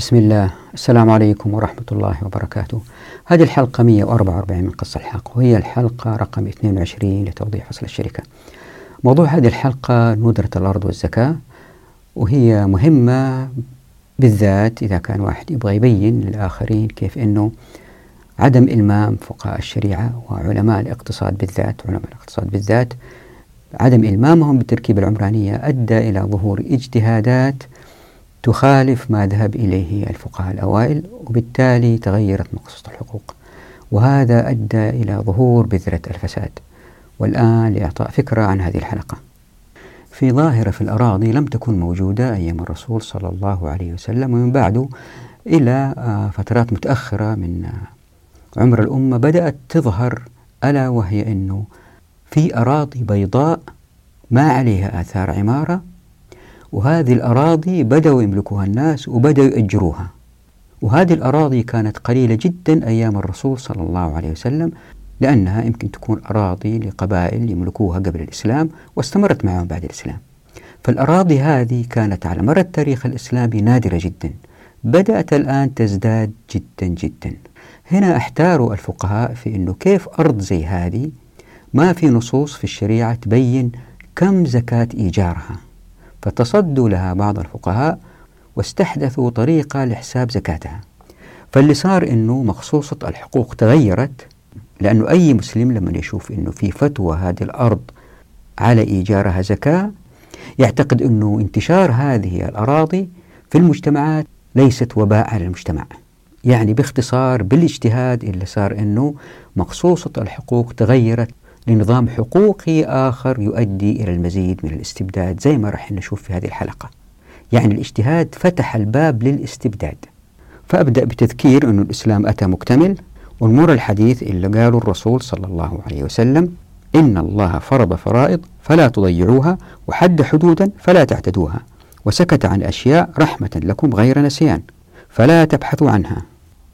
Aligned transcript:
بسم 0.00 0.16
الله. 0.16 0.50
السلام 0.74 1.10
عليكم 1.10 1.54
ورحمة 1.54 1.84
الله 1.92 2.16
وبركاته. 2.24 2.80
هذه 3.26 3.42
الحلقة 3.42 3.82
144 3.84 4.64
من 4.64 4.70
قصة 4.70 5.00
الحق 5.00 5.36
وهي 5.36 5.56
الحلقة 5.56 6.16
رقم 6.16 6.46
22 6.46 7.24
لتوضيح 7.24 7.72
فصل 7.72 7.86
الشركة. 7.86 8.22
موضوع 9.04 9.26
هذه 9.26 9.46
الحلقة 9.48 10.14
ندرة 10.14 10.50
الأرض 10.56 10.84
والزكاة 10.84 11.36
وهي 12.16 12.66
مهمة 12.66 13.48
بالذات 14.18 14.82
إذا 14.82 14.98
كان 14.98 15.20
واحد 15.20 15.50
يبغى 15.50 15.76
يبين 15.76 16.20
للآخرين 16.20 16.88
كيف 16.88 17.18
أنه 17.18 17.52
عدم 18.38 18.64
إلمام 18.64 19.16
فقهاء 19.16 19.58
الشريعة 19.58 20.22
وعلماء 20.30 20.80
الاقتصاد 20.80 21.38
بالذات 21.38 21.82
علماء 21.86 22.04
الاقتصاد 22.08 22.50
بالذات 22.50 22.92
عدم 23.80 24.04
إلمامهم 24.04 24.58
بالتركيبة 24.58 25.02
العمرانية 25.02 25.60
أدى 25.68 25.98
إلى 25.98 26.20
ظهور 26.20 26.60
اجتهادات 26.60 27.62
تخالف 28.42 29.10
ما 29.10 29.26
ذهب 29.26 29.54
إليه 29.54 30.06
الفقهاء 30.06 30.54
الأوائل 30.54 31.02
وبالتالي 31.26 31.98
تغيرت 31.98 32.54
مقصود 32.54 32.92
الحقوق. 32.92 33.34
وهذا 33.92 34.50
أدى 34.50 34.88
إلى 34.88 35.16
ظهور 35.16 35.66
بذرة 35.66 36.02
الفساد. 36.10 36.50
والآن 37.18 37.72
لإعطاء 37.72 38.10
فكرة 38.10 38.42
عن 38.42 38.60
هذه 38.60 38.78
الحلقة. 38.78 39.16
في 40.10 40.32
ظاهرة 40.32 40.70
في 40.70 40.80
الأراضي 40.80 41.32
لم 41.32 41.44
تكن 41.44 41.80
موجودة 41.80 42.34
أيام 42.34 42.60
الرسول 42.60 43.02
صلى 43.02 43.28
الله 43.28 43.68
عليه 43.68 43.92
وسلم 43.92 44.34
ومن 44.34 44.52
بعده 44.52 44.88
إلى 45.46 45.94
آه، 45.98 46.30
فترات 46.30 46.72
متأخرة 46.72 47.34
من 47.34 47.64
آه، 47.64 48.60
عمر 48.60 48.82
الأمة 48.82 49.16
بدأت 49.16 49.56
تظهر 49.68 50.22
ألا 50.64 50.88
وهي 50.88 51.32
أنه 51.32 51.64
في 52.30 52.56
أراضي 52.56 53.02
بيضاء 53.02 53.60
ما 54.30 54.52
عليها 54.52 55.00
آثار 55.00 55.30
عمارة 55.30 55.82
وهذه 56.72 57.12
الأراضي 57.12 57.82
بدأوا 57.82 58.22
يملكوها 58.22 58.64
الناس 58.64 59.08
وبدأوا 59.08 59.46
يأجروها. 59.46 60.10
وهذه 60.82 61.12
الأراضي 61.12 61.62
كانت 61.62 61.98
قليلة 61.98 62.38
جدا 62.40 62.86
أيام 62.86 63.16
الرسول 63.16 63.58
صلى 63.58 63.82
الله 63.82 64.16
عليه 64.16 64.30
وسلم 64.30 64.72
لأنها 65.20 65.64
يمكن 65.64 65.90
تكون 65.90 66.20
أراضي 66.30 66.78
لقبائل 66.78 67.50
يملكوها 67.50 67.98
قبل 67.98 68.20
الإسلام 68.20 68.68
واستمرت 68.96 69.44
معهم 69.44 69.66
بعد 69.66 69.84
الإسلام. 69.84 70.18
فالأراضي 70.84 71.40
هذه 71.40 71.84
كانت 71.90 72.26
على 72.26 72.42
مر 72.42 72.58
التاريخ 72.58 73.06
الإسلامي 73.06 73.60
نادرة 73.60 73.98
جدا 74.02 74.30
بدأت 74.84 75.32
الآن 75.32 75.74
تزداد 75.74 76.32
جدا 76.54 76.86
جدا. 76.86 77.32
هنا 77.92 78.16
أحتاروا 78.16 78.72
الفقهاء 78.72 79.34
في 79.34 79.56
أنه 79.56 79.74
كيف 79.80 80.08
أرض 80.08 80.40
زي 80.40 80.66
هذه 80.66 81.10
ما 81.74 81.92
في 81.92 82.08
نصوص 82.08 82.54
في 82.54 82.64
الشريعة 82.64 83.14
تبين 83.14 83.72
كم 84.16 84.44
زكاة 84.46 84.88
إيجارها. 84.94 85.69
فتصدوا 86.22 86.88
لها 86.88 87.12
بعض 87.12 87.38
الفقهاء 87.38 87.98
واستحدثوا 88.56 89.30
طريقة 89.30 89.84
لحساب 89.84 90.30
زكاتها. 90.30 90.80
فاللي 91.52 91.74
صار 91.74 92.08
أنه 92.08 92.42
مخصوصة 92.42 92.96
الحقوق 93.04 93.54
تغيرت 93.54 94.26
لأنه 94.80 95.08
أي 95.08 95.34
مسلم 95.34 95.72
لما 95.72 95.98
يشوف 95.98 96.32
أنه 96.32 96.50
في 96.50 96.70
فتوى 96.70 97.16
هذه 97.16 97.42
الأرض 97.42 97.80
على 98.58 98.82
إيجارها 98.82 99.42
زكاة 99.42 99.90
يعتقد 100.58 101.02
أنه 101.02 101.38
انتشار 101.40 101.92
هذه 101.92 102.48
الأراضي 102.48 103.08
في 103.50 103.58
المجتمعات 103.58 104.26
ليست 104.54 104.98
وباء 104.98 105.34
على 105.34 105.44
المجتمع. 105.44 105.86
يعني 106.44 106.72
باختصار 106.74 107.42
بالإجتهاد 107.42 108.24
اللي 108.24 108.46
صار 108.46 108.72
أنه 108.72 109.14
مقصوصة 109.56 110.10
الحقوق 110.18 110.72
تغيرت 110.76 111.30
لنظام 111.70 112.08
حقوقي 112.08 112.84
آخر 112.84 113.40
يؤدي 113.40 114.02
إلى 114.02 114.14
المزيد 114.14 114.60
من 114.64 114.70
الاستبداد 114.70 115.40
زي 115.40 115.58
ما 115.58 115.70
راح 115.70 115.92
نشوف 115.92 116.22
في 116.22 116.32
هذه 116.32 116.44
الحلقة. 116.44 116.90
يعني 117.52 117.74
الاجتهاد 117.74 118.34
فتح 118.38 118.76
الباب 118.76 119.22
للاستبداد. 119.22 119.96
فأبدأ 120.68 121.04
بتذكير 121.04 121.70
أن 121.70 121.78
الإسلام 121.78 122.26
أتى 122.26 122.46
مكتمل 122.46 122.96
ونمر 123.40 123.72
الحديث 123.72 124.22
اللي 124.22 124.46
قاله 124.46 124.78
الرسول 124.78 125.22
صلى 125.22 125.46
الله 125.46 125.80
عليه 125.86 126.02
وسلم 126.02 126.54
إن 126.94 127.18
الله 127.18 127.58
فرض 127.58 127.94
فرائض 127.94 128.40
فلا 128.62 128.88
تضيعوها 128.88 129.58
وحد 129.86 130.22
حدودا 130.22 130.70
فلا 130.78 131.04
تعتدوها 131.04 131.60
وسكت 132.04 132.44
عن 132.44 132.62
أشياء 132.62 133.10
رحمة 133.18 133.60
لكم 133.64 133.94
غير 133.94 134.18
نسيان 134.18 134.62
فلا 135.08 135.44
تبحثوا 135.44 135.90
عنها. 135.90 136.22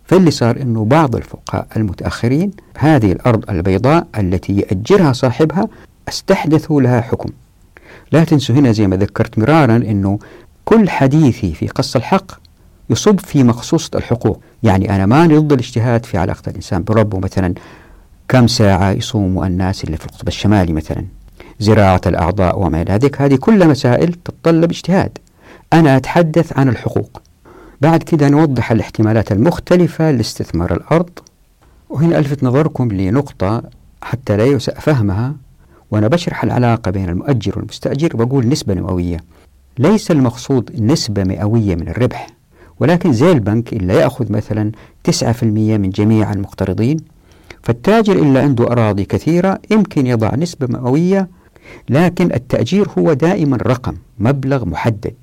فاللي 0.07 0.31
صار 0.31 0.63
أنه 0.63 0.85
بعض 0.85 1.17
الفقهاء 1.17 1.67
المتأخرين 1.77 2.51
هذه 2.79 3.13
الأرض 3.13 3.51
البيضاء 3.51 4.07
التي 4.19 4.57
يأجرها 4.57 5.13
صاحبها 5.13 5.69
استحدثوا 6.09 6.83
لها 6.83 7.01
حكم. 7.01 7.31
لا 8.13 8.25
تنسوا 8.25 8.55
هنا 8.55 8.73
زي 8.73 8.87
ما 8.87 8.97
ذكرت 8.97 9.39
مرارا 9.39 9.77
أنه 9.77 10.19
كل 10.65 10.91
حديثي 10.91 11.53
في 11.55 11.69
قص 11.69 11.97
الحق 11.97 12.33
يصب 12.91 13.21
في 13.21 13.45
مخصوصة 13.45 13.91
الحقوق. 13.95 14.41
يعني 14.63 14.97
أنا 14.97 15.07
ما 15.07 15.27
ضد 15.27 15.53
الاجتهاد 15.53 16.07
في 16.07 16.19
علاقة 16.19 16.43
الإنسان 16.51 16.85
بربه. 16.85 17.19
مثلا 17.19 17.55
كم 18.29 18.47
ساعة 18.47 18.91
يصوم 18.91 19.45
الناس 19.45 19.85
اللي 19.85 19.97
في 19.97 20.07
القطب 20.07 20.29
الشمالي 20.29 20.73
مثلا؟ 20.73 21.05
زراعة 21.61 22.01
الأعضاء 22.07 22.59
وما 22.59 22.83
إلى 22.83 22.93
ذلك. 22.93 23.23
هذه 23.23 23.37
كلها 23.37 23.69
مسائل 23.69 24.13
تتطلب 24.13 24.71
اجتهاد. 24.71 25.19
أنا 25.73 25.97
أتحدث 25.97 26.59
عن 26.59 26.69
الحقوق. 26.69 27.23
بعد 27.81 28.03
كده 28.03 28.29
نوضح 28.29 28.73
الاحتمالات 28.73 29.33
المختلفة 29.33 30.11
لاستثمار 30.11 30.73
الأرض. 30.73 31.11
وهنا 31.91 32.19
ألفت 32.19 32.45
نظركم 32.45 32.89
لنقطة 32.93 33.63
حتى 34.03 34.37
لا 34.37 34.45
يسأ 34.45 34.75
فهمها 34.81 35.35
وأنا 35.91 36.09
بشرح 36.09 36.45
العلاقة 36.45 36.91
بين 36.91 37.09
المؤجر 37.09 37.59
والمستأجر 37.59 38.17
بقول 38.17 38.49
نسبة 38.49 38.75
مئوية. 38.75 39.17
ليس 39.79 40.11
المقصود 40.11 40.83
نسبة 40.83 41.25
مئوية 41.25 41.75
من 41.75 41.89
الربح 41.89 42.27
ولكن 42.81 43.13
زي 43.13 43.33
البنك 43.33 43.73
اللي 43.73 43.95
يأخذ 43.95 44.33
مثلا 44.33 44.73
9% 45.11 45.43
من 45.79 45.91
جميع 45.91 46.33
المقترضين. 46.33 46.97
فالتاجر 47.63 48.13
اللي 48.17 48.39
عنده 48.39 48.65
أراضي 48.73 49.05
كثيرة 49.05 49.59
يمكن 49.71 50.07
يضع 50.07 50.35
نسبة 50.35 50.67
مئوية 50.79 51.29
لكن 51.89 52.33
التأجير 52.35 52.89
هو 52.99 53.13
دائما 53.13 53.57
رقم 53.57 53.95
مبلغ 54.19 54.65
محدد. 54.65 55.15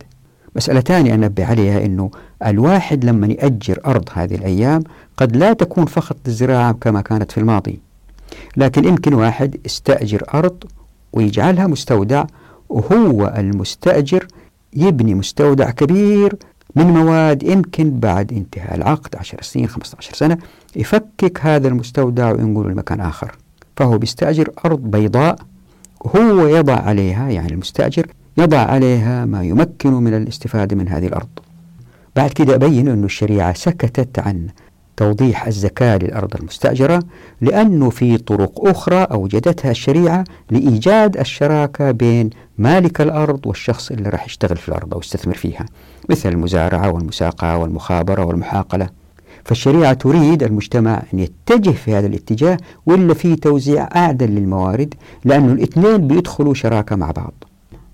مسألة 0.56 0.80
ثانية 0.80 1.14
أنبه 1.14 1.46
عليها 1.46 1.86
أنه 1.86 2.12
الواحد 2.46 3.06
لما 3.06 3.28
يأجر 3.28 3.80
أرض 3.86 4.10
هذه 4.14 4.36
الأيام 4.36 4.84
قد 5.18 5.36
لا 5.36 5.54
تكون 5.54 5.86
فقط 5.86 6.18
للزراعة 6.26 6.72
كما 6.74 7.02
كانت 7.02 7.32
في 7.32 7.38
الماضي. 7.38 7.80
لكن 8.58 8.86
يمكن 8.86 9.14
واحد 9.14 9.58
يستأجر 9.66 10.24
أرض 10.34 10.64
ويجعلها 11.14 11.68
مستودع 11.68 12.26
وهو 12.70 13.34
المستأجر 13.38 14.28
يبني 14.74 15.16
مستودع 15.16 15.70
كبير 15.70 16.36
من 16.76 16.86
مواد 16.86 17.44
يمكن 17.44 18.00
بعد 18.00 18.34
انتهاء 18.34 18.76
العقد 18.76 19.16
10 19.16 19.42
سنين 19.42 19.68
15 19.68 20.14
سنة 20.14 20.38
يفكك 20.76 21.40
هذا 21.42 21.68
المستودع 21.68 22.32
وينقله 22.32 22.70
لمكان 22.70 23.00
آخر. 23.00 23.38
فهو 23.78 23.98
بيستأجر 23.98 24.50
أرض 24.66 24.80
بيضاء 24.80 25.36
هو 26.16 26.48
يضع 26.48 26.76
عليها 26.76 27.30
يعني 27.30 27.52
المستأجر 27.54 28.08
يضع 28.38 28.58
عليها 28.58 29.26
ما 29.26 29.44
يمكن 29.44 29.94
من 29.94 30.14
الاستفادة 30.14 30.76
من 30.76 30.88
هذه 30.88 31.08
الأرض. 31.08 31.30
بعد 32.16 32.30
كده 32.30 32.56
أبين 32.56 32.88
أن 32.88 33.04
الشريعة 33.04 33.54
سكتت 33.54 34.20
عن 34.20 34.48
توضيح 34.98 35.48
الزكاة 35.48 35.98
للأرض 35.98 36.36
المستأجرة 36.36 37.00
لأنه 37.42 37.90
في 37.90 38.18
طرق 38.18 38.68
أخرى 38.68 39.04
أوجدتها 39.04 39.72
الشريعة 39.72 40.24
لإيجاد 40.52 41.18
الشراكة 41.18 41.92
بين 41.92 42.30
مالك 42.58 43.02
الأرض 43.02 43.48
والشخص 43.48 43.92
اللي 43.92 44.10
راح 44.10 44.26
يشتغل 44.26 44.58
في 44.58 44.70
الأرض 44.70 44.94
أو 44.94 45.00
يستثمر 45.00 45.34
فيها 45.34 45.66
مثل 46.10 46.30
المزارعة 46.30 46.92
والمساقة 46.92 47.58
والمخابرة 47.58 48.26
والمحاقلة. 48.26 48.90
فالشريعة 49.46 49.94
تريد 49.94 50.44
المجتمع 50.44 51.04
أن 51.14 51.20
يتجه 51.20 51.70
في 51.72 51.96
هذا 51.96 52.08
الاتجاه 52.08 52.58
ولا 52.86 53.14
في 53.14 53.36
توزيع 53.36 53.90
أعدل 53.96 54.30
للموارد 54.30 54.94
لأنه 55.26 55.54
الاثنين 55.54 56.08
بيدخلوا 56.08 56.54
شراكة 56.54 56.96
مع 56.96 57.12
بعض. 57.12 57.34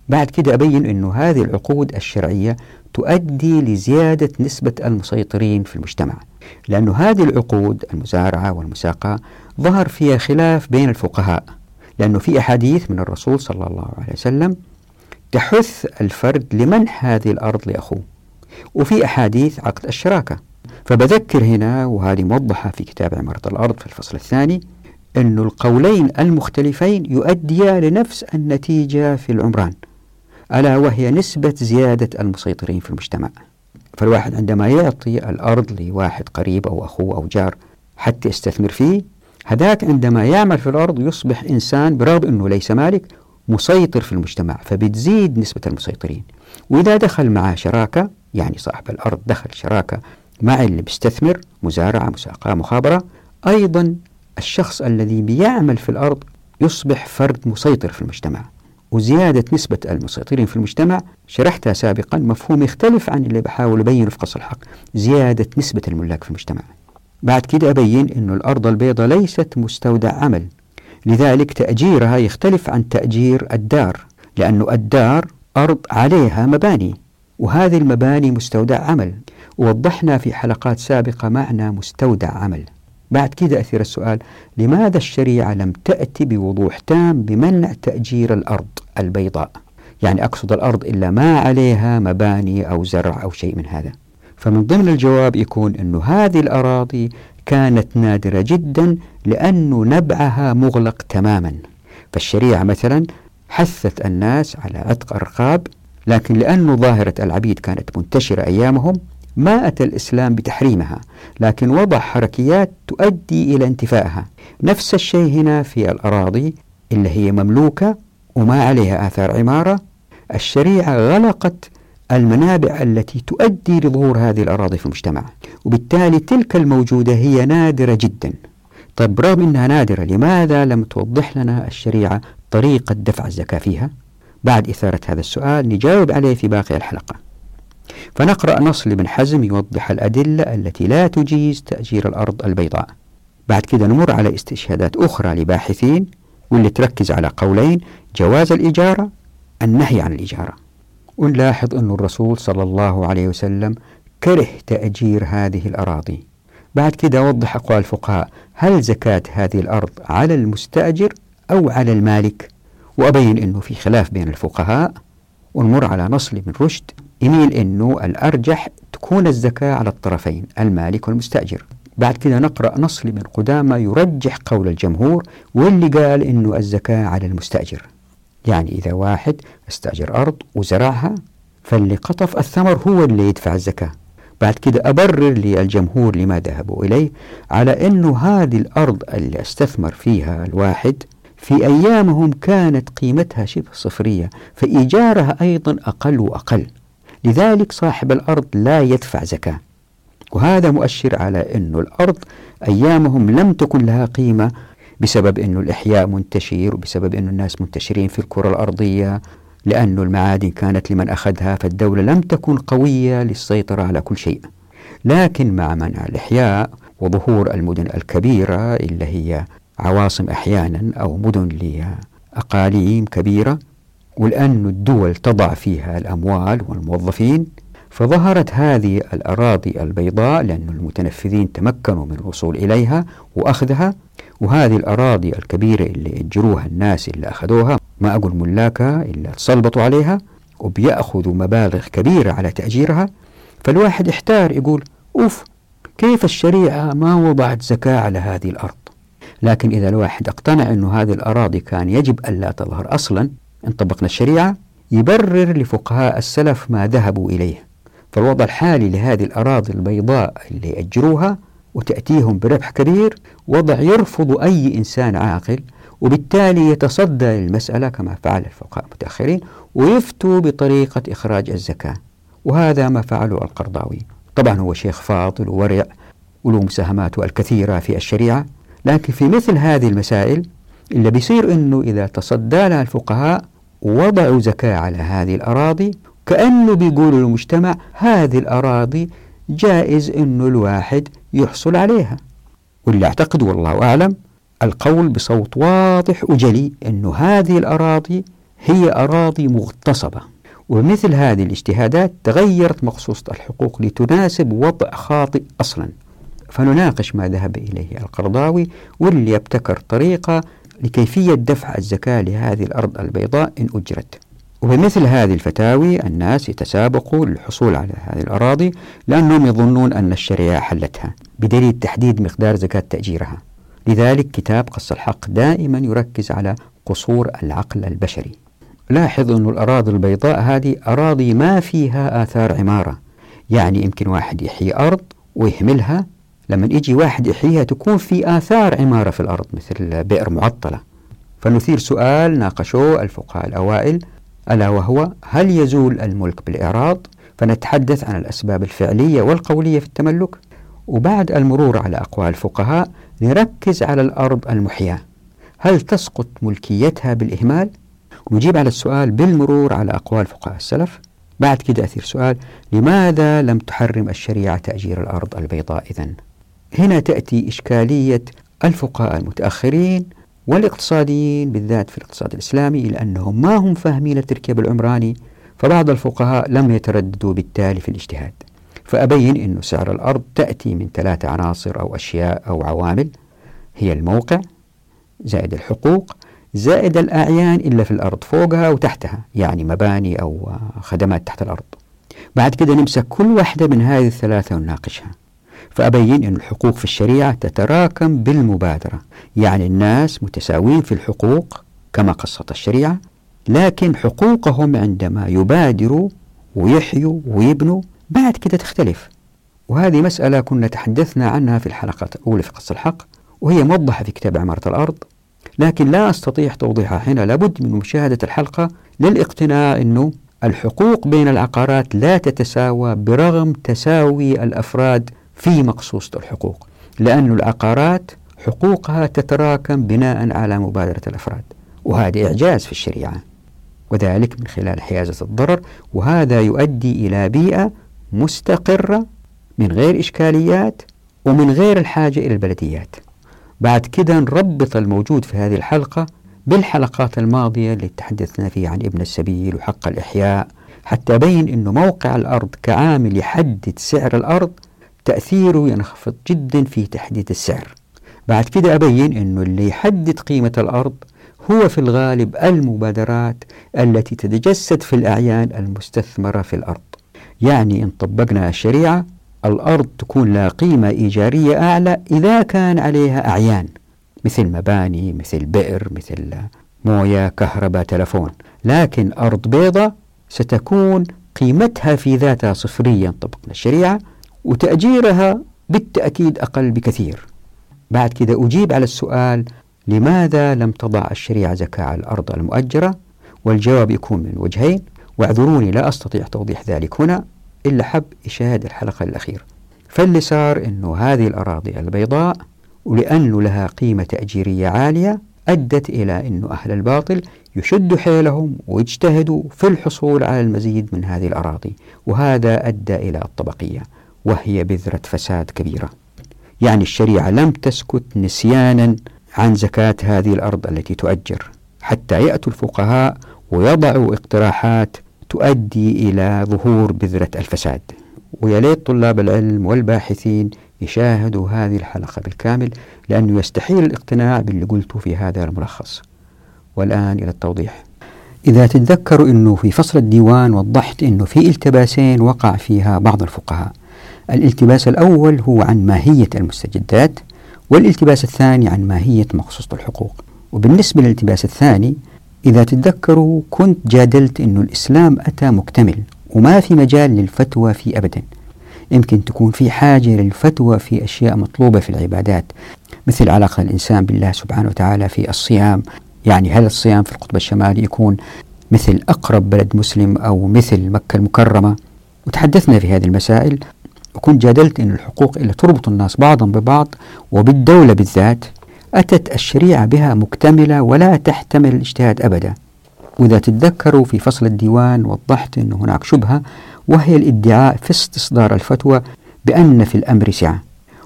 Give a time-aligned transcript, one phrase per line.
[0.09, 2.57] بعد كده أبين أنه هذه العقود الشرعية
[2.93, 6.15] تؤدي لزيادة نسبة المسيطرين في المجتمع
[6.67, 9.19] لأن هذه العقود المزارعة والمساقة
[9.61, 11.43] ظهر فيها خلاف بين الفقهاء
[11.99, 14.55] لأنه في أحاديث من الرسول صلى الله عليه وسلم
[15.31, 18.01] تحث الفرد لمنح هذه الأرض لأخوه
[18.75, 20.37] وفي أحاديث عقد الشراكة.
[20.85, 24.61] فبذكر هنا وهذه موضحة في كتاب عمارة الأرض في الفصل الثاني
[25.17, 29.73] أن القولين المختلفين يؤديا لنفس النتيجة في العمران.
[30.53, 33.29] ألا وهي نسبة زيادة المسيطرين في المجتمع.
[33.97, 37.55] فالواحد عندما يعطي الأرض لواحد قريب أو أخوه أو جار
[37.97, 39.01] حتى يستثمر فيه
[39.45, 43.03] هذاك عندما يعمل في الأرض يصبح إنسان برغم أنه ليس مالك
[43.47, 46.23] مسيطر في المجتمع فبتزيد نسبة المسيطرين.
[46.69, 49.99] وإذا دخل معه شراكة يعني صاحب الأرض دخل شراكة
[50.41, 53.03] مع اللي بيستثمر مزارعة مساقة مخابرة
[53.47, 53.95] أيضا
[54.37, 56.23] الشخص الذي بيعمل في الأرض
[56.61, 58.45] يصبح فرد مسيطر في المجتمع.
[58.91, 64.35] وزيادة نسبة المسيطرين في المجتمع شرحتها سابقا مفهوم يختلف عن اللي بحاول أبينه في قص
[64.35, 64.57] الحق
[64.95, 66.61] زيادة نسبة الملاك في المجتمع.
[67.23, 70.47] بعد كده أبين أن الأرض البيضاء ليست مستودع عمل.
[71.05, 74.05] لذلك تأجيرها يختلف عن تأجير الدار
[74.37, 75.25] لأن الدار
[75.57, 76.95] أرض عليها مباني
[77.39, 79.13] وهذه المباني مستودع عمل.
[79.57, 82.63] ووضحنا في حلقات سابقة معنى مستودع عمل.
[83.11, 84.19] بعد كده أثير السؤال
[84.57, 88.67] لماذا الشريعة لم تأتي بوضوح تام بمنع تأجير الأرض
[88.99, 89.51] البيضاء؟
[90.03, 93.91] يعني أقصد الأرض إلا ما عليها مباني أو زرع أو شيء من هذا.
[94.37, 97.09] فمن ضمن الجواب يكون أن هذه الأراضي
[97.45, 101.53] كانت نادرة جدا لأن نبعها مغلق تماما.
[102.13, 103.05] فالشريعة مثلا
[103.49, 105.67] حثت الناس على عتق الرقاب
[106.07, 108.93] لكن لأن ظاهرة العبيد كانت منتشرة أيامهم
[109.39, 111.01] ما أتى الإسلام بتحريمها
[111.39, 114.25] لكن وضع حركيات تؤدي إلى انتفائها
[114.63, 116.55] نفس الشيء هنا في الأراضي
[116.91, 117.97] اللي هي مملوكة
[118.35, 119.79] وما عليها آثار عمارة.
[120.35, 121.69] الشريعة غلقت
[122.11, 125.23] المنابع التي تؤدي لظهور هذه الأراضي في المجتمع
[125.65, 128.33] وبالتالي تلك الموجودة هي نادرة جدا.
[128.95, 132.21] طيب رغم أنها نادرة لماذا لم توضح لنا الشريعة
[132.51, 133.89] طريقة دفع الزكاة فيها؟
[134.43, 137.28] بعد إثارة هذا السؤال نجاوب عليه في باقي الحلقة.
[138.15, 142.87] فنقرأ نص لابن حزم يوضح الأدلة التي لا تجيز تأجير الأرض البيضاء.
[143.47, 146.05] بعد كده نمر على استشهادات أخرى لباحثين
[146.51, 147.79] واللي تركز على قولين
[148.15, 149.09] جواز الإجارة
[149.61, 150.53] النهي عن الإجارة.
[151.17, 153.75] ونلاحظ أن الرسول صلى الله عليه وسلم
[154.23, 156.27] كره تأجير هذه الأراضي.
[156.75, 161.13] بعد كده وضح أقوال الفقهاء هل زكاة هذه الأرض على المستأجر
[161.51, 162.47] أو على المالك؟
[162.97, 164.91] وأبين أنه في خلاف بين الفقهاء.
[165.53, 171.65] ونمر على نص لابن رشد يميل أنه الأرجح تكون الزكاة على الطرفين المالك والمستأجر.
[171.97, 175.23] بعد كده نقرأ نص لابن قدامة يرجح قول الجمهور
[175.53, 177.81] واللي قال أنه الزكاة على المستأجر.
[178.47, 179.35] يعني إذا واحد
[179.69, 181.15] استأجر أرض وزرعها
[181.63, 183.91] فاللي قطف الثمر هو اللي يدفع الزكاة.
[184.41, 187.11] بعد كده أبرر للجمهور لما ذهبوا إليه
[187.51, 191.03] على أنه هذه الأرض اللي استثمر فيها الواحد
[191.37, 196.67] في أيامهم كانت قيمتها شبه صفرية فإيجارها أيضا أقل وأقل.
[197.23, 199.59] لذلك صاحب الأرض لا يدفع زكاة.
[200.31, 202.17] وهذا مؤشر على أن الأرض
[202.67, 204.51] أيامهم لم تكن لها قيمة
[204.99, 209.21] بسبب أن الإحياء منتشر وبسبب أن الناس منتشرين في الكرة الأرضية
[209.65, 214.41] لأن المعادن كانت لمن أخذها فالدولة لم تكن قوية للسيطرة على كل شيء.
[215.05, 216.69] لكن مع منع الإحياء
[216.99, 219.45] وظهور المدن الكبيرة اللي هي
[219.79, 221.49] عواصم أحيانا أو مدن
[222.33, 223.59] لأقاليم كبيرة
[224.19, 227.45] ولأن الدول تضع فيها الأموال والموظفين
[227.89, 233.05] فظهرت هذه الأراضي البيضاء لأن المتنفذين تمكنوا من الوصول إليها
[233.35, 233.93] وأخذها
[234.41, 240.17] وهذه الأراضي الكبيرة اللي أجروها الناس اللي أخذوها ما أقول ملاكها إلا تسلطوا عليها
[240.59, 243.09] وبيأخذوا مبالغ كبيرة على تأجيرها
[243.63, 244.83] فالواحد احتار يقول
[245.19, 245.43] أوف
[245.97, 248.75] كيف الشريعة ما وضعت زكاة على هذه الأرض؟
[249.43, 253.29] لكن إذا الواحد اقتنع أن هذه الأراضي كان يجب ألا تظهر أصلا
[253.67, 254.57] إن طبقنا الشريعة
[254.91, 257.67] يبرر لفقهاء السلف ما ذهبوا إليه
[258.11, 261.37] فالوضع الحالي لهذه الأراضي البيضاء اللي أجروها
[261.73, 263.15] وتأتيهم بربح كبير
[263.47, 265.59] وضع يرفض أي إنسان عاقل
[266.01, 269.39] وبالتالي يتصدى للمسألة كما فعل الفقهاء المتأخرين
[269.75, 271.93] ويفتوا بطريقة إخراج الزكاة
[272.45, 273.99] وهذا ما فعله القرضاوي.
[274.35, 275.83] طبعا هو شيخ فاضل وورع
[276.43, 278.45] وله مساهماته الكثيرة في الشريعة
[278.85, 280.45] لكن في مثل هذه المسائل
[280.91, 283.41] اللي بيصير أنه إذا تصدى لها الفقهاء
[283.81, 285.91] وضعوا زكاة على هذه الأراضي.
[286.25, 289.09] كأنه بيقولوا للمجتمع هذه الأراضي
[289.49, 292.17] جائز أنه الواحد يحصل عليها.
[292.85, 294.15] واللي أعتقد والله أعلم
[294.63, 298.25] القول بصوت واضح وجلي أنه هذه الأراضي
[298.65, 300.21] هي أراضي مغتصبة.
[300.69, 305.89] ومثل هذه الاجتهادات تغيرت مقصوصة الحقوق لتناسب وضع خاطئ أصلا.
[306.49, 308.69] فنناقش ما ذهب إليه القرضاوي
[308.99, 310.41] واللي يبتكر طريقة
[310.83, 314.19] لكيفية دفع الزكاة لهذه الأرض البيضاء إن أجرت.
[314.61, 318.71] وبمثل هذه الفتاوي الناس يتسابقوا للحصول على هذه الأراضي
[319.07, 323.37] لأنهم يظنون أن الشريعة حلتها بدليل تحديد مقدار زكاة تأجيرها.
[323.87, 326.55] لذلك كتاب قص الحق دائما يركز على
[326.85, 328.31] قصور العقل البشري.
[328.89, 332.99] لاحظ أن الأراضي البيضاء هذه أراضي ما فيها آثار عمارة.
[333.49, 335.01] يعني يمكن واحد يحيي أرض
[335.35, 336.05] ويهملها
[336.49, 340.79] لما يجي واحد يحييها تكون في آثار عمارة في الأرض مثل بئر معطلة.
[341.41, 343.99] فنثير سؤال ناقشوه الفقهاء الأوائل.
[344.51, 350.35] ألا وهو هل يزول الملك بالإعراض؟ فنتحدث عن الأسباب الفعلية والقولية في التملك.
[350.87, 352.91] وبعد المرور على أقوال الفقهاء
[353.21, 354.99] نركز على الأرض المحياة.
[355.57, 357.69] هل تسقط ملكيتها بالإهمال؟
[358.31, 360.99] نجيب على السؤال بالمرور على أقوال فقهاء السلف.
[361.39, 362.35] بعد كده أثير سؤال
[362.71, 366.13] لماذا لم تحرم الشريعة تأجير الأرض البيضاء إذن؟
[366.77, 368.21] هنا تأتي إشكالية
[368.63, 370.05] الفقهاء المتأخرين
[370.47, 375.15] والاقتصاديين بالذات في الاقتصاد الإسلامي لأنهم ما هم فاهمين التركيب العمراني
[375.57, 378.33] فبعض الفقهاء لم يترددوا بالتالي في الاجتهاد.
[378.83, 383.09] فأبين أن سعر الأرض تأتي من ثلاثة عناصر أو أشياء أو عوامل
[383.75, 384.41] هي الموقع
[385.25, 386.15] زائد الحقوق
[386.53, 391.63] زائد الأعيان إلا في الأرض فوقها وتحتها يعني مباني أو خدمات تحت الأرض.
[392.35, 395.11] بعد كده نمسك كل واحدة من هذه الثلاثة ونناقشها.
[395.71, 398.99] فأبين أن الحقوق في الشريعة تتراكم بالمبادرة.
[399.35, 402.97] يعني الناس متساوين في الحقوق كما قصت الشريعة
[403.47, 406.09] لكن حقوقهم عندما يبادروا
[406.55, 409.09] ويحيوا ويبنوا بعد كده تختلف.
[409.67, 413.01] وهذه مسألة كنا تحدثنا عنها في الحلقة الأولى في قصة الحق
[413.41, 414.95] وهي موضحة في كتاب عمارة الأرض.
[415.59, 418.67] لكن لا أستطيع توضيحها هنا لابد من مشاهدة الحلقة
[418.99, 420.11] للاقتناع أنه
[420.43, 425.09] الحقوق بين العقارات لا تتساوى برغم تساوي الأفراد
[425.39, 426.67] في مقصوصة الحقوق
[426.99, 428.11] لأن العقارات
[428.45, 431.43] حقوقها تتراكم بناء على مبادرة الأفراد
[431.85, 433.23] وهذا إعجاز في الشريعة
[433.91, 435.61] وذلك من خلال حيازة الضرر
[435.93, 437.71] وهذا يؤدي إلى بيئة
[438.13, 439.05] مستقرة
[439.57, 440.81] من غير إشكاليات
[441.25, 442.95] ومن غير الحاجة إلى البلديات.
[443.61, 446.05] بعد كده نربط الموجود في هذه الحلقة
[446.47, 450.47] بالحلقات الماضية اللي تحدثنا فيها عن ابن السبيل وحق الإحياء
[450.85, 454.51] حتى أبين أنه موقع الأرض كعامل يحدد سعر الأرض
[455.09, 457.67] تأثيره ينخفض جدا في تحديد السعر.
[458.27, 460.93] بعد كده أبين أنه اللي يحدد قيمة الأرض
[461.51, 463.43] هو في الغالب المبادرات
[463.77, 466.81] التي تتجسد في الأعيان المستثمرة في الأرض.
[467.41, 469.05] يعني إن طبقنا الشريعة
[469.45, 473.67] الأرض تكون لها قيمة إيجارية أعلى إذا كان عليها أعيان
[474.25, 476.33] مثل مباني مثل بئر مثل
[476.85, 478.29] موية كهرباء تلفون.
[478.65, 479.93] لكن أرض بيضة
[480.29, 481.03] ستكون
[481.35, 483.99] قيمتها في ذاتها صفريا طبقنا الشريعة
[484.43, 487.25] وتأجيرها بالتأكيد أقل بكثير.
[487.91, 489.45] بعد كده أجيب على السؤال
[489.87, 492.95] لماذا لم تضع الشريعة زكاة على الأرض المؤجرة؟
[493.45, 494.81] والجواب يكون من وجهين
[495.17, 497.23] واعذروني لا أستطيع توضيح ذلك هنا
[497.65, 499.41] إلا حب إشاهد الحلقة الأخيرة.
[499.89, 502.35] فاللي صار أنه هذه الأراضي البيضاء
[502.85, 507.21] ولأنه لها قيمة تأجيرية عالية أدت إلى أنه أهل الباطل
[507.55, 511.75] يشدوا حيلهم ويجتهدوا في الحصول على المزيد من هذه الأراضي
[512.07, 513.81] وهذا أدى إلى الطبقية.
[514.25, 515.89] وهي بذرة فساد كبيرة.
[516.61, 518.95] يعني الشريعة لم تسكت نسيانا
[519.37, 521.51] عن زكاة هذه الأرض التي تؤجر.
[521.81, 523.17] حتى يأتوا الفقهاء
[523.51, 524.97] ويضعوا اقتراحات
[525.29, 527.81] تؤدي إلى ظهور بذرة الفساد.
[528.41, 530.49] ويا ليت طلاب العلم والباحثين
[530.81, 532.69] يشاهدوا هذه الحلقة بالكامل
[533.09, 536.01] لأنه يستحيل الاقتناع باللي قلته في هذا الملخص.
[536.75, 537.83] والآن إلى التوضيح.
[538.47, 543.71] إذا تتذكروا أنه في فصل الديوان وضحت أنه في التباسين وقع فيها بعض الفقهاء.
[544.31, 547.19] الالتباس الأول هو عن ماهية المستجدات
[547.69, 550.23] والالتباس الثاني عن ماهية مقصوصة الحقوق.
[550.51, 551.95] وبالنسبة للالتباس الثاني
[552.45, 558.21] إذا تتذكروا كنت جادلت أنه الإسلام أتى مكتمل وما في مجال للفتوى فيه أبدا.
[558.91, 562.45] يمكن تكون في حاجة للفتوى في أشياء مطلوبة في العبادات
[563.07, 565.83] مثل علاقة الإنسان بالله سبحانه وتعالى في الصيام.
[566.25, 568.17] يعني هل الصيام في القطب الشمالي يكون
[568.71, 571.75] مثل أقرب بلد مسلم أو مثل مكة المكرمة؟
[572.27, 573.59] وتحدثنا في هذه المسائل.
[574.15, 576.95] وكنت جادلت أن الحقوق اللي تربط الناس بعضا ببعض
[577.31, 578.45] وبالدولة بالذات
[578.93, 582.53] أتت الشريعة بها مكتملة ولا تحتمل الاجتهاد أبدا.
[583.19, 586.41] وإذا تتذكروا في فصل الديوان وضحت أن هناك شبهة
[586.87, 589.01] وهي الادعاء في استصدار الفتوى
[589.45, 590.61] بأن في الأمر سعة.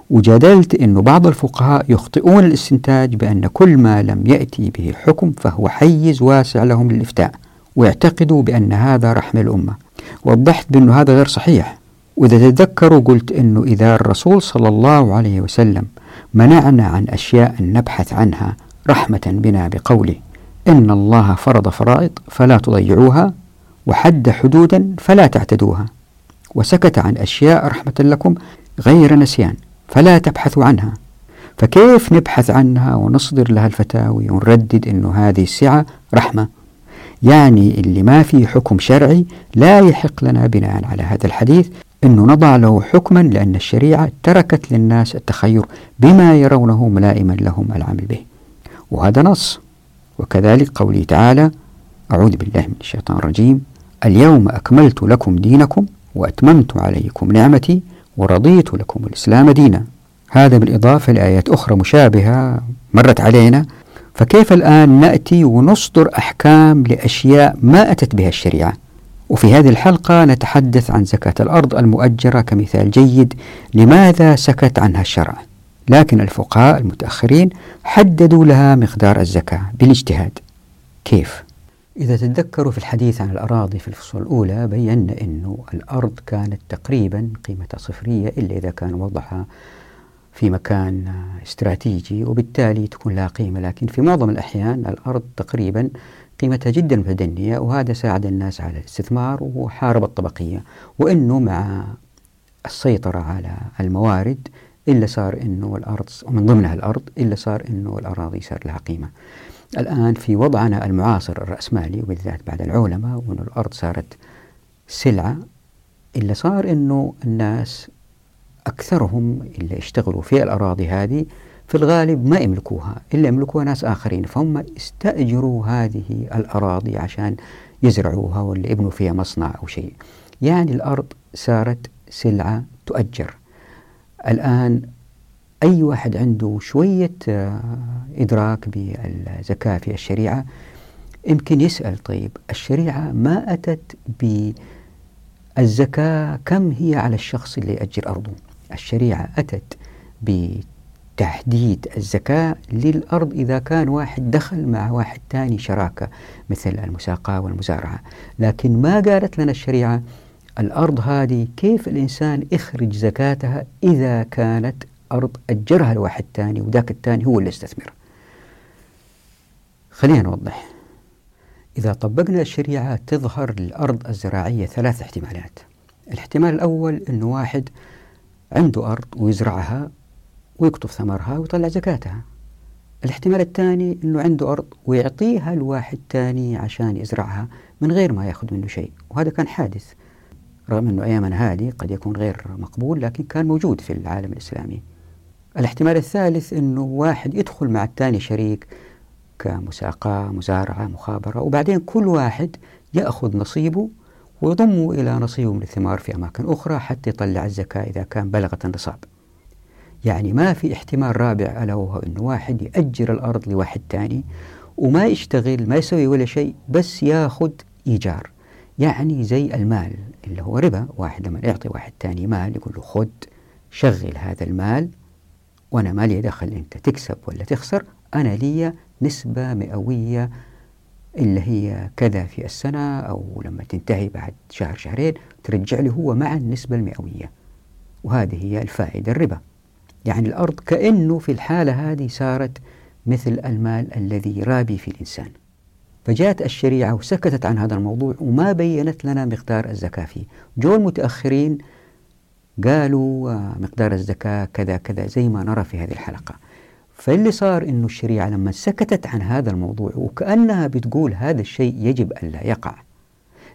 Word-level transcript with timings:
وجادلت 0.10 0.76
أن 0.76 1.02
بعض 1.02 1.28
الفقهاء 1.28 1.86
يخطئون 1.90 2.46
الاستنتاج 2.46 3.16
بأن 3.16 3.48
كل 3.48 3.78
ما 3.78 4.04
لم 4.04 4.24
يأتي 4.28 4.72
به 4.78 4.90
الحكم 4.90 5.32
فهو 5.32 5.70
حيز 5.70 6.22
واسع 6.22 6.64
لهم 6.64 6.92
للإفتاء 6.92 7.32
ويعتقدوا 7.76 8.42
بأن 8.42 8.74
هذا 8.74 9.14
رحم 9.14 9.38
الأمة. 9.38 9.76
وضحت 10.26 10.66
بأن 10.70 10.90
هذا 10.90 11.16
غير 11.16 11.28
صحيح. 11.28 11.83
وإذا 12.18 12.50
تتذكروا 12.50 13.00
قلت 13.00 13.32
أنه 13.32 13.64
إذا 13.64 13.96
الرسول 13.96 14.42
صلى 14.42 14.68
الله 14.68 15.16
عليه 15.16 15.42
وسلم 15.42 15.86
منعنا 16.34 16.88
عن 16.88 17.06
أشياء 17.10 17.56
نبحث 17.60 18.14
عنها 18.14 18.56
رحمة 18.90 19.22
بنا 19.26 19.68
بقوله 19.68 20.16
إن 20.68 20.92
الله 20.92 21.36
فرض 21.36 21.70
فرائض 21.70 22.12
فلا 22.28 22.58
تضيعوها 22.58 23.34
وحد 23.88 24.30
حدودا 24.30 24.96
فلا 24.98 25.28
تعتدوها 25.28 25.86
وسكت 26.56 27.00
عن 27.00 27.18
أشياء 27.18 27.68
رحمة 27.68 27.94
لكم 28.00 28.36
غير 28.80 29.16
نسيان 29.16 29.56
فلا 29.88 30.18
تبحثوا 30.18 30.66
عنها 30.66 30.94
فكيف 31.58 32.14
نبحث 32.14 32.50
عنها 32.50 32.96
ونصدر 32.96 33.52
لها 33.52 33.68
الفتاوي 33.68 34.30
ونردد 34.30 34.88
أنه 34.88 35.14
هذه 35.16 35.44
السعة 35.44 35.86
رحمة؟ 36.14 36.48
يعني 37.24 37.80
اللي 37.80 38.04
ما 38.04 38.24
في 38.24 38.48
حكم 38.48 38.80
شرعي 38.80 39.26
لا 39.56 39.80
يحق 39.80 40.24
لنا 40.24 40.48
بناء 40.48 40.86
على 40.86 41.04
هذا 41.04 41.26
الحديث 41.26 41.70
أنه 42.06 42.26
نضع 42.26 42.56
له 42.56 42.82
حكما 42.82 43.24
لأن 43.24 43.56
الشريعة 43.56 44.12
تركت 44.24 44.72
للناس 44.72 45.16
التخير 45.16 45.66
بما 46.00 46.36
يرونه 46.36 46.88
ملائما 46.88 47.34
لهم 47.34 47.68
العمل 47.76 48.06
به. 48.10 48.20
وهذا 48.92 49.22
نص. 49.22 49.60
وكذلك 50.20 50.70
قوله 50.76 51.04
تعالى 51.04 51.52
أعوذ 52.12 52.36
بالله 52.38 52.62
من 52.62 52.76
الشيطان 52.82 53.18
الرجيم 53.18 53.64
اليوم 54.06 54.50
أكملت 54.50 55.04
لكم 55.04 55.36
دينكم 55.36 55.86
وأتممت 56.16 56.78
عليكم 56.78 57.32
نعمتي 57.32 57.82
ورضيت 58.18 58.74
لكم 58.74 59.06
الإسلام 59.08 59.52
دينا. 59.52 59.84
هذا 60.32 60.58
بالإضافة 60.58 61.14
لآيات 61.14 61.50
أخرى 61.50 61.76
مشابهة 61.76 62.60
مرت 62.94 63.22
علينا. 63.22 63.66
فكيف 64.16 64.54
الآن 64.54 64.90
نأتي 64.90 65.44
ونصدر 65.44 66.10
أحكام 66.18 66.84
لأشياء 66.84 67.58
ما 67.62 67.92
أتت 67.92 68.16
بها 68.16 68.28
الشريعة؟ 68.28 68.74
وفي 69.30 69.54
هذه 69.54 69.70
الحلقة 69.70 70.26
نتحدث 70.26 70.92
عن 70.92 71.06
زكاة 71.06 71.34
الأرض 71.40 71.76
المؤجرة 71.76 72.42
كمثال 72.42 72.92
جيد 72.92 73.34
لماذا 73.74 74.36
سكت 74.36 74.80
عنها 74.80 75.02
الشرع. 75.02 75.36
لكن 75.90 76.22
الفقهاء 76.22 76.78
المتأخرين 76.78 77.50
حددوا 77.84 78.46
لها 78.46 78.76
مقدار 78.76 79.20
الزكاة 79.20 79.62
بالاجتهاد. 79.80 80.40
كيف؟ 81.06 81.44
إذا 81.98 82.18
تتذكروا 82.18 82.72
في 82.72 82.78
الحديث 82.78 83.22
عن 83.22 83.30
الأراضي 83.30 83.80
في 83.80 83.88
الفصول 83.88 84.22
الأولى 84.22 84.68
بينا 84.68 85.22
أنه 85.22 85.58
الأرض 85.74 86.20
كانت 86.28 86.62
تقريبا 86.70 87.30
قيمتها 87.48 87.78
صفرية 87.78 88.28
إلا 88.28 88.58
إذا 88.58 88.72
كان 88.72 88.94
وضعها 88.94 89.46
في 90.34 90.50
مكان 90.50 91.06
استراتيجي 91.48 92.24
وبالتالي 92.24 92.88
تكون 92.88 93.16
لها 93.16 93.28
قيمة. 93.28 93.60
لكن 93.60 93.88
في 93.88 94.02
معظم 94.02 94.30
الأحيان 94.30 94.86
الأرض 94.90 95.22
تقريبا 95.38 95.90
قيمتها 96.40 96.70
جدا 96.72 96.96
متدنية 96.96 97.58
وهذا 97.58 97.94
ساعد 97.94 98.26
الناس 98.26 98.62
على 98.62 98.80
الاستثمار 98.80 99.38
وحارب 99.42 100.04
الطبقية. 100.04 100.64
وأنه 101.00 101.40
مع 101.40 101.86
السيطرة 102.66 103.20
على 103.20 103.58
الموارد 103.80 104.48
إلا 104.88 105.06
صار 105.06 105.42
أنه 105.42 105.76
الأرض 105.76 106.10
ومن 106.26 106.46
ضمنها 106.46 106.74
الأرض 106.74 107.02
إلا 107.18 107.36
صار 107.36 107.64
أنه 107.70 108.00
الأراضي 108.00 108.42
صار 108.42 108.60
لها 108.66 108.78
قيمة. 108.78 109.10
الآن 109.78 110.14
في 110.14 110.36
وضعنا 110.36 110.86
المعاصر 110.86 111.34
الرأسمالي 111.34 112.02
وبالذات 112.02 112.48
بعد 112.48 112.62
العولمة 112.62 113.18
وأن 113.18 113.40
الأرض 113.40 113.74
صارت 113.74 114.18
سلعة 114.88 115.38
إلا 116.16 116.34
صار 116.34 116.72
أنه 116.72 117.14
الناس 117.26 117.92
أكثرهم 118.68 119.42
اللي 119.42 119.78
يشتغلوا 119.78 120.22
في 120.22 120.44
الأراضي 120.44 120.88
هذه 120.88 121.26
في 121.74 121.80
الغالب 121.80 122.28
ما 122.28 122.38
يملكوها 122.40 123.02
إلا 123.14 123.28
يملكوها 123.28 123.64
ناس 123.64 123.86
آخرين 123.86 124.24
فهم 124.24 124.58
استأجروا 124.78 125.66
هذه 125.66 126.28
الأراضي 126.36 126.98
عشان 126.98 127.36
يزرعوها 127.84 128.42
ولا 128.42 128.72
يبنوا 128.72 128.92
فيها 128.92 129.14
مصنع 129.14 129.56
أو 129.62 129.68
شيء. 129.68 129.94
يعني 130.42 130.72
الأرض 130.72 131.06
صارت 131.34 131.92
سلعة 132.10 132.64
تؤجر. 132.86 133.36
الآن 134.28 134.82
أي 135.64 135.84
واحد 135.84 136.18
عنده 136.18 136.58
شوية 136.62 137.12
آه، 137.30 137.62
إدراك 138.18 138.70
بالزكاة 138.70 139.78
في 139.78 139.94
الشريعة 139.94 140.46
يمكن 141.28 141.62
يسأل 141.62 141.98
طيب 141.98 142.32
الشريعة 142.50 143.12
ما 143.12 143.54
أتت 143.54 143.96
بالزكاة 145.58 146.40
كم 146.46 146.72
هي 146.72 146.96
على 146.96 147.16
الشخص 147.16 147.58
اللي 147.58 147.74
يأجر 147.74 148.08
أرضه؟ 148.10 148.32
الشريعة 148.72 149.30
أتت 149.38 149.78
بتحديد 151.16 151.88
الزكاة 151.98 152.56
للأرض 152.72 153.34
إذا 153.34 153.60
كان 153.60 153.90
واحد 153.90 154.32
دخل 154.32 154.68
مع 154.68 154.92
واحد 154.92 155.20
ثاني 155.30 155.58
شراكة 155.58 156.10
مثل 156.50 156.70
المساقاة 156.70 157.42
والمزارعة. 157.42 158.00
لكن 158.40 158.82
ما 158.82 159.00
قالت 159.00 159.40
لنا 159.40 159.52
الشريعة 159.52 160.02
الأرض 160.60 161.00
هذه 161.00 161.48
كيف 161.58 161.88
الإنسان 161.88 162.48
يخرج 162.52 162.94
زكاتها 162.94 163.66
إذا 163.84 164.24
كانت 164.24 164.84
أرض 165.12 165.38
أجرها 165.50 165.94
لواحد 165.94 166.26
ثاني 166.34 166.62
وذاك 166.62 166.92
الثاني 166.92 167.26
هو 167.26 167.40
اللي 167.40 167.50
استثمر 167.50 167.94
خلينا 169.92 170.22
نوضح. 170.22 170.66
إذا 171.78 171.94
طبقنا 171.94 172.42
الشريعة 172.42 173.00
تظهر 173.08 173.56
للأرض 173.60 174.08
الزراعية 174.08 174.66
ثلاث 174.66 175.02
احتمالات. 175.02 175.60
الاحتمال 176.12 176.54
الأول 176.54 177.04
أنه 177.10 177.26
واحد 177.26 177.70
عنده 178.52 178.92
أرض 178.92 179.06
ويزرعها 179.18 179.92
ويقطف 180.58 180.92
ثمرها 180.92 181.38
ويطلع 181.38 181.68
زكاتها. 181.68 182.22
الاحتمال 183.06 183.42
الثاني 183.42 184.00
أنه 184.04 184.22
عنده 184.22 184.52
أرض 184.52 184.66
ويعطيها 184.86 185.56
لواحد 185.56 186.00
ثاني 186.10 186.58
عشان 186.58 186.98
يزرعها 186.98 187.48
من 187.82 187.92
غير 187.92 188.14
ما 188.14 188.26
يأخذ 188.26 188.54
منه 188.54 188.68
شيء 188.68 188.92
وهذا 189.10 189.30
كان 189.30 189.48
حادث. 189.48 189.94
رغم 190.70 190.88
أنه 190.88 191.04
أيامنا 191.04 191.54
هذه 191.54 191.74
قد 191.80 191.92
يكون 191.92 192.16
غير 192.16 192.46
مقبول 192.58 193.02
لكن 193.02 193.24
كان 193.24 193.46
موجود 193.46 193.82
في 193.82 193.94
العالم 193.94 194.32
الإسلامي. 194.32 194.82
الاحتمال 195.58 195.98
الثالث 195.98 196.54
أنه 196.54 196.82
واحد 196.82 197.34
يدخل 197.34 197.68
مع 197.68 197.84
الثاني 197.84 198.20
شريك 198.20 198.68
كمساقاة 199.40 200.32
مزارعة 200.32 200.88
مخابرة 200.88 201.42
وبعدين 201.42 201.80
كل 201.80 202.08
واحد 202.08 202.56
يأخذ 202.94 203.38
نصيبه 203.38 203.90
ويضمه 204.42 204.92
إلى 204.92 205.14
نصيبه 205.14 205.54
من 205.54 205.62
الثمار 205.62 206.00
في 206.00 206.16
أماكن 206.16 206.52
أخرى 206.52 206.80
حتى 206.80 207.10
يطلع 207.10 207.46
الزكاة 207.46 207.84
إذا 207.84 208.04
كان 208.04 208.32
بلغت 208.32 208.66
النصاب. 208.66 209.04
يعني 210.06 210.34
ما 210.34 210.54
في 210.54 210.74
احتمال 210.74 211.22
رابع 211.22 211.64
ألا 211.64 211.74
وهو 211.74 211.98
أنه 211.98 212.22
واحد 212.22 212.62
يأجر 212.62 213.14
الأرض 213.14 213.50
لواحد 213.50 213.82
ثاني 213.90 214.24
وما 214.78 215.06
يشتغل 215.06 215.70
ما 215.70 215.76
يسوي 215.76 216.08
ولا 216.08 216.26
شيء 216.26 216.56
بس 216.70 217.04
ياخذ 217.04 217.52
إيجار. 217.88 218.32
يعني 218.80 219.24
زي 219.24 219.56
المال 219.56 219.96
اللي 220.28 220.42
هو 220.42 220.58
ربا. 220.58 220.88
واحد 220.98 221.28
لما 221.28 221.40
يعطي 221.44 221.70
واحد 221.70 221.94
ثاني 222.00 222.28
مال 222.28 222.56
يقول 222.56 222.74
له 222.76 222.82
خذ 222.82 223.08
شغل 223.72 224.18
هذا 224.18 224.44
المال 224.44 224.90
وأنا 225.72 225.94
ما 225.94 226.08
لي 226.08 226.22
دخل 226.22 226.48
أنت 226.48 226.78
تكسب 226.78 227.18
ولا 227.28 227.44
تخسر 227.44 227.86
أنا 228.16 228.36
لي 228.36 228.74
نسبة 229.02 229.54
مئوية 229.54 230.30
اللي 231.18 231.42
هي 231.42 231.90
كذا 231.98 232.26
في 232.26 232.46
السنة 232.46 233.00
أو 233.00 233.42
لما 233.46 233.64
تنتهي 233.64 234.10
بعد 234.10 234.34
شهر 234.50 234.76
شهرين 234.76 235.14
ترجع 235.44 235.80
لي 235.80 235.90
هو 235.90 236.16
مع 236.16 236.34
النسبة 236.34 236.76
المئوية. 236.76 237.32
وهذه 238.04 238.44
هي 238.44 238.62
الفائدة 238.62 239.12
الربا. 239.12 239.40
يعني 240.06 240.28
الأرض 240.28 240.60
كأنه 240.60 241.20
في 241.20 241.32
الحالة 241.32 241.92
هذه 241.92 242.08
صارت 242.08 242.58
مثل 243.06 243.40
المال 243.46 243.98
الذي 243.98 244.40
يرابي 244.40 244.78
في 244.78 244.88
الإنسان. 244.88 245.30
فجاءت 246.06 246.42
الشريعة 246.42 246.94
وسكتت 246.94 247.46
عن 247.46 247.58
هذا 247.58 247.76
الموضوع 247.76 248.16
وما 248.20 248.52
بينت 248.52 249.06
لنا 249.06 249.26
مقدار 249.26 249.70
الزكاة 249.70 250.06
فيه. 250.06 250.24
جو 250.58 250.76
المتأخرين 250.76 251.58
قالوا 252.64 253.34
مقدار 253.60 253.92
الزكاة 253.92 254.46
كذا 254.54 254.78
كذا 254.78 255.08
زي 255.08 255.30
ما 255.30 255.44
نرى 255.44 255.64
في 255.64 255.78
هذه 255.78 255.92
الحلقة. 255.92 256.36
فاللي 256.94 257.32
صار 257.32 257.64
إنه 257.64 257.86
الشريعة 257.86 258.30
لما 258.30 258.52
سكتت 258.52 259.08
عن 259.08 259.22
هذا 259.22 259.52
الموضوع 259.52 259.92
وكأنها 259.96 260.68
بتقول 260.68 261.14
هذا 261.14 261.42
الشيء 261.42 261.76
يجب 261.78 262.12
ألا 262.24 262.48
يقع. 262.48 262.76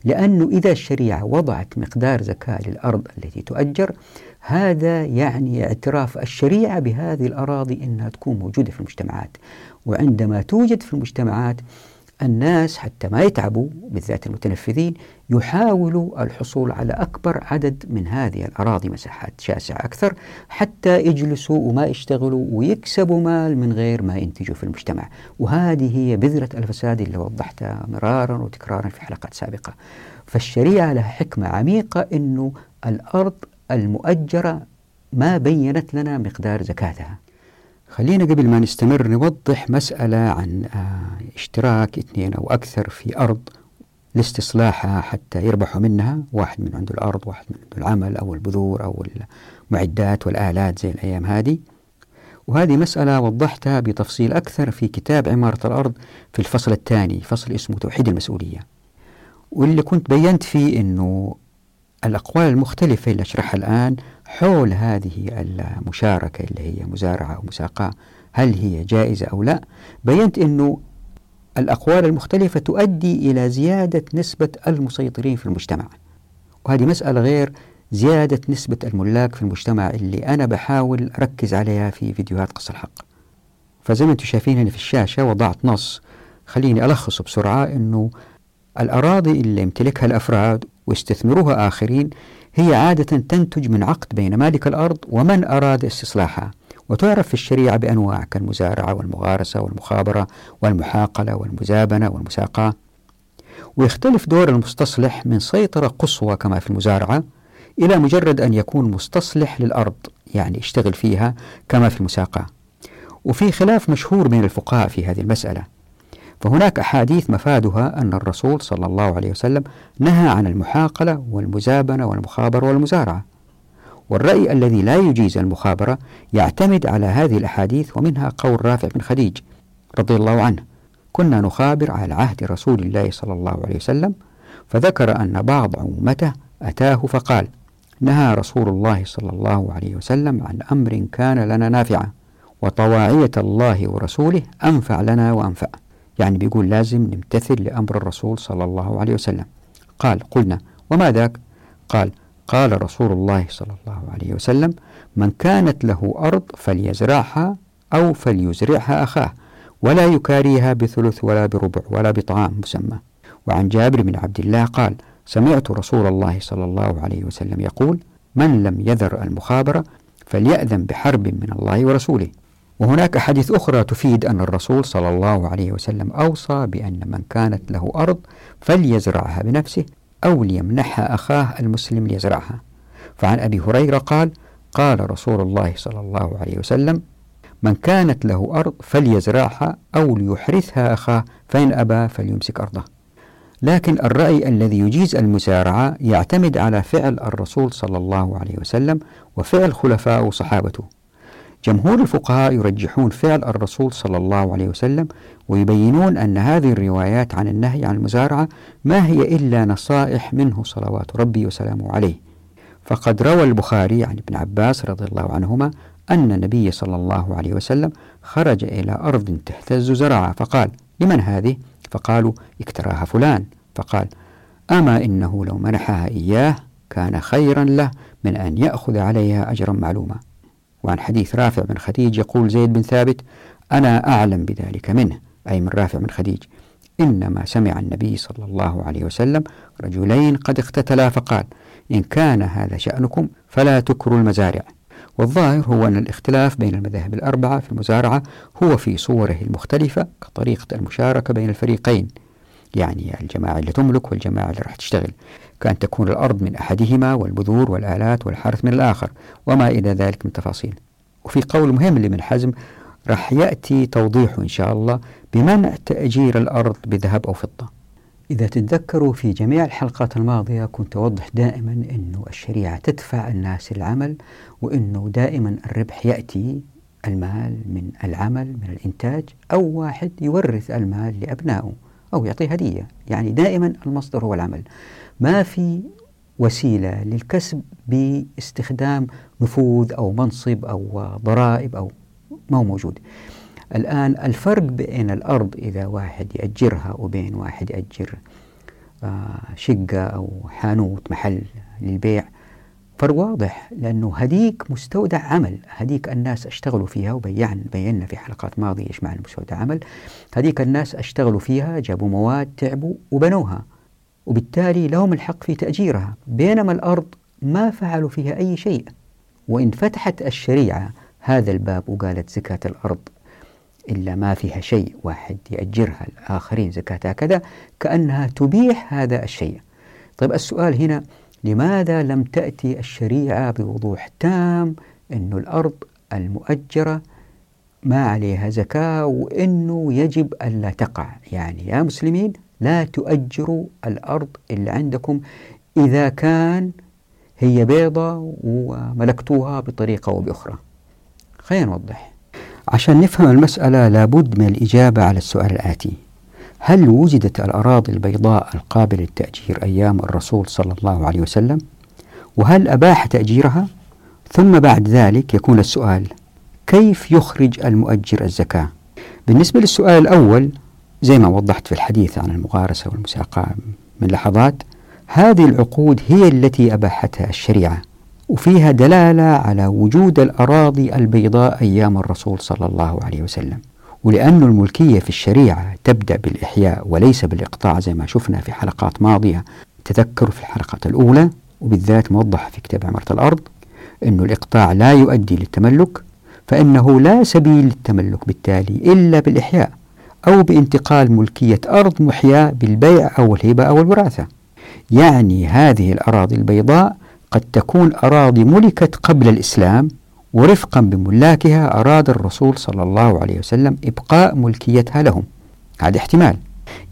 لأنه 0.04 0.48
إذا 0.48 0.72
الشريعة 0.72 1.24
وضعت 1.24 1.78
مقدار 1.78 2.22
زكاة 2.22 2.58
للأرض 2.68 3.08
التي 3.18 3.42
تؤجر 3.42 3.92
هذا 4.40 5.04
يعني 5.04 5.66
اعتراف 5.66 6.18
الشريعة 6.18 6.78
بهذه 6.78 7.26
الأراضي 7.26 7.84
أنها 7.84 8.08
تكون 8.08 8.38
موجودة 8.38 8.70
في 8.70 8.80
المجتمعات. 8.80 9.36
وعندما 9.86 10.42
توجد 10.42 10.82
في 10.82 10.94
المجتمعات 10.94 11.56
الناس 12.22 12.78
حتى 12.78 13.08
ما 13.08 13.22
يتعبوا 13.22 13.68
بالذات 13.90 14.26
المتنفذين 14.26 14.94
يحاولوا 15.30 16.22
الحصول 16.22 16.72
على 16.72 16.92
أكبر 16.92 17.44
عدد 17.44 17.84
من 17.88 18.06
هذه 18.06 18.44
الأراضي 18.44 18.88
مساحات 18.88 19.40
شاسعة 19.40 19.76
أكثر 19.76 20.14
حتى 20.48 21.00
يجلسوا 21.00 21.58
وما 21.58 21.86
يشتغلوا 21.86 22.46
ويكسبوا 22.52 23.20
مال 23.20 23.58
من 23.58 23.72
غير 23.72 24.02
ما 24.02 24.16
ينتجوا 24.16 24.54
في 24.54 24.64
المجتمع. 24.64 25.08
وهذه 25.38 25.96
هي 25.98 26.16
بذرة 26.16 26.48
الفساد 26.54 27.00
اللي 27.00 27.18
وضحتها 27.18 27.86
مرارا 27.88 28.38
وتكرارا 28.38 28.88
في 28.88 29.00
حلقات 29.00 29.34
سابقة. 29.34 29.74
فالشريعة 30.26 30.92
لها 30.92 31.02
حكمة 31.02 31.46
عميقة 31.46 32.06
أنه 32.12 32.52
الأرض 32.86 33.34
المؤجرة 33.70 34.62
ما 35.12 35.38
بينت 35.38 35.94
لنا 35.94 36.18
مقدار 36.18 36.62
زكاتها. 36.62 37.18
خلينا 37.88 38.24
قبل 38.24 38.48
ما 38.48 38.58
نستمر 38.58 39.08
نوضح 39.08 39.70
مسألة 39.70 40.16
عن 40.16 40.64
آه، 40.74 41.36
اشتراك 41.36 41.98
اثنين 41.98 42.34
أو 42.34 42.50
أكثر 42.50 42.90
في 42.90 43.18
أرض 43.18 43.40
لاستصلاحها 44.14 45.00
حتى 45.00 45.46
يربحوا 45.46 45.80
منها 45.80 46.18
واحد 46.32 46.60
من 46.60 46.70
عنده 46.74 46.94
الأرض 46.94 47.20
واحد 47.26 47.44
من 47.50 47.56
عنده 47.62 47.76
العمل 47.78 48.16
أو 48.16 48.34
البذور 48.34 48.84
أو 48.84 49.04
المعدات 49.70 50.26
والآلات 50.26 50.78
زي 50.78 50.90
الأيام 50.90 51.26
هذه. 51.26 51.58
وهذه 52.46 52.76
مسألة 52.76 53.20
وضحتها 53.20 53.80
بتفصيل 53.80 54.32
أكثر 54.32 54.70
في 54.70 54.88
كتاب 54.88 55.28
عمارة 55.28 55.66
الأرض 55.66 55.92
في 56.32 56.38
الفصل 56.38 56.72
الثاني 56.72 57.20
فصل 57.20 57.52
اسمه 57.52 57.76
توحيد 57.76 58.08
المسؤولية. 58.08 58.60
واللي 59.50 59.82
كنت 59.82 60.10
بينت 60.10 60.42
فيه 60.42 60.80
أنه 60.80 61.34
الأقوال 62.04 62.46
المختلفة 62.46 63.12
اللي 63.12 63.22
أشرحها 63.22 63.56
الآن 63.56 63.96
حول 64.28 64.72
هذه 64.72 65.28
المشاركة 65.28 66.44
اللي 66.44 66.62
هي 66.62 66.86
مزارعة 66.86 67.34
أو 67.34 67.42
مساقاة 67.48 67.90
هل 68.32 68.54
هي 68.54 68.84
جائزة 68.84 69.26
أو 69.26 69.42
لا؟ 69.42 69.60
بينت 70.04 70.38
أنه 70.38 70.80
الأقوال 71.58 72.04
المختلفة 72.04 72.60
تؤدي 72.60 73.30
إلى 73.30 73.50
زيادة 73.50 74.04
نسبة 74.14 74.48
المسيطرين 74.66 75.36
في 75.36 75.46
المجتمع. 75.46 75.88
وهذه 76.64 76.86
مسألة 76.86 77.20
غير 77.20 77.52
زيادة 77.92 78.40
نسبة 78.48 78.76
الملاك 78.84 79.34
في 79.34 79.42
المجتمع 79.42 79.90
اللي 79.90 80.18
أنا 80.18 80.46
بحاول 80.46 81.10
أركز 81.18 81.54
عليها 81.54 81.90
في 81.90 82.12
فيديوهات 82.12 82.52
قص 82.52 82.70
الحق. 82.70 82.92
فزي 83.82 84.04
ما 84.04 84.12
أنتم 84.12 84.24
شايفين 84.24 84.58
هنا 84.58 84.70
في 84.70 84.76
الشاشة 84.76 85.24
وضعت 85.24 85.64
نص 85.64 86.02
خليني 86.46 86.84
ألخص 86.84 87.22
بسرعة 87.22 87.64
أنه 87.64 88.10
الأراضي 88.80 89.40
اللي 89.40 89.62
يمتلكها 89.62 90.06
الأفراد 90.06 90.64
ويستثمروها 90.86 91.68
آخرين 91.68 92.10
هي 92.58 92.74
عادة 92.74 93.16
تنتج 93.16 93.70
من 93.70 93.82
عقد 93.82 94.14
بين 94.14 94.34
مالك 94.34 94.66
الأرض 94.66 94.98
ومن 95.08 95.44
أراد 95.44 95.84
استصلاحها. 95.84 96.50
وتعرف 96.88 97.28
في 97.28 97.34
الشريعة 97.34 97.76
بأنواع 97.76 98.24
كالمزارعة 98.30 98.94
والمغارسة 98.94 99.60
والمخابرة 99.60 100.26
والمحاقلة 100.62 101.36
والمزابنة 101.36 102.10
والمساقاة. 102.10 102.74
ويختلف 103.76 104.28
دور 104.28 104.48
المستصلح 104.48 105.26
من 105.26 105.38
سيطرة 105.38 105.86
قصوى 105.98 106.36
كما 106.36 106.58
في 106.58 106.70
المزارعة 106.70 107.24
إلى 107.78 107.98
مجرد 107.98 108.40
أن 108.40 108.54
يكون 108.54 108.90
مستصلح 108.90 109.60
للأرض 109.60 109.94
يعني 110.34 110.58
يشتغل 110.58 110.92
فيها 110.92 111.34
كما 111.68 111.88
في 111.88 112.00
المساقاة. 112.00 112.46
وفي 113.24 113.52
خلاف 113.52 113.90
مشهور 113.90 114.28
بين 114.28 114.44
الفقهاء 114.44 114.88
في 114.88 115.06
هذه 115.06 115.20
المسألة. 115.20 115.77
فهناك 116.40 116.78
أحاديث 116.78 117.30
مفادها 117.30 118.00
أن 118.02 118.14
الرسول 118.14 118.62
صلى 118.62 118.86
الله 118.86 119.16
عليه 119.16 119.30
وسلم 119.30 119.64
نهى 119.98 120.28
عن 120.28 120.46
المحاقلة 120.46 121.24
والمزابنة 121.30 122.06
والمخابرة 122.06 122.66
والمزارعة. 122.66 123.24
والرأي 124.10 124.52
الذي 124.52 124.82
لا 124.82 124.96
يجيز 124.96 125.38
المخابرة 125.38 125.98
يعتمد 126.32 126.86
على 126.86 127.06
هذه 127.06 127.36
الأحاديث 127.36 127.96
ومنها 127.96 128.32
قول 128.38 128.66
رافع 128.66 128.88
بن 128.94 129.00
خديج 129.00 129.36
رضي 129.98 130.16
الله 130.16 130.42
عنه 130.42 130.62
كنا 131.12 131.40
نخابر 131.40 131.90
على 131.90 132.14
عهد 132.14 132.44
رسول 132.44 132.80
الله 132.80 133.10
صلى 133.10 133.32
الله 133.32 133.60
عليه 133.64 133.76
وسلم 133.76 134.14
فذكر 134.68 135.20
أن 135.20 135.42
بعض 135.42 135.78
عمومته 135.78 136.32
أتاه 136.62 136.96
فقال 136.96 137.48
نهى 138.00 138.34
رسول 138.34 138.68
الله 138.68 139.02
صلى 139.04 139.30
الله 139.30 139.72
عليه 139.72 139.96
وسلم 139.96 140.42
عن 140.42 140.58
أمر 140.72 141.06
كان 141.12 141.38
لنا 141.38 141.68
نافعا 141.68 142.10
وطواعية 142.62 143.30
الله 143.36 143.88
ورسوله 143.90 144.42
أنفع 144.64 145.00
لنا 145.00 145.32
وأنفع. 145.32 145.66
يعني 146.18 146.38
بيقول 146.38 146.70
لازم 146.70 147.02
نمتثل 147.02 147.62
لأمر 147.62 147.96
الرسول 147.96 148.38
صلى 148.38 148.64
الله 148.64 149.00
عليه 149.00 149.14
وسلم. 149.14 149.44
قال 149.98 150.20
قلنا 150.30 150.58
وما 150.90 151.12
ذاك؟ 151.12 151.40
قال 151.88 152.10
قال 152.48 152.82
رسول 152.82 153.12
الله 153.12 153.46
صلى 153.48 153.74
الله 153.80 154.02
عليه 154.14 154.34
وسلم 154.34 154.74
من 155.16 155.30
كانت 155.30 155.84
له 155.84 156.14
أرض 156.18 156.42
فليزرعها 156.56 157.56
أو 157.94 158.12
فليزرعها 158.12 159.02
أخاه 159.02 159.32
ولا 159.82 160.06
يكاريها 160.06 160.72
بثلث 160.72 161.24
ولا 161.24 161.46
بربع 161.46 161.80
ولا 161.90 162.10
بطعام 162.10 162.60
مسمى. 162.62 162.98
وعن 163.46 163.68
جابر 163.68 164.02
بن 164.02 164.16
عبد 164.16 164.40
الله 164.40 164.64
قال 164.64 164.94
سمعت 165.26 165.70
رسول 165.70 166.06
الله 166.06 166.36
صلى 166.40 166.64
الله 166.64 167.00
عليه 167.00 167.24
وسلم 167.24 167.60
يقول 167.60 167.98
من 168.34 168.62
لم 168.62 168.80
يذر 168.80 169.22
المخابرة 169.22 169.84
فليأذن 170.26 170.84
بحرب 170.84 171.28
من 171.28 171.52
الله 171.58 171.86
ورسوله. 171.86 172.28
وهناك 172.80 173.18
حديث 173.18 173.50
أخرى 173.50 173.84
تفيد 173.84 174.24
أن 174.24 174.40
الرسول 174.40 174.84
صلى 174.84 175.08
الله 175.08 175.48
عليه 175.48 175.72
وسلم 175.72 176.10
أوصى 176.10 176.66
بأن 176.66 177.00
من 177.06 177.22
كانت 177.30 177.70
له 177.70 177.92
أرض 177.94 178.18
فليزرعها 178.60 179.42
بنفسه 179.42 179.84
أو 180.24 180.44
ليمنحها 180.44 181.14
أخاه 181.14 181.54
المسلم 181.60 182.06
ليزرعها. 182.06 182.60
فعن 183.16 183.38
أبي 183.40 183.60
هريرة 183.60 183.98
قال 183.98 184.30
قال 184.72 185.10
رسول 185.10 185.40
الله 185.40 185.72
صلى 185.76 186.00
الله 186.00 186.38
عليه 186.40 186.58
وسلم 186.58 187.02
من 187.62 187.74
كانت 187.74 188.24
له 188.24 188.50
أرض 188.54 188.74
فليزرعها 188.80 189.76
أو 189.96 190.16
ليحرثها 190.16 190.92
أخاه 190.92 191.24
فإن 191.48 191.72
أبى 191.72 192.08
فليمسك 192.08 192.60
أرضه. 192.60 192.84
لكن 193.62 193.98
الرأي 193.98 194.48
الذي 194.48 194.78
يجيز 194.78 195.16
المزارعة 195.16 195.94
يعتمد 196.00 196.58
على 196.58 196.82
فعل 196.82 197.18
الرسول 197.20 197.72
صلى 197.72 197.96
الله 197.96 198.38
عليه 198.38 198.58
وسلم 198.58 199.00
وفعل 199.36 199.74
خلفاء 199.74 200.24
وصحابته 200.24 200.84
جمهور 201.64 202.00
الفقهاء 202.00 202.52
يرجحون 202.52 203.10
فعل 203.10 203.44
الرسول 203.44 203.92
صلى 203.92 204.16
الله 204.16 204.52
عليه 204.52 204.68
وسلم 204.68 205.08
ويبينون 205.48 206.16
أن 206.16 206.38
هذه 206.38 206.72
الروايات 206.72 207.34
عن 207.34 207.48
النهي 207.48 207.84
عن 207.84 207.96
المزارعة 207.96 208.48
ما 208.84 209.06
هي 209.06 209.36
إلا 209.36 209.64
نصائح 209.64 210.34
منه 210.34 210.64
صلوات 210.64 211.16
ربي 211.16 211.46
وسلامه 211.46 211.92
عليه. 211.92 212.14
فقد 212.84 213.22
روى 213.22 213.44
البخاري 213.44 214.04
عن 214.04 214.16
ابن 214.18 214.36
عباس 214.36 214.84
رضي 214.84 215.04
الله 215.04 215.32
عنهما 215.32 215.70
أن 216.10 216.32
النبي 216.32 216.70
صلى 216.70 216.96
الله 216.96 217.34
عليه 217.36 217.54
وسلم 217.54 217.90
خرج 218.22 218.64
إلى 218.64 218.98
أرض 219.02 219.38
تهتز 219.46 219.92
زرعها 219.92 220.32
فقال 220.32 220.70
لمن 221.00 221.20
هذه؟ 221.20 221.56
فقالوا 221.90 222.32
اكتراها 222.60 223.04
فلان. 223.04 223.44
فقال 223.74 224.08
أما 224.70 225.04
إنه 225.04 225.44
لو 225.44 225.58
منحها 225.58 226.08
إياه 226.08 226.56
كان 226.90 227.20
خيرا 227.20 227.64
له 227.64 227.90
من 228.24 228.36
أن 228.36 228.58
يأخذ 228.58 228.98
عليها 228.98 229.52
أجرا 229.52 229.72
معلوما. 229.72 230.27
وعن 230.82 231.00
حديث 231.00 231.34
رافع 231.34 231.62
بن 231.62 231.78
خديج 231.78 232.18
يقول 232.18 232.50
زيد 232.50 232.72
بن 232.72 232.82
ثابت 232.82 233.20
أنا 233.72 234.08
أعلم 234.08 234.44
بذلك 234.44 234.90
منه. 234.90 235.20
أي 235.48 235.60
من 235.60 235.68
رافع 235.68 235.98
بن 235.98 236.06
خديج. 236.10 236.42
إنما 237.00 237.44
سمع 237.44 237.78
النبي 237.78 238.16
صلى 238.16 238.44
الله 238.44 238.82
عليه 238.82 239.04
وسلم 239.04 239.44
رجلين 239.80 240.36
قد 240.36 240.58
اقتتلا 240.58 241.08
فقال 241.08 241.44
إن 241.92 242.02
كان 242.02 242.42
هذا 242.42 242.76
شأنكم 242.76 243.28
فلا 243.48 243.80
تكروا 243.80 244.18
المزارع 244.18 244.62
والظاهر 245.18 245.64
هو 245.66 245.86
أن 245.86 245.96
الاختلاف 245.96 246.56
بين 246.56 246.74
المذاهب 246.74 247.14
الأربعة 247.14 247.60
في 247.60 247.72
المزارعة 247.72 248.22
هو 248.62 248.76
في 248.76 248.96
صوره 248.96 249.38
المختلفة 249.42 250.06
كطريقة 250.22 250.66
المشاركة 250.76 251.34
بين 251.34 251.48
الفريقين. 251.48 252.08
يعني 252.74 253.20
الجماعة 253.20 253.58
اللي 253.58 253.72
تملك 253.72 254.12
والجماعة 254.12 254.50
اللي 254.50 254.60
راح 254.60 254.76
تشتغل 254.76 255.10
كأن 255.60 255.78
تكون 255.78 256.08
الأرض 256.08 256.42
من 256.42 256.56
أحدهما 256.56 257.14
والبذور 257.14 257.70
والآلات 257.70 258.26
والحرث 258.26 258.64
من 258.64 258.74
الآخر 258.74 259.10
وما 259.46 259.68
إلى 259.68 259.90
ذلك 259.90 260.26
من 260.26 260.32
تفاصيل. 260.32 260.74
وفي 261.24 261.40
قول 261.48 261.72
مهم 261.72 261.98
لابن 261.98 262.22
حزم 262.22 262.52
راح 263.08 263.32
يأتي 263.32 263.86
توضيحه 263.86 264.42
إن 264.42 264.48
شاء 264.48 264.72
الله 264.72 265.00
بمنع 265.34 265.74
تأجير 265.86 266.38
الأرض 266.38 266.76
بذهب 266.86 267.26
أو 267.26 267.32
فضة. 267.32 267.78
إذا 268.30 268.46
تتذكروا 268.46 269.12
في 269.12 269.32
جميع 269.32 269.64
الحلقات 269.64 270.16
الماضية 270.16 270.64
كنت 270.64 270.96
أوضح 270.96 271.28
دائما 271.34 271.72
أنه 271.72 272.24
الشريعة 272.28 272.78
تدفع 272.78 273.28
الناس 273.28 273.72
العمل 273.72 274.16
وأنه 274.62 275.10
دائما 275.14 275.56
الربح 275.66 276.06
يأتي 276.06 276.60
المال 277.06 277.56
من 277.66 277.90
العمل 278.04 278.46
من 278.46 278.68
الإنتاج 278.70 279.24
أو 279.52 279.64
واحد 279.64 280.10
يورث 280.20 280.70
المال 280.70 281.20
لأبنائه. 281.20 281.72
أو 282.14 282.24
يعطيه 282.24 282.48
هدية. 282.48 282.88
يعني 283.08 283.30
دائما 283.30 283.72
المصدر 283.86 284.24
هو 284.24 284.34
العمل. 284.34 284.62
ما 285.20 285.42
في 285.42 285.82
وسيلة 286.38 287.02
للكسب 287.04 287.62
باستخدام 287.86 289.06
نفوذ 289.40 289.92
أو 289.92 290.12
منصب 290.12 290.64
أو 290.64 291.10
ضرائب 291.24 291.76
أو 291.76 291.92
ما 292.50 292.58
هو 292.58 292.64
موجود. 292.64 292.98
الآن 293.74 294.16
الفرق 294.24 294.62
بين 294.62 295.10
الأرض 295.10 295.54
إذا 295.58 295.86
واحد 295.86 296.32
يأجرها 296.36 296.94
وبين 296.98 297.34
واحد 297.34 297.70
يأجر 297.70 298.18
آه، 299.04 299.40
شقة 299.56 300.00
أو 300.00 300.48
حانوت 300.48 301.10
محل 301.10 301.42
للبيع 301.80 302.24
فرق 302.98 303.14
واضح 303.14 303.70
لأنه 303.76 304.16
هديك 304.16 304.70
مستودع 304.70 305.18
عمل. 305.18 305.58
هديك 305.68 306.08
الناس 306.08 306.46
أشتغلوا 306.46 306.86
فيها 306.86 307.12
وبينا 307.12 307.64
بينا 307.72 308.06
في 308.06 308.16
حلقات 308.16 308.58
ماضية 308.58 308.86
إيش 308.86 309.02
معنى 309.02 309.20
مستودع 309.24 309.56
عمل. 309.56 309.80
هديك 310.34 310.60
الناس 310.60 310.94
أشتغلوا 310.94 311.40
فيها 311.40 311.78
جابوا 311.78 312.08
مواد 312.08 312.50
تعبوا 312.56 312.94
وبنوها. 313.10 313.64
وبالتالي 314.26 314.88
لهم 314.88 315.12
الحق 315.12 315.44
في 315.44 315.54
تأجيرها. 315.54 316.14
بينما 316.26 316.72
الأرض 316.72 317.06
ما 317.42 317.70
فعلوا 317.70 318.08
فيها 318.08 318.36
أي 318.36 318.56
شيء. 318.56 318.84
وإن 319.48 319.70
فتحت 319.70 320.22
الشريعة 320.22 320.92
هذا 321.20 321.50
الباب 321.50 321.88
وقالت 321.88 322.30
زكاة 322.30 322.60
الأرض 322.66 322.98
إلا 323.90 324.14
ما 324.14 324.34
فيها 324.34 324.60
شيء 324.60 324.96
واحد 325.02 325.38
يأجرها 325.50 326.06
الآخرين 326.08 326.70
زكاتها 326.70 327.12
كذا 327.12 327.42
كأنها 327.80 328.26
تبيح 328.26 328.94
هذا 328.94 329.24
الشيء. 329.24 329.60
طيب 330.16 330.32
السؤال 330.32 330.82
هنا 330.82 331.02
لماذا 331.44 332.02
لم 332.02 332.22
تأتي 332.22 332.78
الشريعة 332.78 333.50
بوضوح 333.50 334.08
تام 334.20 334.76
أن 335.12 335.32
الأرض 335.32 335.72
المؤجرة 336.12 337.02
ما 337.82 338.06
عليها 338.06 338.50
زكاة 338.50 339.06
وأنه 339.06 339.92
يجب 339.92 340.34
ألا 340.42 340.70
تقع؟ 340.70 341.08
يعني 341.32 341.66
يا 341.66 341.82
مسلمين 341.82 342.32
لا 342.60 342.84
تؤجروا 342.84 343.64
الأرض 343.86 344.28
اللي 344.50 344.70
عندكم 344.70 345.20
إذا 345.76 346.08
كان 346.08 346.70
هي 347.38 347.64
بيضة 347.64 348.34
وملكتوها 348.44 349.60
بطريقة 349.60 350.10
أو 350.10 350.20
بأخرى. 350.20 350.54
خلينا 351.38 351.66
نوضح. 351.66 352.12
عشان 352.68 353.00
نفهم 353.00 353.30
المسألة 353.30 353.88
لابد 353.88 354.38
من 354.38 354.48
الإجابة 354.48 355.02
على 355.02 355.18
السؤال 355.18 355.52
الآتي. 355.52 355.92
هل 356.58 356.88
وجدت 356.88 357.40
الأراضي 357.40 357.92
البيضاء 357.92 358.48
القابلة 358.54 359.00
للتأجير 359.00 359.62
أيام 359.62 359.98
الرسول 359.98 360.48
صلى 360.48 360.74
الله 360.78 361.06
عليه 361.06 361.20
وسلم؟ 361.20 361.58
وهل 362.36 362.68
أباح 362.68 363.06
تأجيرها؟ 363.06 363.66
ثم 364.32 364.58
بعد 364.60 364.88
ذلك 364.88 365.34
يكون 365.34 365.58
السؤال 365.58 366.06
كيف 366.66 367.12
يخرج 367.12 367.60
المؤجر 367.66 368.24
الزكاة؟ 368.24 368.68
بالنسبة 369.26 369.60
للسؤال 369.60 370.02
الأول 370.02 370.50
زي 371.02 371.18
ما 371.18 371.28
وضحت 371.28 371.66
في 371.66 371.72
الحديث 371.72 372.18
عن 372.18 372.30
المغارسة 372.30 372.90
والمساقاة 372.90 373.54
من 374.00 374.08
لحظات 374.08 374.62
هذه 375.06 375.44
العقود 375.44 376.00
هي 376.08 376.28
التي 376.28 376.74
أباحتها 376.74 377.28
الشريعة 377.28 377.82
وفيها 378.28 378.70
دلالة 378.70 379.22
على 379.22 379.66
وجود 379.66 380.20
الأراضي 380.20 380.94
البيضاء 380.94 381.60
أيام 381.60 381.98
الرسول 381.98 382.40
صلى 382.40 382.66
الله 382.66 382.98
عليه 383.02 383.22
وسلم 383.22 383.58
ولأن 384.04 384.42
الملكية 384.42 385.00
في 385.00 385.08
الشريعة 385.08 385.74
تبدأ 385.84 386.16
بالإحياء 386.16 386.82
وليس 386.88 387.24
بالإقطاع 387.24 387.80
زي 387.80 387.94
ما 387.94 388.06
شفنا 388.06 388.40
في 388.40 388.52
حلقات 388.52 389.02
ماضية 389.02 389.44
تذكروا 389.84 390.30
في 390.30 390.40
الحلقات 390.40 390.86
الأولى 390.86 391.30
وبالذات 391.60 392.12
موضح 392.12 392.48
في 392.48 392.60
كتاب 392.60 392.86
عمارة 392.86 393.12
الأرض 393.12 393.40
أن 394.06 394.20
الإقطاع 394.20 394.72
لا 394.72 394.92
يؤدي 394.92 395.36
للتملك 395.36 396.02
فإنه 396.46 397.00
لا 397.00 397.24
سبيل 397.24 397.64
للتملك 397.64 398.26
بالتالي 398.26 398.92
إلا 398.92 399.20
بالإحياء 399.20 399.70
أو 400.28 400.42
بانتقال 400.42 401.12
ملكية 401.12 401.60
أرض 401.68 402.02
محياة 402.02 402.50
بالبيع 402.50 403.10
أو 403.18 403.34
الهبة 403.36 403.64
أو 403.64 403.80
الوراثة. 403.80 404.26
يعني 404.90 405.46
هذه 405.46 405.92
الأراضي 405.92 406.34
البيضاء 406.34 406.96
قد 407.30 407.40
تكون 407.52 407.92
أراضي 408.04 408.44
ملكت 408.44 408.96
قبل 408.96 409.28
الإسلام 409.28 409.88
ورفقا 410.38 410.80
بملاكها 410.80 411.80
أراد 411.80 412.10
الرسول 412.10 412.58
صلى 412.58 412.82
الله 412.82 413.20
عليه 413.20 413.38
وسلم 413.38 413.76
إبقاء 413.84 414.34
ملكيتها 414.34 415.02
لهم. 415.02 415.22
هذا 415.80 415.98
احتمال. 415.98 416.36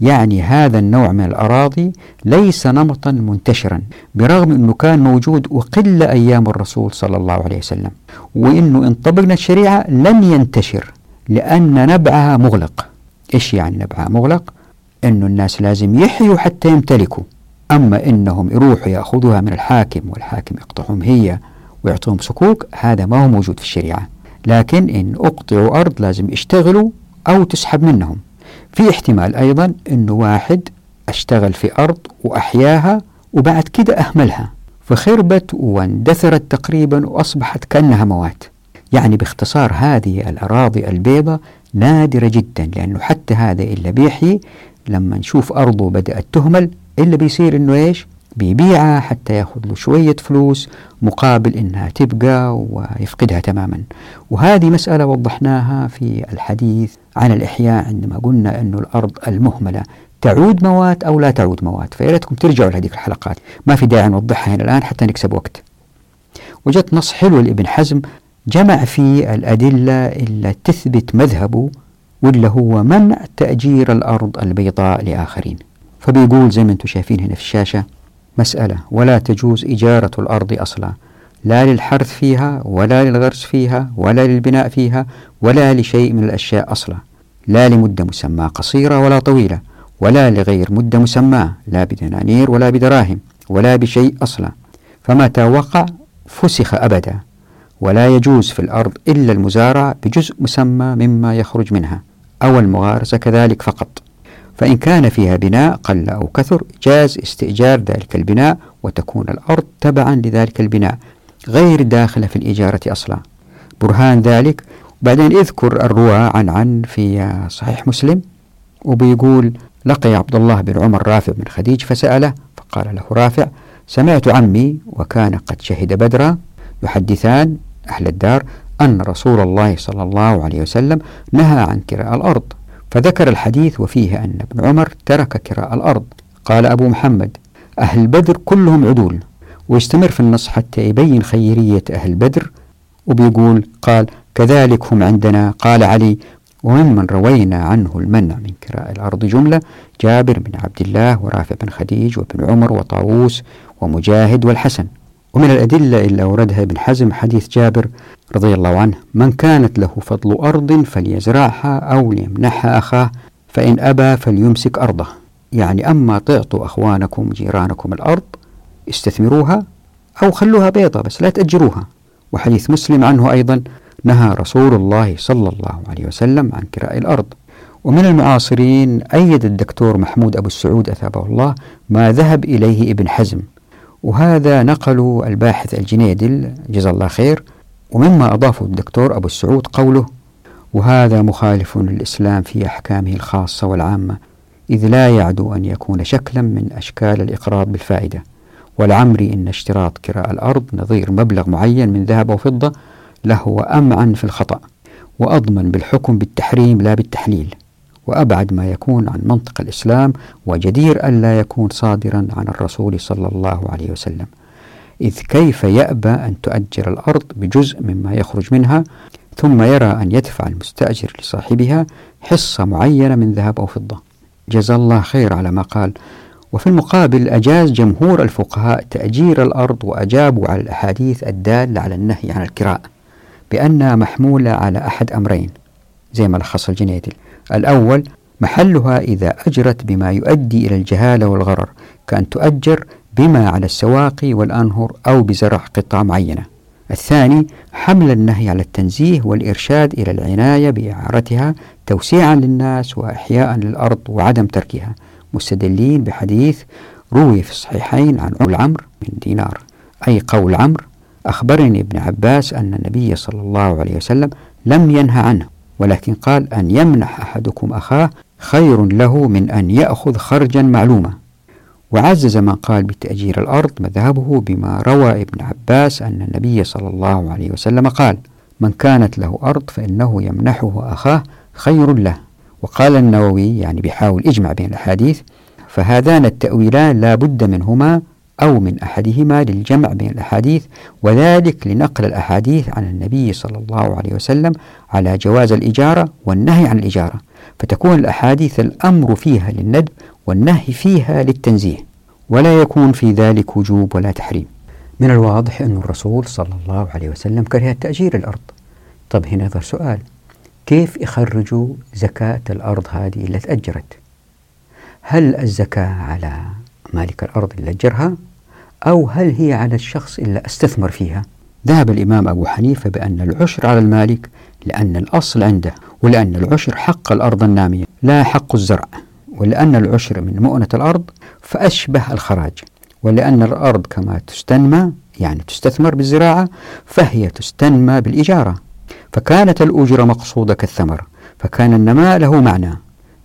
يعني 0.01 0.43
هذا 0.43 0.79
النوع 0.79 1.13
من 1.13 1.25
الأراضي 1.25 1.93
ليس 2.25 2.67
نمطا 2.67 3.11
منتشرا 3.11 3.81
برغم 4.15 4.53
أنه 4.53 4.73
كان 4.73 4.99
موجود 4.99 5.47
وقل 5.51 6.03
أيام 6.03 6.47
الرسول 6.47 6.93
صلى 6.93 7.17
الله 7.17 7.35
عليه 7.35 7.59
وسلم 7.59 7.91
وأنه 8.35 8.87
إن 8.87 8.95
طبقنا 8.95 9.35
الشريعة 9.35 9.85
لن 9.91 10.23
ينتشر 10.23 10.93
لأن 11.29 11.87
نبعها 11.87 12.37
مغلق. 12.37 12.87
إيش 13.35 13.55
يعني 13.55 13.77
نبعها 13.77 14.09
مغلق؟ 14.09 14.55
أنه 15.05 15.27
الناس 15.27 15.63
لازم 15.63 15.99
يحيوا 15.99 16.37
حتى 16.37 16.69
يمتلكوا. 16.69 17.25
أما 17.71 18.07
إنهم 18.07 18.51
يروحوا 18.51 18.89
يأخذوها 18.89 19.41
من 19.41 19.53
الحاكم 19.53 20.01
والحاكم 20.11 20.57
يقطعهم 20.57 21.03
هي 21.03 21.39
ويعطوهم 21.87 22.19
صكوك 22.19 22.67
هذا 22.75 23.07
ما 23.07 23.25
هو 23.25 23.29
موجود 23.29 23.61
في 23.61 23.65
الشريعة. 23.65 24.09
لكن 24.47 24.89
إن 24.89 25.15
أقطعوا 25.15 25.81
أرض 25.81 26.01
لازم 26.01 26.31
يشتغلوا 26.31 26.91
أو 27.29 27.45
تسحب 27.45 27.83
منهم. 27.83 28.19
في 28.73 28.91
احتمال 28.91 29.37
أيضا 29.37 29.73
أنه 29.91 30.13
واحد 30.13 30.69
أشتغل 31.09 31.53
في 31.53 31.71
أرض 31.79 31.99
وأحياها 32.25 33.01
وبعد 33.33 33.63
كده 33.63 33.95
أهملها. 33.95 34.53
فخربت 34.81 35.55
واندثرت 35.55 36.43
تقريبا 36.51 37.07
وأصبحت 37.09 37.65
كأنها 37.65 38.05
موات. 38.05 38.45
يعني 38.93 39.17
باختصار 39.17 39.73
هذه 39.75 40.29
الأراضي 40.29 40.89
البيضاء 40.89 41.41
نادرة 41.75 42.29
جدا 42.29 42.71
لأنه 42.77 42.99
حتى 42.99 43.35
هذا 43.35 43.63
إلا 43.63 43.91
بيحيي 43.91 44.41
لما 44.89 45.19
نشوف 45.19 45.53
أرضه 45.53 45.91
بدأت 45.91 46.27
تهمل 46.33 46.71
إلا 46.99 47.17
بيصير 47.17 47.57
إنه 47.57 47.75
إيش؟ 47.75 48.07
بيبيعها 48.37 49.01
حتى 49.01 49.33
يأخذ 49.35 49.61
له 49.67 49.75
شوية 49.75 50.17
فلوس 50.19 50.69
مقابل 51.03 51.55
إنها 51.55 51.89
تبقى 51.89 52.67
ويفقدها 52.71 53.41
تماما. 53.41 53.81
وهذه 54.31 54.71
مسألة 54.71 55.07
وضحناها 55.07 55.89
في 55.89 56.25
الحديث 56.33 56.95
عن 57.17 57.33
الإحياء 57.33 57.87
عندما 57.87 58.19
قلنا 58.19 58.61
أن 58.61 58.75
الأرض 58.75 59.11
المهملة 59.29 59.83
تعود 60.21 60.65
موات 60.65 61.05
أو 61.05 61.21
لا 61.21 61.31
تعود 61.31 61.65
موات. 61.65 61.95
فيا 61.95 62.11
ريتكم 62.11 62.35
ترجعوا 62.35 62.71
لهذه 62.71 62.87
الحلقات. 62.87 63.37
ما 63.67 63.77
في 63.77 63.87
داعي 63.87 64.09
نوضحها 64.09 64.55
هنا 64.55 64.65
الآن 64.65 64.83
حتى 64.83 65.05
نكسب 65.05 65.33
وقت. 65.33 65.63
وجدت 66.65 66.95
نص 66.95 67.13
حلو 67.13 67.41
لابن 67.41 67.67
حزم. 67.67 68.01
جمع 68.49 68.85
فيه 68.85 69.35
الأدلة 69.35 69.93
اللي 69.93 70.55
تثبت 70.65 71.15
مذهبه 71.15 71.71
واللي 72.23 72.49
هو 72.49 72.83
منع 72.83 73.19
تأجير 73.37 73.93
الأرض 73.93 74.39
البيضاء 74.43 75.05
لآخرين. 75.05 75.57
فبيقول 76.01 76.51
زي 76.51 76.65
ما 76.65 76.73
أنتم 76.73 76.87
شايفين 76.87 77.21
هنا 77.21 77.35
في 77.35 77.41
الشاشة 77.41 77.85
مسألة. 78.39 78.79
ولا 78.91 79.19
تجوز 79.19 79.65
إجارة 79.65 80.11
الأرض 80.19 80.53
أصلا. 80.53 80.93
لا 81.45 81.67
للحرث 81.67 82.13
فيها 82.13 82.63
ولا 82.65 83.05
للغرس 83.05 83.45
فيها 83.45 83.91
ولا 83.97 84.27
للبناء 84.27 84.69
فيها 84.69 85.07
ولا 85.43 85.75
لشيء 85.75 86.13
من 86.13 86.25
الأشياء 86.25 86.73
أصلا. 86.73 86.97
لا 87.47 87.69
لمدة 87.69 88.05
مسمى 88.05 88.47
قصيرة 88.47 88.99
ولا 88.99 89.19
طويلة 89.19 89.61
ولا 90.01 90.31
لغير 90.31 90.73
مدة 90.73 90.99
مسمى 90.99 91.51
لا 91.67 91.85
بدنانير 91.85 92.51
ولا 92.51 92.71
بدراهم 92.71 93.19
ولا 93.49 93.77
بشيء 93.77 94.15
أصلا. 94.23 94.51
فمتى 95.03 95.45
وقع؟ 95.45 95.87
فسخ 96.27 96.75
أبدا. 96.75 97.21
ولا 97.81 98.09
يجوز 98.09 98.51
في 98.51 98.59
الأرض 98.59 98.93
إلا 99.09 99.33
المزارع 99.33 99.95
بجزء 100.05 100.35
مسمى 100.39 101.07
مما 101.07 101.37
يخرج 101.37 101.75
منها 101.75 102.03
أو 102.43 102.59
المغارسة 102.59 103.17
كذلك 103.17 103.63
فقط. 103.63 104.06
فإن 104.57 104.77
كان 104.77 105.09
فيها 105.09 105.37
بناء 105.37 105.77
قل 105.77 106.11
أو 106.11 106.27
كثر 106.27 106.63
جاز 106.83 107.19
استئجار 107.23 107.81
ذلك 107.81 108.17
البناء 108.17 108.59
وتكون 108.83 109.29
الأرض 109.29 109.65
تبعا 109.81 110.15
لذلك 110.15 110.61
البناء 110.61 110.99
غير 111.49 111.83
داخلة 111.83 112.27
في 112.27 112.37
الإجارة 112.37 112.81
أصلا. 112.87 113.19
برهان 113.81 114.21
ذلك. 114.21 114.63
بعدين 115.03 115.37
اذكر 115.37 115.85
الرواة 115.85 116.37
عن 116.37 116.49
عن 116.49 116.83
في 116.87 117.33
صحيح 117.49 117.89
مسلم 117.89 118.23
وبيقول 118.85 119.53
لقي 119.85 120.15
عبد 120.15 120.35
الله 120.37 120.61
بن 120.61 120.83
عمر 120.83 121.09
رافع 121.09 121.33
بن 121.33 121.45
خديج 121.49 121.83
فسأله 121.83 122.35
فقال 122.57 122.95
له 122.95 123.03
رافع 123.13 123.47
سمعت 123.87 124.29
عمي 124.29 124.79
وكان 124.87 125.35
قد 125.35 125.61
شهد 125.61 125.93
بدرا 125.93 126.39
يحدثان 126.83 127.57
أهل 127.89 128.07
الدار 128.07 128.43
أن 128.81 129.01
رسول 129.01 129.41
الله 129.41 129.77
صلى 129.77 130.03
الله 130.03 130.45
عليه 130.45 130.61
وسلم 130.61 130.99
نهى 131.33 131.61
عن 131.61 131.81
كراء 131.81 132.15
الأرض. 132.15 132.43
فذكر 132.91 133.29
الحديث 133.29 133.81
وفيه 133.81 134.25
أن 134.25 134.39
ابن 134.41 134.67
عمر 134.67 134.89
ترك 135.07 135.37
كراء 135.37 135.75
الأرض. 135.75 136.05
قال 136.45 136.67
أبو 136.67 136.89
محمد 136.89 137.37
أهل 137.79 138.07
بدر 138.07 138.37
كلهم 138.45 138.87
عدول 138.87 139.19
ويستمر 139.69 140.09
في 140.09 140.21
النص 140.21 140.49
حتى 140.49 140.89
يبين 140.89 141.23
خيرية 141.23 141.85
أهل 141.91 142.15
بدر. 142.15 142.51
وبيقول 143.07 143.69
قال 143.83 144.07
كذلك 144.35 144.93
هم 144.93 145.03
عندنا. 145.03 145.51
قال 145.51 145.83
علي 145.83 146.19
وممن 146.63 147.07
روينا 147.07 147.57
عنه 147.57 147.91
المنع 147.97 148.35
من 148.37 148.51
كراء 148.69 148.93
الأرض 148.93 149.25
جملة 149.25 149.61
جابر 150.01 150.39
بن 150.39 150.53
عبد 150.65 150.81
الله 150.81 151.25
ورافع 151.25 151.55
بن 151.63 151.71
خديج 151.71 152.19
وابن 152.19 152.51
عمر 152.51 152.73
وطاووس 152.73 153.43
ومجاهد 153.81 154.45
والحسن. 154.45 154.87
ومن 155.37 155.51
الأدلة 155.51 156.05
اللي 156.05 156.23
أوردها 156.23 156.63
ابن 156.63 156.79
حزم 156.79 157.13
حديث 157.13 157.49
جابر 157.49 157.89
رضي 158.37 158.55
الله 158.55 158.79
عنه 158.79 158.97
من 159.15 159.33
كانت 159.33 159.79
له 159.79 159.91
فضل 160.01 160.33
أرض 160.33 160.83
فليزرعها 160.83 161.79
أو 161.79 162.13
ليمنحها 162.13 162.79
أخاه 162.79 163.11
فإن 163.49 163.81
أبى 163.81 164.17
فليمسك 164.17 164.79
أرضه. 164.79 165.07
يعني 165.53 165.91
أما 165.91 166.19
تعطوا 166.19 166.65
أخوانكم 166.65 167.29
جيرانكم 167.29 167.93
الأرض 167.93 168.23
استثمروها 168.89 169.63
أو 170.23 170.31
خلوها 170.31 170.71
بيضة 170.71 171.01
بس 171.01 171.23
لا 171.23 171.31
تأجروها. 171.31 171.87
وحديث 172.33 172.71
مسلم 172.71 173.05
عنه 173.05 173.33
أيضا 173.33 173.63
نهى 174.05 174.35
رسول 174.35 174.75
الله 174.75 175.15
صلى 175.19 175.49
الله 175.49 175.81
عليه 175.89 176.07
وسلم 176.07 176.51
عن 176.55 176.63
كراء 176.75 176.99
الأرض. 176.99 177.27
ومن 177.85 178.05
المعاصرين 178.05 179.03
أيد 179.03 179.45
الدكتور 179.45 179.99
محمود 179.99 180.37
أبو 180.37 180.47
السعود 180.47 180.91
أثابه 180.91 181.27
الله 181.27 181.55
ما 181.91 182.13
ذهب 182.13 182.45
إليه 182.45 182.91
ابن 182.91 183.09
حزم. 183.09 183.41
وهذا 184.03 184.63
نقله 184.63 185.23
الباحث 185.27 185.75
الجنيدل 185.75 186.55
جزا 186.69 186.91
الله 186.91 187.09
خير 187.09 187.43
ومما 187.93 188.35
أضافه 188.35 188.67
الدكتور 188.67 189.17
أبو 189.17 189.27
السعود 189.27 189.67
قوله 189.67 190.07
وهذا 190.75 191.23
مخالف 191.23 191.79
للإسلام 191.79 192.43
في 192.43 192.67
أحكامه 192.67 193.13
الخاصة 193.13 193.67
والعامة 193.67 194.17
إذ 194.71 194.87
لا 194.87 195.09
يعدو 195.17 195.55
أن 195.55 195.65
يكون 195.65 196.05
شكلا 196.05 196.43
من 196.43 196.69
أشكال 196.73 197.21
الإقراض 197.21 197.73
بالفائدة 197.73 198.25
والعمري 198.79 199.33
إن 199.33 199.49
اشتراط 199.49 199.99
كراء 199.99 200.31
الأرض 200.31 200.65
نظير 200.73 201.13
مبلغ 201.13 201.51
معين 201.51 201.89
من 201.89 202.05
ذهب 202.05 202.31
أو 202.31 202.37
فضة 202.37 202.73
لهو 203.25 203.61
أمعن 203.61 204.15
في 204.15 204.25
الخطأ 204.25 204.61
وأضمن 205.19 205.71
بالحكم 205.71 206.19
بالتحريم 206.19 206.81
لا 206.81 206.95
بالتحليل. 206.95 207.55
وأبعد 208.07 208.53
ما 208.53 208.71
يكون 208.71 209.09
عن 209.09 209.21
منطق 209.23 209.61
الإسلام 209.61 210.13
وجدير 210.47 211.09
ألا 211.09 211.39
يكون 211.39 211.69
صادرا 211.71 212.27
عن 212.37 212.49
الرسول 212.49 213.01
صلى 213.01 213.29
الله 213.29 213.61
عليه 213.69 213.91
وسلم. 213.91 214.27
إذ 215.01 215.21
كيف 215.29 215.65
يأبى 215.65 216.09
أن 216.09 216.35
تؤجر 216.43 216.93
الأرض 216.93 217.23
بجزء 217.37 217.83
مما 217.83 218.15
يخرج 218.15 218.49
منها 218.53 218.85
ثم 219.37 219.63
يرى 219.63 219.91
أن 219.91 220.13
يدفع 220.13 220.47
المستأجر 220.47 221.13
لصاحبها 221.21 221.87
حصة 222.21 222.65
معينة 222.65 223.15
من 223.15 223.33
ذهب 223.33 223.61
أو 223.61 223.67
فضة. 223.67 224.03
جزا 224.49 224.77
الله 224.77 225.01
خير 225.01 225.33
على 225.33 225.51
ما 225.51 225.63
قال. 225.63 225.93
وفي 226.53 226.67
المقابل 226.67 227.29
أجاز 227.29 227.71
جمهور 227.71 228.23
الفقهاء 228.23 228.85
تأجير 228.91 229.43
الأرض 229.43 229.85
وأجابوا 229.85 230.51
على 230.51 230.61
الأحاديث 230.61 231.25
الدالة 231.25 231.81
على 231.81 231.95
النهي 231.95 232.31
عن 232.31 232.43
الكراء 232.43 232.81
بأنها 233.51 233.97
محمولة 233.97 234.51
على 234.51 234.79
أحد 234.79 235.13
أمرين 235.13 235.51
زي 236.13 236.29
ما 236.29 236.39
لخص 236.39 236.69
الجنيدل. 236.69 237.13
الأول 237.55 238.05
محلها 238.41 238.99
إذا 238.99 239.35
أجرت 239.47 239.85
بما 239.85 240.11
يؤدي 240.13 240.67
إلى 240.67 240.77
الجهالة 240.77 241.27
والغرر 241.27 241.69
كأن 242.07 242.29
تؤجر 242.29 242.87
بما 243.17 243.49
على 243.49 243.67
السواقي 243.67 244.35
والأنهر 244.35 244.93
أو 245.07 245.23
بزرع 245.23 245.57
قطعة 245.57 246.03
معينة. 246.03 246.43
الثاني 246.91 247.47
حمل 247.73 248.11
النهي 248.11 248.49
على 248.49 248.63
التنزيه 248.63 249.21
والإرشاد 249.25 249.93
إلى 249.93 250.11
العناية 250.11 250.71
بإعارتها 250.71 251.55
توسيعا 251.87 252.35
للناس 252.35 252.99
وإحياء 252.99 253.57
للأرض 253.57 253.99
وعدم 254.09 254.47
تركها. 254.47 254.95
مستدلين 255.35 256.05
بحديث 256.05 256.63
روي 257.13 257.43
في 257.43 257.51
الصحيحين 257.51 258.21
عن 258.21 258.31
قول 258.31 258.55
عمرو 258.55 258.85
من 259.03 259.19
دينار. 259.23 259.59
أي 260.09 260.23
قول 260.29 260.55
عمرو 260.55 260.85
أخبرني 261.27 261.81
ابن 261.81 261.99
عباس 261.99 262.55
أن 262.55 262.75
النبي 262.75 263.17
صلى 263.17 263.41
الله 263.41 263.81
عليه 263.81 263.97
وسلم 263.97 264.31
لم 264.67 264.91
ينهى 264.91 265.21
عنه. 265.21 265.56
ولكن 265.79 266.15
قال 266.15 266.55
أن 266.55 266.71
يمنح 266.71 267.21
أحدكم 267.21 267.73
أخاه 267.73 268.11
خير 268.39 268.85
له 268.85 269.29
من 269.29 269.51
أن 269.51 269.71
يأخذ 269.71 270.17
خرجا 270.17 270.63
معلومة 270.63 271.11
وعزز 271.91 272.37
من 272.37 272.55
قال 272.55 272.83
بتأجير 272.83 273.41
الأرض 273.41 273.71
مذهبه 273.81 274.41
بما 274.41 274.83
روى 274.87 275.23
ابن 275.23 275.45
عباس 275.45 276.03
أن 276.03 276.23
النبي 276.29 276.65
صلى 276.65 276.89
الله 276.89 277.33
عليه 277.33 277.51
وسلم 277.51 277.89
قال 277.89 278.19
من 278.61 278.71
كانت 278.73 279.19
له 279.19 279.39
أرض 279.43 279.71
فإنه 279.71 280.23
يمنحه 280.23 280.73
أخاه 280.93 281.23
خير 281.53 281.95
له 281.95 282.17
وقال 282.63 282.97
النووي 282.97 283.59
يعني 283.59 283.81
بيحاول 283.81 284.23
يجمع 284.27 284.53
بين 284.53 284.67
الأحاديث 284.67 285.21
فهذان 285.69 286.25
التأويلان 286.25 287.01
لا 287.01 287.15
بد 287.15 287.45
منهما 287.45 288.01
أو 288.43 288.61
من 288.61 288.81
أحدهما 288.81 289.45
للجمع 289.45 289.89
بين 289.89 290.11
الأحاديث 290.11 290.65
وذلك 291.03 291.67
لنقل 291.67 292.05
الأحاديث 292.05 292.69
عن 292.79 292.85
النبي 292.85 293.33
صلى 293.33 293.59
الله 293.59 293.97
عليه 293.97 294.15
وسلم 294.15 294.53
على 294.91 295.19
جواز 295.19 295.53
الإجارة 295.53 296.09
والنهي 296.25 296.67
عن 296.67 296.79
الإجارة. 296.79 297.21
فتكون 297.59 297.99
الأحاديث 297.99 298.61
الأمر 298.61 299.15
فيها 299.15 299.51
للندب 299.51 299.89
والنهي 300.27 300.73
فيها 300.73 301.23
للتنزيه 301.23 301.77
ولا 302.29 302.61
يكون 302.61 302.93
في 302.93 303.13
ذلك 303.13 303.57
وجوب 303.57 303.95
ولا 303.95 304.11
تحريم. 304.11 304.47
من 305.01 305.11
الواضح 305.11 305.61
أن 305.61 305.77
الرسول 305.77 306.27
صلى 306.27 306.55
الله 306.63 306.89
عليه 306.95 307.09
وسلم 307.09 307.43
كره 307.43 307.77
تأجير 307.81 308.17
الأرض. 308.17 308.41
طب 309.11 309.27
هنا 309.27 309.49
ظهر 309.49 309.63
سؤال. 309.63 309.99
كيف 310.67 310.97
يخرجوا 310.97 311.69
زكاة 311.95 312.41
الأرض 312.51 312.87
هذه 312.91 313.25
اللي 313.25 313.39
تأجرت؟ 313.39 313.99
هل 315.03 315.37
الزكاة 315.37 316.03
على 316.03 316.43
مالك 316.93 317.23
الأرض 317.23 317.53
اللي 317.59 317.71
أجرها 317.71 318.15
أو 318.87 319.09
هل 319.09 319.35
هي 319.39 319.53
على 319.53 319.75
الشخص 319.75 320.19
اللي 320.19 320.43
أستثمر 320.47 320.91
فيها؟ 320.91 321.23
ذهب 321.67 321.91
الإمام 321.91 322.29
أبو 322.29 322.47
حنيفة 322.47 322.91
بأن 322.91 323.21
العشر 323.21 323.67
على 323.67 323.79
المالك 323.79 324.29
لأن 324.67 324.97
الأصل 324.97 325.43
عنده 325.43 325.75
ولأن 326.03 326.37
العشر 326.37 326.77
حق 326.77 327.13
الأرض 327.13 327.43
النامية 327.43 327.85
لا 328.03 328.23
حق 328.25 328.55
الزرع 328.55 328.89
ولأن 329.37 329.77
العشر 329.77 330.21
من 330.21 330.43
مؤنة 330.43 330.69
الأرض 330.75 331.11
فأشبه 331.43 332.13
الخراج 332.13 332.53
ولأن 333.03 333.43
الأرض 333.43 333.87
كما 333.87 334.21
تستنمى 334.27 334.93
يعني 335.21 335.43
تستثمر 335.47 335.95
بالزراعة 335.95 336.49
فهي 336.87 337.29
تستنمى 337.29 338.01
بالإجارة. 338.01 338.55
فكانت 339.13 339.63
الأجرة 339.63 340.05
مقصودة 340.05 340.55
كالثمر 340.55 341.05
فكان 341.39 341.75
النماء 341.75 342.19
له 342.19 342.41
معنى. 342.41 342.75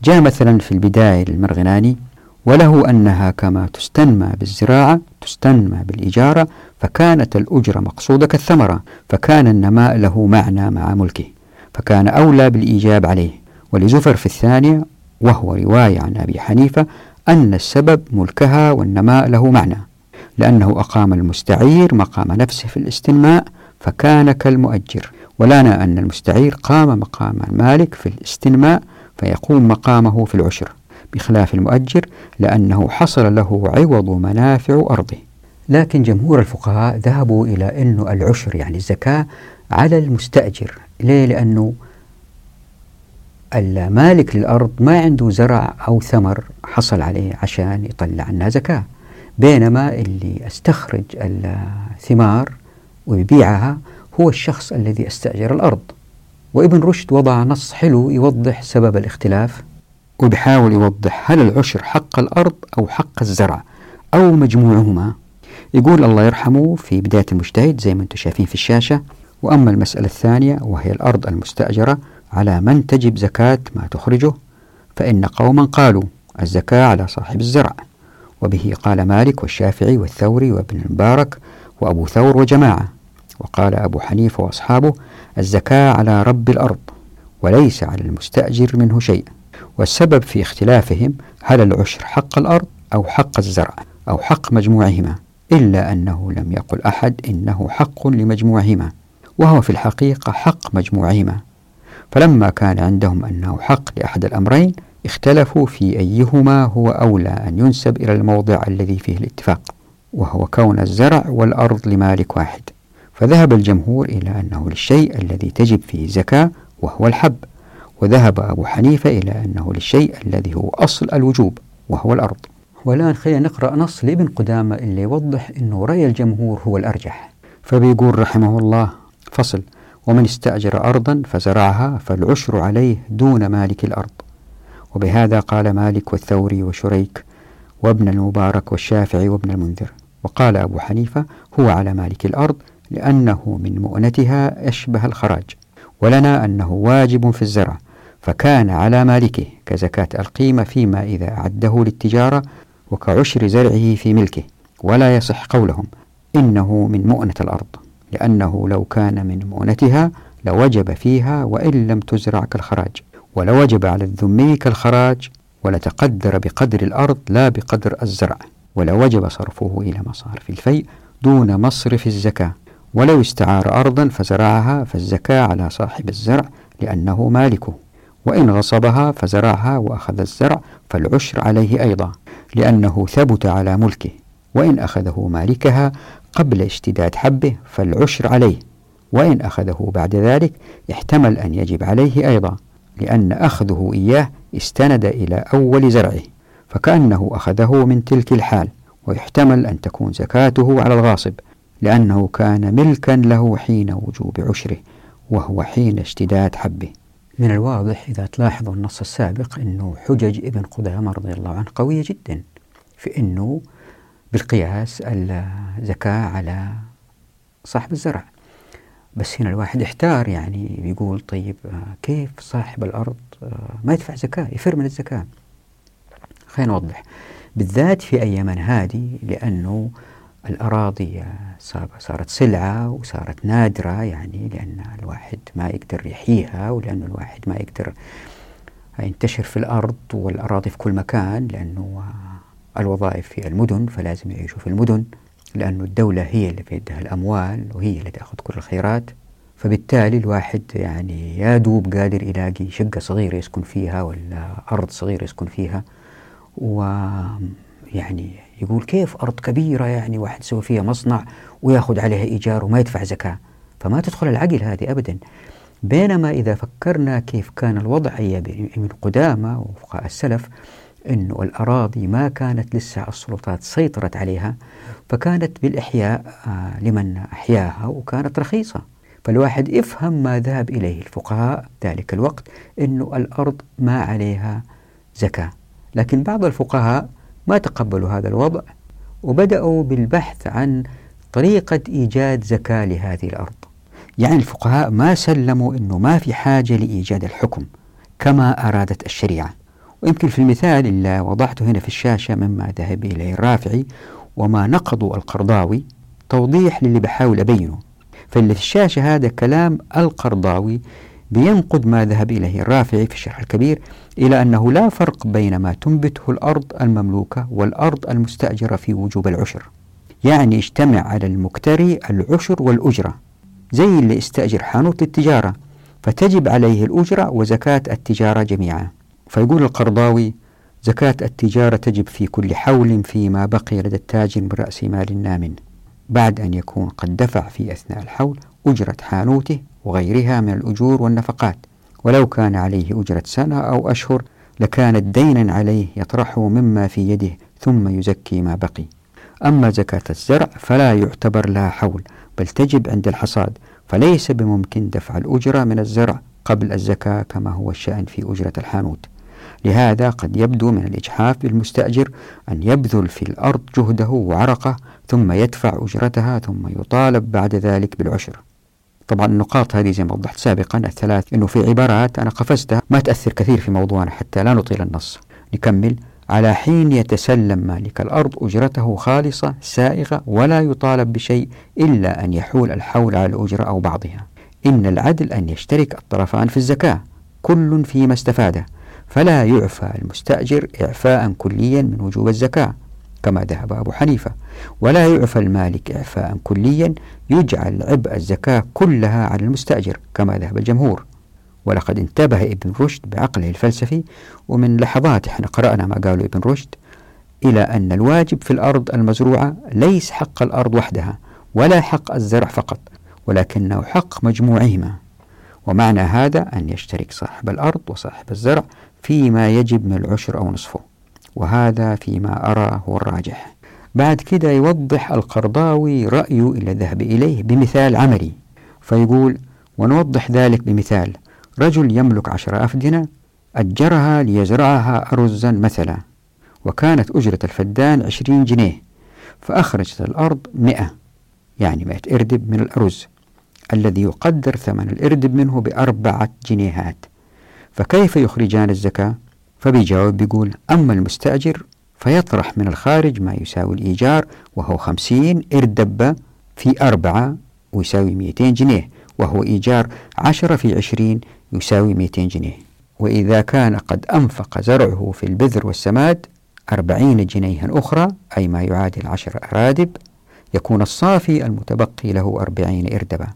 جاء 0.03 0.21
مثلا 0.21 0.59
في 0.59 0.71
البداية 0.71 1.25
للمرغناني 1.25 1.97
وله 2.45 2.89
أنها 2.89 3.31
كما 3.31 3.67
تستنمى 3.73 4.29
بالزراعة 4.39 4.99
تستنمى 5.21 5.79
بالإجارة 5.85 6.47
فكانت 6.79 7.35
الأجرة 7.35 7.79
مقصودة 7.79 8.27
كالثمرة 8.27 8.83
فكان 9.09 9.47
النماء 9.47 9.97
له 9.97 10.25
معنى 10.25 10.69
مع 10.71 10.95
ملكه 10.95 11.25
فكان 11.73 12.07
أولى 12.07 12.49
بالإيجاب 12.49 13.05
عليه. 13.05 13.31
ولزفر 13.71 14.15
في 14.15 14.25
الثانية 14.25 14.85
وهو 15.21 15.53
رواية 15.55 15.99
عن 16.01 16.17
أبي 16.17 16.39
حنيفة 16.39 16.85
أن 17.29 17.53
السبب 17.53 18.01
ملكها 18.11 18.71
والنماء 18.71 19.27
له 19.29 19.51
معنى 19.51 19.77
لأنه 20.37 20.69
أقام 20.69 21.13
المستعير 21.13 21.95
مقام 21.95 22.31
نفسه 22.31 22.67
في 22.67 22.77
الاستنماء 22.77 23.43
فكان 23.79 24.31
كالمؤجر. 24.31 25.11
ولنا 25.39 25.83
أن 25.83 25.97
المستعير 25.97 26.55
قام 26.63 26.99
مقام 26.99 27.35
المالك 27.49 27.93
في 27.93 28.09
الاستنماء 28.09 28.81
فيقوم 29.17 29.67
مقامه 29.67 30.25
في 30.25 30.35
العشر. 30.35 30.71
بخلاف 31.13 31.53
المؤجر 31.53 32.05
لأنه 32.39 32.89
حصل 32.89 33.35
له 33.35 33.71
عوض 33.75 34.09
منافع 34.09 34.73
أرضه. 34.89 35.17
لكن 35.69 36.03
جمهور 36.03 36.39
الفقهاء 36.39 36.97
ذهبوا 36.97 37.47
إلى 37.47 37.81
أن 37.81 37.99
العشر 37.99 38.55
يعني 38.55 38.77
الزكاة 38.77 39.25
على 39.71 39.97
المستأجر. 39.97 40.79
ليه؟ 40.99 41.25
لأنه 41.25 41.73
المالك 43.55 44.35
للأرض 44.35 44.71
ما 44.79 44.99
عنده 44.99 45.29
زرع 45.29 45.73
أو 45.87 46.01
ثمر 46.01 46.43
حصل 46.63 47.01
عليه 47.01 47.33
عشان 47.41 47.85
يطلع 47.85 48.23
عنها 48.23 48.49
زكاة. 48.49 48.83
بينما 49.37 49.93
اللي 49.93 50.47
استخرج 50.47 51.03
الثمار 51.15 52.51
ويبيعها 53.07 53.77
هو 54.19 54.29
الشخص 54.29 54.71
الذي 54.71 55.07
استأجر 55.07 55.53
الأرض. 55.53 55.79
وابن 56.53 56.79
رشد 56.79 57.13
وضع 57.13 57.43
نص 57.43 57.73
حلو 57.73 58.09
يوضح 58.09 58.63
سبب 58.63 58.97
الاختلاف. 58.97 59.63
وبحاول 60.21 60.73
يوضح 60.73 61.31
هل 61.31 61.41
العشر 61.41 61.83
حق 61.83 62.19
الأرض 62.19 62.53
أو 62.77 62.87
حق 62.87 63.21
الزرع 63.21 63.63
أو 64.13 64.31
مجموعهما. 64.31 65.13
يقول 65.73 66.03
الله 66.03 66.23
يرحمه 66.23 66.75
في 66.75 67.01
بداية 67.01 67.25
المجتهد 67.31 67.81
زي 67.81 67.95
ما 67.95 68.03
أنتم 68.03 68.15
شايفين 68.15 68.45
في 68.45 68.53
الشاشة. 68.53 69.01
وأما 69.41 69.71
المسألة 69.71 70.05
الثانية 70.05 70.59
وهي 70.61 70.91
الأرض 70.91 71.27
المستأجرة 71.27 71.97
على 72.33 72.61
من 72.61 72.85
تجب 72.85 73.17
زكاة 73.17 73.59
ما 73.75 73.87
تخرجه 73.91 74.33
فإن 74.95 75.25
قوما 75.25 75.65
قالوا 75.65 76.03
الزكاة 76.41 76.85
على 76.85 77.07
صاحب 77.07 77.39
الزرع. 77.41 77.75
وبه 78.41 78.73
قال 78.83 79.01
مالك 79.01 79.43
والشافعي 79.43 79.97
والثوري 79.97 80.51
وابن 80.51 80.81
المبارك 80.85 81.37
وأبو 81.81 82.05
ثور 82.05 82.37
وجماعة. 82.37 82.87
وقال 83.39 83.75
أبو 83.75 83.99
حنيفة 83.99 84.43
وأصحابه 84.43 84.93
الزكاة 85.37 85.93
على 85.93 86.23
رب 86.23 86.49
الأرض 86.49 86.79
وليس 87.41 87.83
على 87.83 88.01
المستأجر 88.01 88.71
منه 88.77 88.99
شيء. 88.99 89.25
والسبب 89.77 90.23
في 90.23 90.41
اختلافهم 90.41 91.13
هل 91.43 91.61
العشر 91.61 92.05
حق 92.05 92.37
الأرض 92.39 92.67
أو 92.93 93.03
حق 93.03 93.37
الزرع 93.39 93.75
أو 94.09 94.17
حق 94.17 94.53
مجموعهما 94.53 95.15
إلا 95.51 95.91
أنه 95.91 96.31
لم 96.31 96.51
يقل 96.51 96.81
أحد 96.81 97.21
إنه 97.29 97.67
حق 97.69 98.07
لمجموعهما 98.07 98.91
وهو 99.37 99.61
في 99.61 99.69
الحقيقة 99.69 100.31
حق 100.31 100.75
مجموعهما. 100.75 101.39
فلما 102.11 102.49
كان 102.49 102.79
عندهم 102.79 103.25
أنه 103.25 103.57
حق 103.61 103.99
لأحد 103.99 104.25
الأمرين 104.25 104.73
اختلفوا 105.05 105.65
في 105.65 105.99
أيهما 105.99 106.63
هو 106.63 106.89
أولى 106.89 107.29
أن 107.29 107.59
ينسب 107.59 107.97
إلى 107.97 108.13
الموضع 108.13 108.61
الذي 108.67 108.99
فيه 108.99 109.17
الاتفاق 109.17 109.61
وهو 110.13 110.45
كون 110.45 110.79
الزرع 110.79 111.23
والأرض 111.29 111.87
لمالك 111.87 112.37
واحد. 112.37 112.61
فذهب 113.13 113.53
الجمهور 113.53 114.05
إلى 114.05 114.29
أنه 114.29 114.69
للشيء 114.69 115.21
الذي 115.21 115.51
تجب 115.51 115.81
فيه 115.81 116.05
الزكاة 116.05 116.51
وهو 116.81 117.07
الحب. 117.07 117.35
وذهب 118.01 118.39
أبو 118.39 118.65
حنيفة 118.65 119.09
إلى 119.09 119.31
أنه 119.31 119.73
للشيء 119.73 120.15
الذي 120.27 120.55
هو 120.55 120.69
أصل 120.69 121.07
الوجوب 121.13 121.57
وهو 121.89 122.13
الأرض. 122.13 122.37
والآن 122.85 123.13
خلينا 123.13 123.39
نقرأ 123.39 123.75
نص 123.75 124.05
لابن 124.05 124.27
قدامة 124.27 124.75
اللي 124.75 125.01
يوضح 125.01 125.51
أنه 125.57 125.85
رأي 125.85 126.05
الجمهور 126.07 126.61
هو 126.67 126.77
الأرجح. 126.77 127.33
فبيقول 127.63 128.19
رحمه 128.19 128.59
الله 128.59 128.89
فصل 129.31 129.61
ومن 130.07 130.23
استأجر 130.23 130.83
أرضا 130.83 131.21
فزرعها 131.25 131.97
فالعشر 131.97 132.59
عليه 132.59 132.97
دون 133.09 133.45
مالك 133.45 133.83
الأرض. 133.83 134.11
وبهذا 134.95 135.39
قال 135.39 135.71
مالك 135.71 136.13
والثوري 136.13 136.63
وشريك 136.63 137.25
وابن 137.83 138.07
المبارك 138.07 138.71
والشافعي 138.71 139.29
وابن 139.29 139.51
المنذر. 139.51 139.93
وقال 140.23 140.57
أبو 140.57 140.79
حنيفة 140.79 141.25
هو 141.59 141.69
على 141.69 141.93
مالك 141.93 142.25
الأرض 142.25 142.55
لأنه 142.91 143.59
من 143.63 143.81
مؤنتها 143.81 144.67
أشبه 144.67 145.05
الخراج. 145.05 145.43
ولنا 146.01 146.45
أنه 146.45 146.71
واجب 146.71 147.31
في 147.31 147.41
الزرع 147.41 147.77
فكان 148.21 148.69
على 148.69 149.05
مالكه 149.05 149.45
كزكاة 149.65 150.07
القيمة 150.19 150.63
فيما 150.63 151.03
إذا 151.03 151.29
أعده 151.29 151.83
للتجارة 151.85 152.41
وكعشر 152.91 153.47
زرعه 153.47 153.95
في 153.95 154.13
ملكه 154.13 154.43
ولا 154.83 155.15
يصح 155.15 155.45
قولهم 155.45 155.85
إنه 156.35 156.87
من 156.87 157.07
مؤنة 157.07 157.33
الأرض 157.41 157.75
لأنه 158.11 158.69
لو 158.69 158.85
كان 158.85 159.25
من 159.25 159.39
مؤنتها 159.49 160.11
لوجب 160.45 160.93
فيها 160.93 161.43
وإن 161.43 161.87
لم 161.87 161.99
تزرع 161.99 162.45
كالخراج 162.45 162.91
ولوجب 163.35 163.85
على 163.85 164.03
الذمي 164.03 164.55
كالخراج 164.55 165.29
ولتقدر 165.63 166.37
بقدر 166.37 166.81
الأرض 166.81 167.17
لا 167.29 167.49
بقدر 167.49 167.95
الزرع 168.01 168.37
ولوجب 168.75 169.29
صرفه 169.29 169.77
إلى 169.81 170.01
مصارف 170.05 170.49
الفيء 170.49 170.85
دون 171.21 171.61
مصرف 171.61 172.07
الزكاة. 172.07 172.53
ولو 172.93 173.21
استعار 173.21 173.79
أرضا 173.79 174.07
فزرعها 174.07 174.83
فالزكاة 174.83 175.41
على 175.41 175.69
صاحب 175.69 176.09
الزرع 176.09 176.49
لأنه 176.81 177.29
مالكه. 177.29 177.73
وإن 178.25 178.49
غصبها 178.49 179.11
فزرعها 179.11 179.77
وأخذ 179.77 180.19
الزرع 180.19 180.61
فالعشر 180.89 181.41
عليه 181.41 181.83
أيضا 181.83 182.11
لأنه 182.55 183.05
ثبت 183.09 183.45
على 183.45 183.77
ملكه 183.77 184.09
وإن 184.55 184.79
أخذه 184.79 185.27
مالكها 185.31 185.91
قبل 186.33 186.61
اشتداد 186.61 187.15
حبه 187.15 187.55
فالعشر 187.65 188.27
عليه 188.27 188.59
وإن 189.11 189.41
أخذه 189.41 189.91
بعد 189.93 190.15
ذلك 190.15 190.53
احتمل 190.91 191.37
أن 191.37 191.53
يجب 191.53 191.83
عليه 191.83 192.29
أيضا 192.29 192.57
لأن 193.01 193.31
أخذه 193.31 193.91
إياه 193.93 194.29
استند 194.55 195.05
إلى 195.05 195.35
أول 195.53 195.91
زرعه 195.91 196.21
فكأنه 196.69 197.29
أخذه 197.31 197.85
من 197.85 198.03
تلك 198.03 198.33
الحال 198.33 198.67
ويحتمل 199.07 199.65
أن 199.65 199.81
تكون 199.81 200.13
زكاته 200.13 200.81
على 200.81 200.93
الغاصب 200.93 201.33
لأنه 201.81 202.27
كان 202.27 202.75
ملكا 202.75 203.11
له 203.11 203.57
حين 203.57 203.93
وجوب 203.93 204.37
عشره 204.39 204.77
وهو 205.29 205.63
حين 205.63 205.99
اشتداد 205.99 206.55
حبه. 206.55 206.89
من 207.41 207.51
الواضح 207.51 208.05
إذا 208.09 208.25
تلاحظوا 208.25 208.73
النص 208.73 208.99
السابق 208.99 209.59
أنه 209.59 209.95
حجج 210.07 210.45
ابن 210.45 210.61
قدامة 210.61 211.11
رضي 211.11 211.31
الله 211.33 211.49
عنه 211.49 211.65
قوية 211.75 212.03
جدا 212.05 212.43
في 212.97 213.17
أنه 213.17 213.61
بالقياس 214.33 215.03
الزكاة 215.05 216.25
على 216.25 216.69
صاحب 217.65 217.91
الزرع. 217.91 218.25
بس 219.15 219.41
هنا 219.41 219.49
الواحد 219.49 219.81
احتار 219.81 220.27
يعني 220.27 220.79
بيقول 220.83 221.19
طيب 221.19 221.55
آه، 221.65 221.95
كيف 222.01 222.39
صاحب 222.39 222.83
الأرض 222.83 223.19
آه، 223.43 223.69
ما 223.83 223.93
يدفع 223.93 224.15
زكاة 224.15 224.47
يفر 224.51 224.75
من 224.75 224.85
الزكاة؟ 224.85 225.25
خلينا 226.47 226.71
نوضح. 226.71 227.03
بالذات 227.55 228.01
في 228.01 228.21
أيامنا 228.21 228.83
هذه 228.83 229.19
لأنه 229.23 229.91
الأراضي 230.49 231.23
صارت 231.99 232.29
سلعة 232.29 232.89
وصارت 232.89 233.45
نادرة 233.45 234.03
يعني 234.03 234.49
لأن 234.53 234.83
الواحد 234.99 235.39
ما 235.55 235.67
يقدر 235.67 236.07
يحييها 236.07 236.71
ولأن 236.71 237.03
الواحد 237.03 237.39
ما 237.47 237.55
يقدر 237.55 237.93
ينتشر 238.99 239.43
في 239.43 239.57
الأرض 239.57 239.95
والأراضي 240.13 240.69
في 240.69 240.77
كل 240.77 240.93
مكان 240.93 241.47
لأنه 241.47 242.03
الوظائف 242.79 243.27
في 243.27 243.47
المدن 243.47 243.85
فلازم 243.85 244.31
يعيشوا 244.31 244.59
في 244.59 244.67
المدن 244.67 245.03
لأن 245.55 245.81
الدولة 245.81 246.21
هي 246.21 246.49
اللي 246.49 246.63
في 246.63 246.75
يدها 246.75 246.99
الأموال 246.99 247.65
وهي 247.73 247.99
اللي 247.99 248.11
تأخذ 248.11 248.35
كل 248.43 248.53
الخيرات. 248.57 249.09
فبالتالي 249.55 250.17
الواحد 250.17 250.61
يعني 250.75 251.37
يا 251.37 251.57
دوب 251.57 251.93
قادر 251.93 252.23
يلاقي 252.23 252.69
شقة 252.69 252.99
صغيرة 252.99 253.35
يسكن 253.35 253.61
فيها 253.61 254.01
ولا 254.01 254.55
أرض 254.71 254.89
صغيرة 254.89 255.23
يسكن 255.23 255.45
فيها 255.45 255.83
ويعني 256.57 258.31
يقول 258.61 258.83
كيف 258.83 259.17
أرض 259.17 259.39
كبيرة 259.39 259.85
يعني 259.85 260.17
واحد 260.17 260.41
يسوي 260.41 260.61
فيها 260.61 260.81
مصنع 260.81 261.25
وياخذ 261.61 261.99
عليها 261.99 262.23
إيجار 262.23 262.65
وما 262.65 262.79
يدفع 262.79 263.03
زكاة؟ 263.03 263.39
فما 263.79 264.01
تدخل 264.01 264.27
العقل 264.27 264.63
هذه 264.63 264.91
أبدا. 264.91 265.17
بينما 265.83 266.31
إذا 266.31 266.55
فكرنا 266.55 267.19
كيف 267.19 267.49
كان 267.49 267.77
الوضع 267.77 268.19
من 268.77 268.89
قدامى 269.01 269.63
وفقهاء 269.65 270.05
السلف 270.05 270.49
أنه 271.09 271.43
الأراضي 271.43 272.07
ما 272.07 272.27
كانت 272.27 272.75
لسه 272.75 273.07
السلطات 273.07 273.63
سيطرت 273.63 274.17
عليها 274.17 274.55
فكانت 275.09 275.61
بالإحياء 275.61 276.23
آه، 276.47 276.83
لمن 276.83 277.17
أحياها 277.17 277.85
وكانت 277.85 278.39
رخيصة. 278.39 278.81
فالواحد 279.23 279.69
يفهم 279.69 280.13
ما 280.13 280.39
ذهب 280.39 280.69
إليه 280.69 281.01
الفقهاء 281.01 281.65
ذلك 281.83 282.13
الوقت 282.13 282.47
أنه 282.79 283.11
الأرض 283.15 283.61
ما 283.79 284.01
عليها 284.01 284.63
زكاة. 285.15 285.49
لكن 285.95 286.23
بعض 286.23 286.45
الفقهاء 286.45 287.09
ما 287.47 287.57
تقبلوا 287.57 288.09
هذا 288.09 288.27
الوضع 288.27 288.61
وبدأوا 289.23 289.83
بالبحث 289.83 290.47
عن 290.47 290.83
طريقة 291.33 291.79
إيجاد 291.89 292.43
زكاة 292.43 292.85
لهذه 292.85 293.25
الأرض. 293.25 293.53
يعني 294.17 294.35
الفقهاء 294.35 294.89
ما 294.89 295.15
سلموا 295.15 295.75
أنه 295.75 295.97
ما 295.97 296.17
في 296.17 296.33
حاجة 296.33 296.75
لإيجاد 296.77 297.23
الحكم 297.23 297.65
كما 298.19 298.67
أرادت 298.67 299.05
الشريعة. 299.05 299.53
ويمكن 300.01 300.27
في 300.27 300.39
المثال 300.39 300.87
اللي 300.87 301.19
وضعته 301.19 301.65
هنا 301.65 301.79
في 301.79 301.87
الشاشة 301.87 302.35
مما 302.35 302.73
ذهب 302.79 303.05
إليه 303.05 303.33
الرافعي 303.33 303.85
وما 304.37 304.67
نقضوا 304.67 305.15
القرضاوي 305.15 305.83
توضيح 306.29 306.83
للي 306.83 306.99
بحاول 306.99 307.39
أبينه. 307.39 307.79
فاللي 308.27 308.53
في 308.53 308.59
الشاشة 308.59 309.15
هذا 309.15 309.27
كلام 309.27 309.77
القرضاوي 309.97 310.81
بينقد 311.31 311.85
ما 311.85 312.05
ذهب 312.05 312.31
إليه 312.31 312.61
الرافعي 312.61 313.05
في 313.07 313.13
الشرح 313.13 313.39
الكبير 313.39 313.81
إلى 314.17 314.41
أنه 314.41 314.71
لا 314.71 314.89
فرق 314.89 315.27
بين 315.27 315.55
ما 315.55 315.73
تنبته 315.73 316.31
الأرض 316.31 316.65
المملوكة 316.81 317.47
والأرض 317.51 318.09
المستأجرة 318.09 318.75
في 318.75 318.93
وجوب 318.93 319.27
العشر. 319.27 319.69
يعني 320.23 320.57
اجتمع 320.57 321.07
على 321.07 321.27
المكتري 321.27 321.99
العشر 322.09 322.55
والأجرة 322.63 323.15
زي 323.71 323.99
اللي 323.99 324.17
استأجر 324.17 324.63
حانوت 324.63 325.01
للتجارة 325.01 325.53
فتجب 326.03 326.47
عليه 326.47 326.85
الأجرة 326.85 327.29
وزكاة 327.29 327.83
التجارة 327.91 328.43
جميعا. 328.43 328.87
فيقول 329.27 329.63
القرضاوي 329.63 330.33
زكاة 330.83 331.15
التجارة 331.21 331.75
تجب 331.75 332.07
في 332.07 332.27
كل 332.27 332.55
حول 332.55 333.03
فيما 333.03 333.45
بقي 333.45 333.77
لدى 333.79 333.95
التاجر 333.95 334.41
من 334.41 334.49
رأس 334.59 334.83
مال 334.83 335.21
نام 335.23 335.55
بعد 336.09 336.39
أن 336.39 336.53
يكون 336.53 336.89
قد 336.89 337.15
دفع 337.17 337.47
في 337.47 337.71
أثناء 337.71 338.03
الحول 338.03 338.39
أجرة 338.67 338.97
حانوته 339.01 339.59
وغيرها 339.85 340.41
من 340.41 340.53
الأجور 340.53 341.01
والنفقات. 341.01 341.57
ولو 342.03 342.27
كان 342.27 342.55
عليه 342.55 343.01
أجرة 343.01 343.23
سنة 343.25 343.59
أو 343.59 343.91
أشهر 343.91 344.23
لكانت 344.59 345.03
دينا 345.03 345.53
عليه 345.53 345.87
يطرحه 345.97 346.47
مما 346.47 346.87
في 346.87 347.09
يده 347.09 347.31
ثم 347.59 347.87
يزكي 347.87 348.41
ما 348.41 348.55
بقي. 348.55 348.85
أما 349.45 349.69
زكاة 349.69 350.01
الزرع 350.09 350.49
فلا 350.59 350.93
يعتبر 350.93 351.49
لها 351.49 351.69
حول 351.69 352.03
بل 352.37 352.47
تجب 352.47 352.89
عند 352.89 353.07
الحصاد 353.07 353.57
فليس 353.87 354.31
بممكن 354.31 354.89
دفع 354.89 355.17
الأجرة 355.17 355.63
من 355.63 355.79
الزرع 355.79 356.21
قبل 356.45 356.73
الزكاة 356.73 357.21
كما 357.21 357.51
هو 357.51 357.71
الشأن 357.71 358.05
في 358.05 358.31
أجرة 358.31 358.53
الحانوت. 358.57 359.05
لهذا 359.65 360.09
قد 360.09 360.37
يبدو 360.37 360.71
من 360.71 360.83
الإجحاف 360.87 361.37
بالمستأجر 361.37 362.11
أن 362.49 362.63
يبذل 362.63 363.07
في 363.07 363.21
الأرض 363.21 363.61
جهده 363.77 364.09
وعرقه 364.09 364.75
ثم 365.07 365.31
يدفع 365.31 365.77
أجرتها 365.81 366.39
ثم 366.39 366.67
يطالب 366.67 367.31
بعد 367.31 367.55
ذلك 367.55 367.97
بالعشر. 367.97 368.39
طبعا 369.11 369.25
النقاط 369.25 369.75
هذه 369.75 369.91
زي 369.91 370.03
ما 370.03 370.13
وضحت 370.13 370.37
سابقا 370.37 370.77
الثلاث 370.77 371.33
أنه 371.33 371.47
في 371.47 371.69
عبارات 371.69 372.19
أنا 372.19 372.29
قفزتها. 372.29 372.81
ما 372.89 372.99
تأثر 372.99 373.33
كثير 373.33 373.57
في 373.59 373.71
موضوعنا 373.71 374.11
حتى 374.11 374.43
لا 374.43 374.53
نطيل 374.53 374.81
النص. 374.81 375.19
نكمل. 375.53 375.95
على 376.29 376.53
حين 376.53 376.91
يتسلم 376.91 377.59
مالك 377.59 378.01
الأرض 378.01 378.43
أجرته 378.43 378.95
خالصة 378.95 379.55
سائغة 379.61 380.21
ولا 380.27 380.61
يطالب 380.61 381.13
بشيء 381.13 381.47
إلا 381.77 382.25
أن 382.25 382.33
يحول 382.33 382.71
الحول 382.71 383.15
على 383.15 383.25
الأجرة 383.25 383.63
أو 383.63 383.79
بعضها. 383.79 384.27
إن 384.65 384.85
العدل 384.85 385.33
أن 385.33 385.49
يشترك 385.49 385.93
الطرفان 385.99 386.47
في 386.47 386.57
الزكاة. 386.57 387.01
كل 387.41 387.85
فيما 387.85 388.13
استفاده. 388.13 388.65
فلا 389.07 389.43
يعفى 389.43 389.91
المستأجر 390.01 390.67
إعفاء 390.81 391.31
كليا 391.37 391.81
من 391.81 392.01
وجوب 392.01 392.27
الزكاة. 392.27 392.73
كما 393.23 393.43
ذهب 393.43 393.73
أبو 393.73 393.91
حنيفة. 393.91 394.31
ولا 394.81 395.07
يعفى 395.07 395.39
المالك 395.39 395.91
إعفاء 395.91 396.37
كليا 396.43 396.93
يجعل 397.29 397.83
عبء 397.83 398.15
الزكاة 398.15 398.63
كلها 398.73 399.27
على 399.27 399.43
المستأجر 399.45 399.97
كما 400.13 400.37
ذهب 400.37 400.57
الجمهور. 400.57 401.05
ولقد 401.65 401.99
انتبه 401.99 402.43
ابن 402.43 402.73
رشد 402.79 403.09
بعقله 403.09 403.49
الفلسفي 403.49 404.03
ومن 404.47 404.77
لحظات 404.77 405.27
إحنا 405.27 405.47
قرأنا 405.47 405.85
ما 405.85 405.95
قاله 405.95 406.25
ابن 406.25 406.39
رشد 406.45 406.75
إلى 407.45 407.61
أن 407.61 407.91
الواجب 407.91 408.43
في 408.43 408.51
الأرض 408.51 408.89
المزروعة 408.93 409.55
ليس 409.71 410.11
حق 410.11 410.43
الأرض 410.43 410.75
وحدها 410.75 411.17
ولا 411.55 411.81
حق 411.81 412.11
الزرع 412.13 412.47
فقط 412.47 412.79
ولكنه 413.27 413.81
حق 413.83 414.23
مجموعهما. 414.23 414.93
ومعنى 415.67 415.99
هذا 415.99 416.49
أن 416.53 416.69
يشترك 416.69 417.11
صاحب 417.11 417.49
الأرض 417.49 417.81
وصاحب 417.87 418.31
الزرع 418.31 418.63
فيما 419.03 419.49
يجب 419.49 419.85
من 419.85 419.97
العشر 419.97 420.37
أو 420.37 420.51
نصفه. 420.51 420.90
وهذا 421.35 421.95
فيما 421.95 422.51
أرى 422.51 422.81
هو 422.87 422.97
الراجح 422.97 423.55
بعد 423.95 424.21
كده 424.21 424.51
يوضح 424.51 425.11
القرضاوي 425.11 426.07
رأيه 426.07 426.51
إلى 426.51 426.71
الذهب 426.71 427.01
إليه 427.01 427.43
بمثال 427.43 427.95
عملي 427.95 428.31
فيقول 428.81 429.37
ونوضح 429.77 430.31
ذلك 430.31 430.61
بمثال 430.63 431.13
رجل 431.59 431.97
يملك 431.97 432.29
عشر 432.29 432.63
أفدنة 432.65 433.07
أجرها 433.55 434.23
ليزرعها 434.23 435.13
أرزا 435.13 435.51
مثلا 435.51 435.97
وكانت 436.65 437.11
أجرة 437.11 437.39
الفدان 437.43 438.01
عشرين 438.01 438.43
جنيه 438.43 438.81
فأخرجت 439.41 440.01
الأرض 440.01 440.39
مئة 440.53 440.91
يعني 441.59 441.85
مئة 441.85 442.15
إردب 442.15 442.51
من 442.51 442.59
الأرز 442.59 443.07
الذي 443.73 444.01
يقدر 444.01 444.55
ثمن 444.55 444.89
الإردب 444.89 445.35
منه 445.35 445.61
بأربعة 445.61 446.29
جنيهات 446.45 447.05
فكيف 447.71 448.15
يخرجان 448.15 448.69
الزكاة؟ 448.69 449.15
فبيجاوب 449.61 450.17
بيقول 450.17 450.53
أما 450.71 450.93
المستأجر 450.93 451.63
فيطرح 451.99 452.57
من 452.57 452.67
الخارج 452.67 453.21
ما 453.21 453.33
يساوي 453.33 453.75
الإيجار 453.75 454.25
وهو 454.55 454.77
خمسين 454.77 455.41
إردبة 455.53 456.15
في 456.55 456.81
أربعة 456.81 457.35
ويساوي 457.73 458.15
مئتين 458.15 458.53
جنيه 458.53 458.89
وهو 459.17 459.43
إيجار 459.43 459.87
عشرة 460.17 460.55
في 460.55 460.77
عشرين 460.77 461.21
يساوي 461.53 461.93
مئتين 461.93 462.27
جنيه. 462.27 462.57
وإذا 462.99 463.41
كان 463.41 463.75
قد 463.75 464.05
أنفق 464.13 464.61
زرعه 464.61 465.11
في 465.13 465.25
البذر 465.25 465.67
والسماد 465.67 466.25
أربعين 466.73 467.25
جنيها 467.25 467.67
أخرى 467.71 468.07
أي 468.37 468.47
ما 468.47 468.61
يعادل 468.61 469.07
عشر 469.07 469.39
أرادب 469.53 469.89
يكون 470.53 470.81
الصافي 470.81 471.45
المتبقي 471.45 472.13
له 472.13 472.37
أربعين 472.39 472.93
إردبة. 472.93 473.27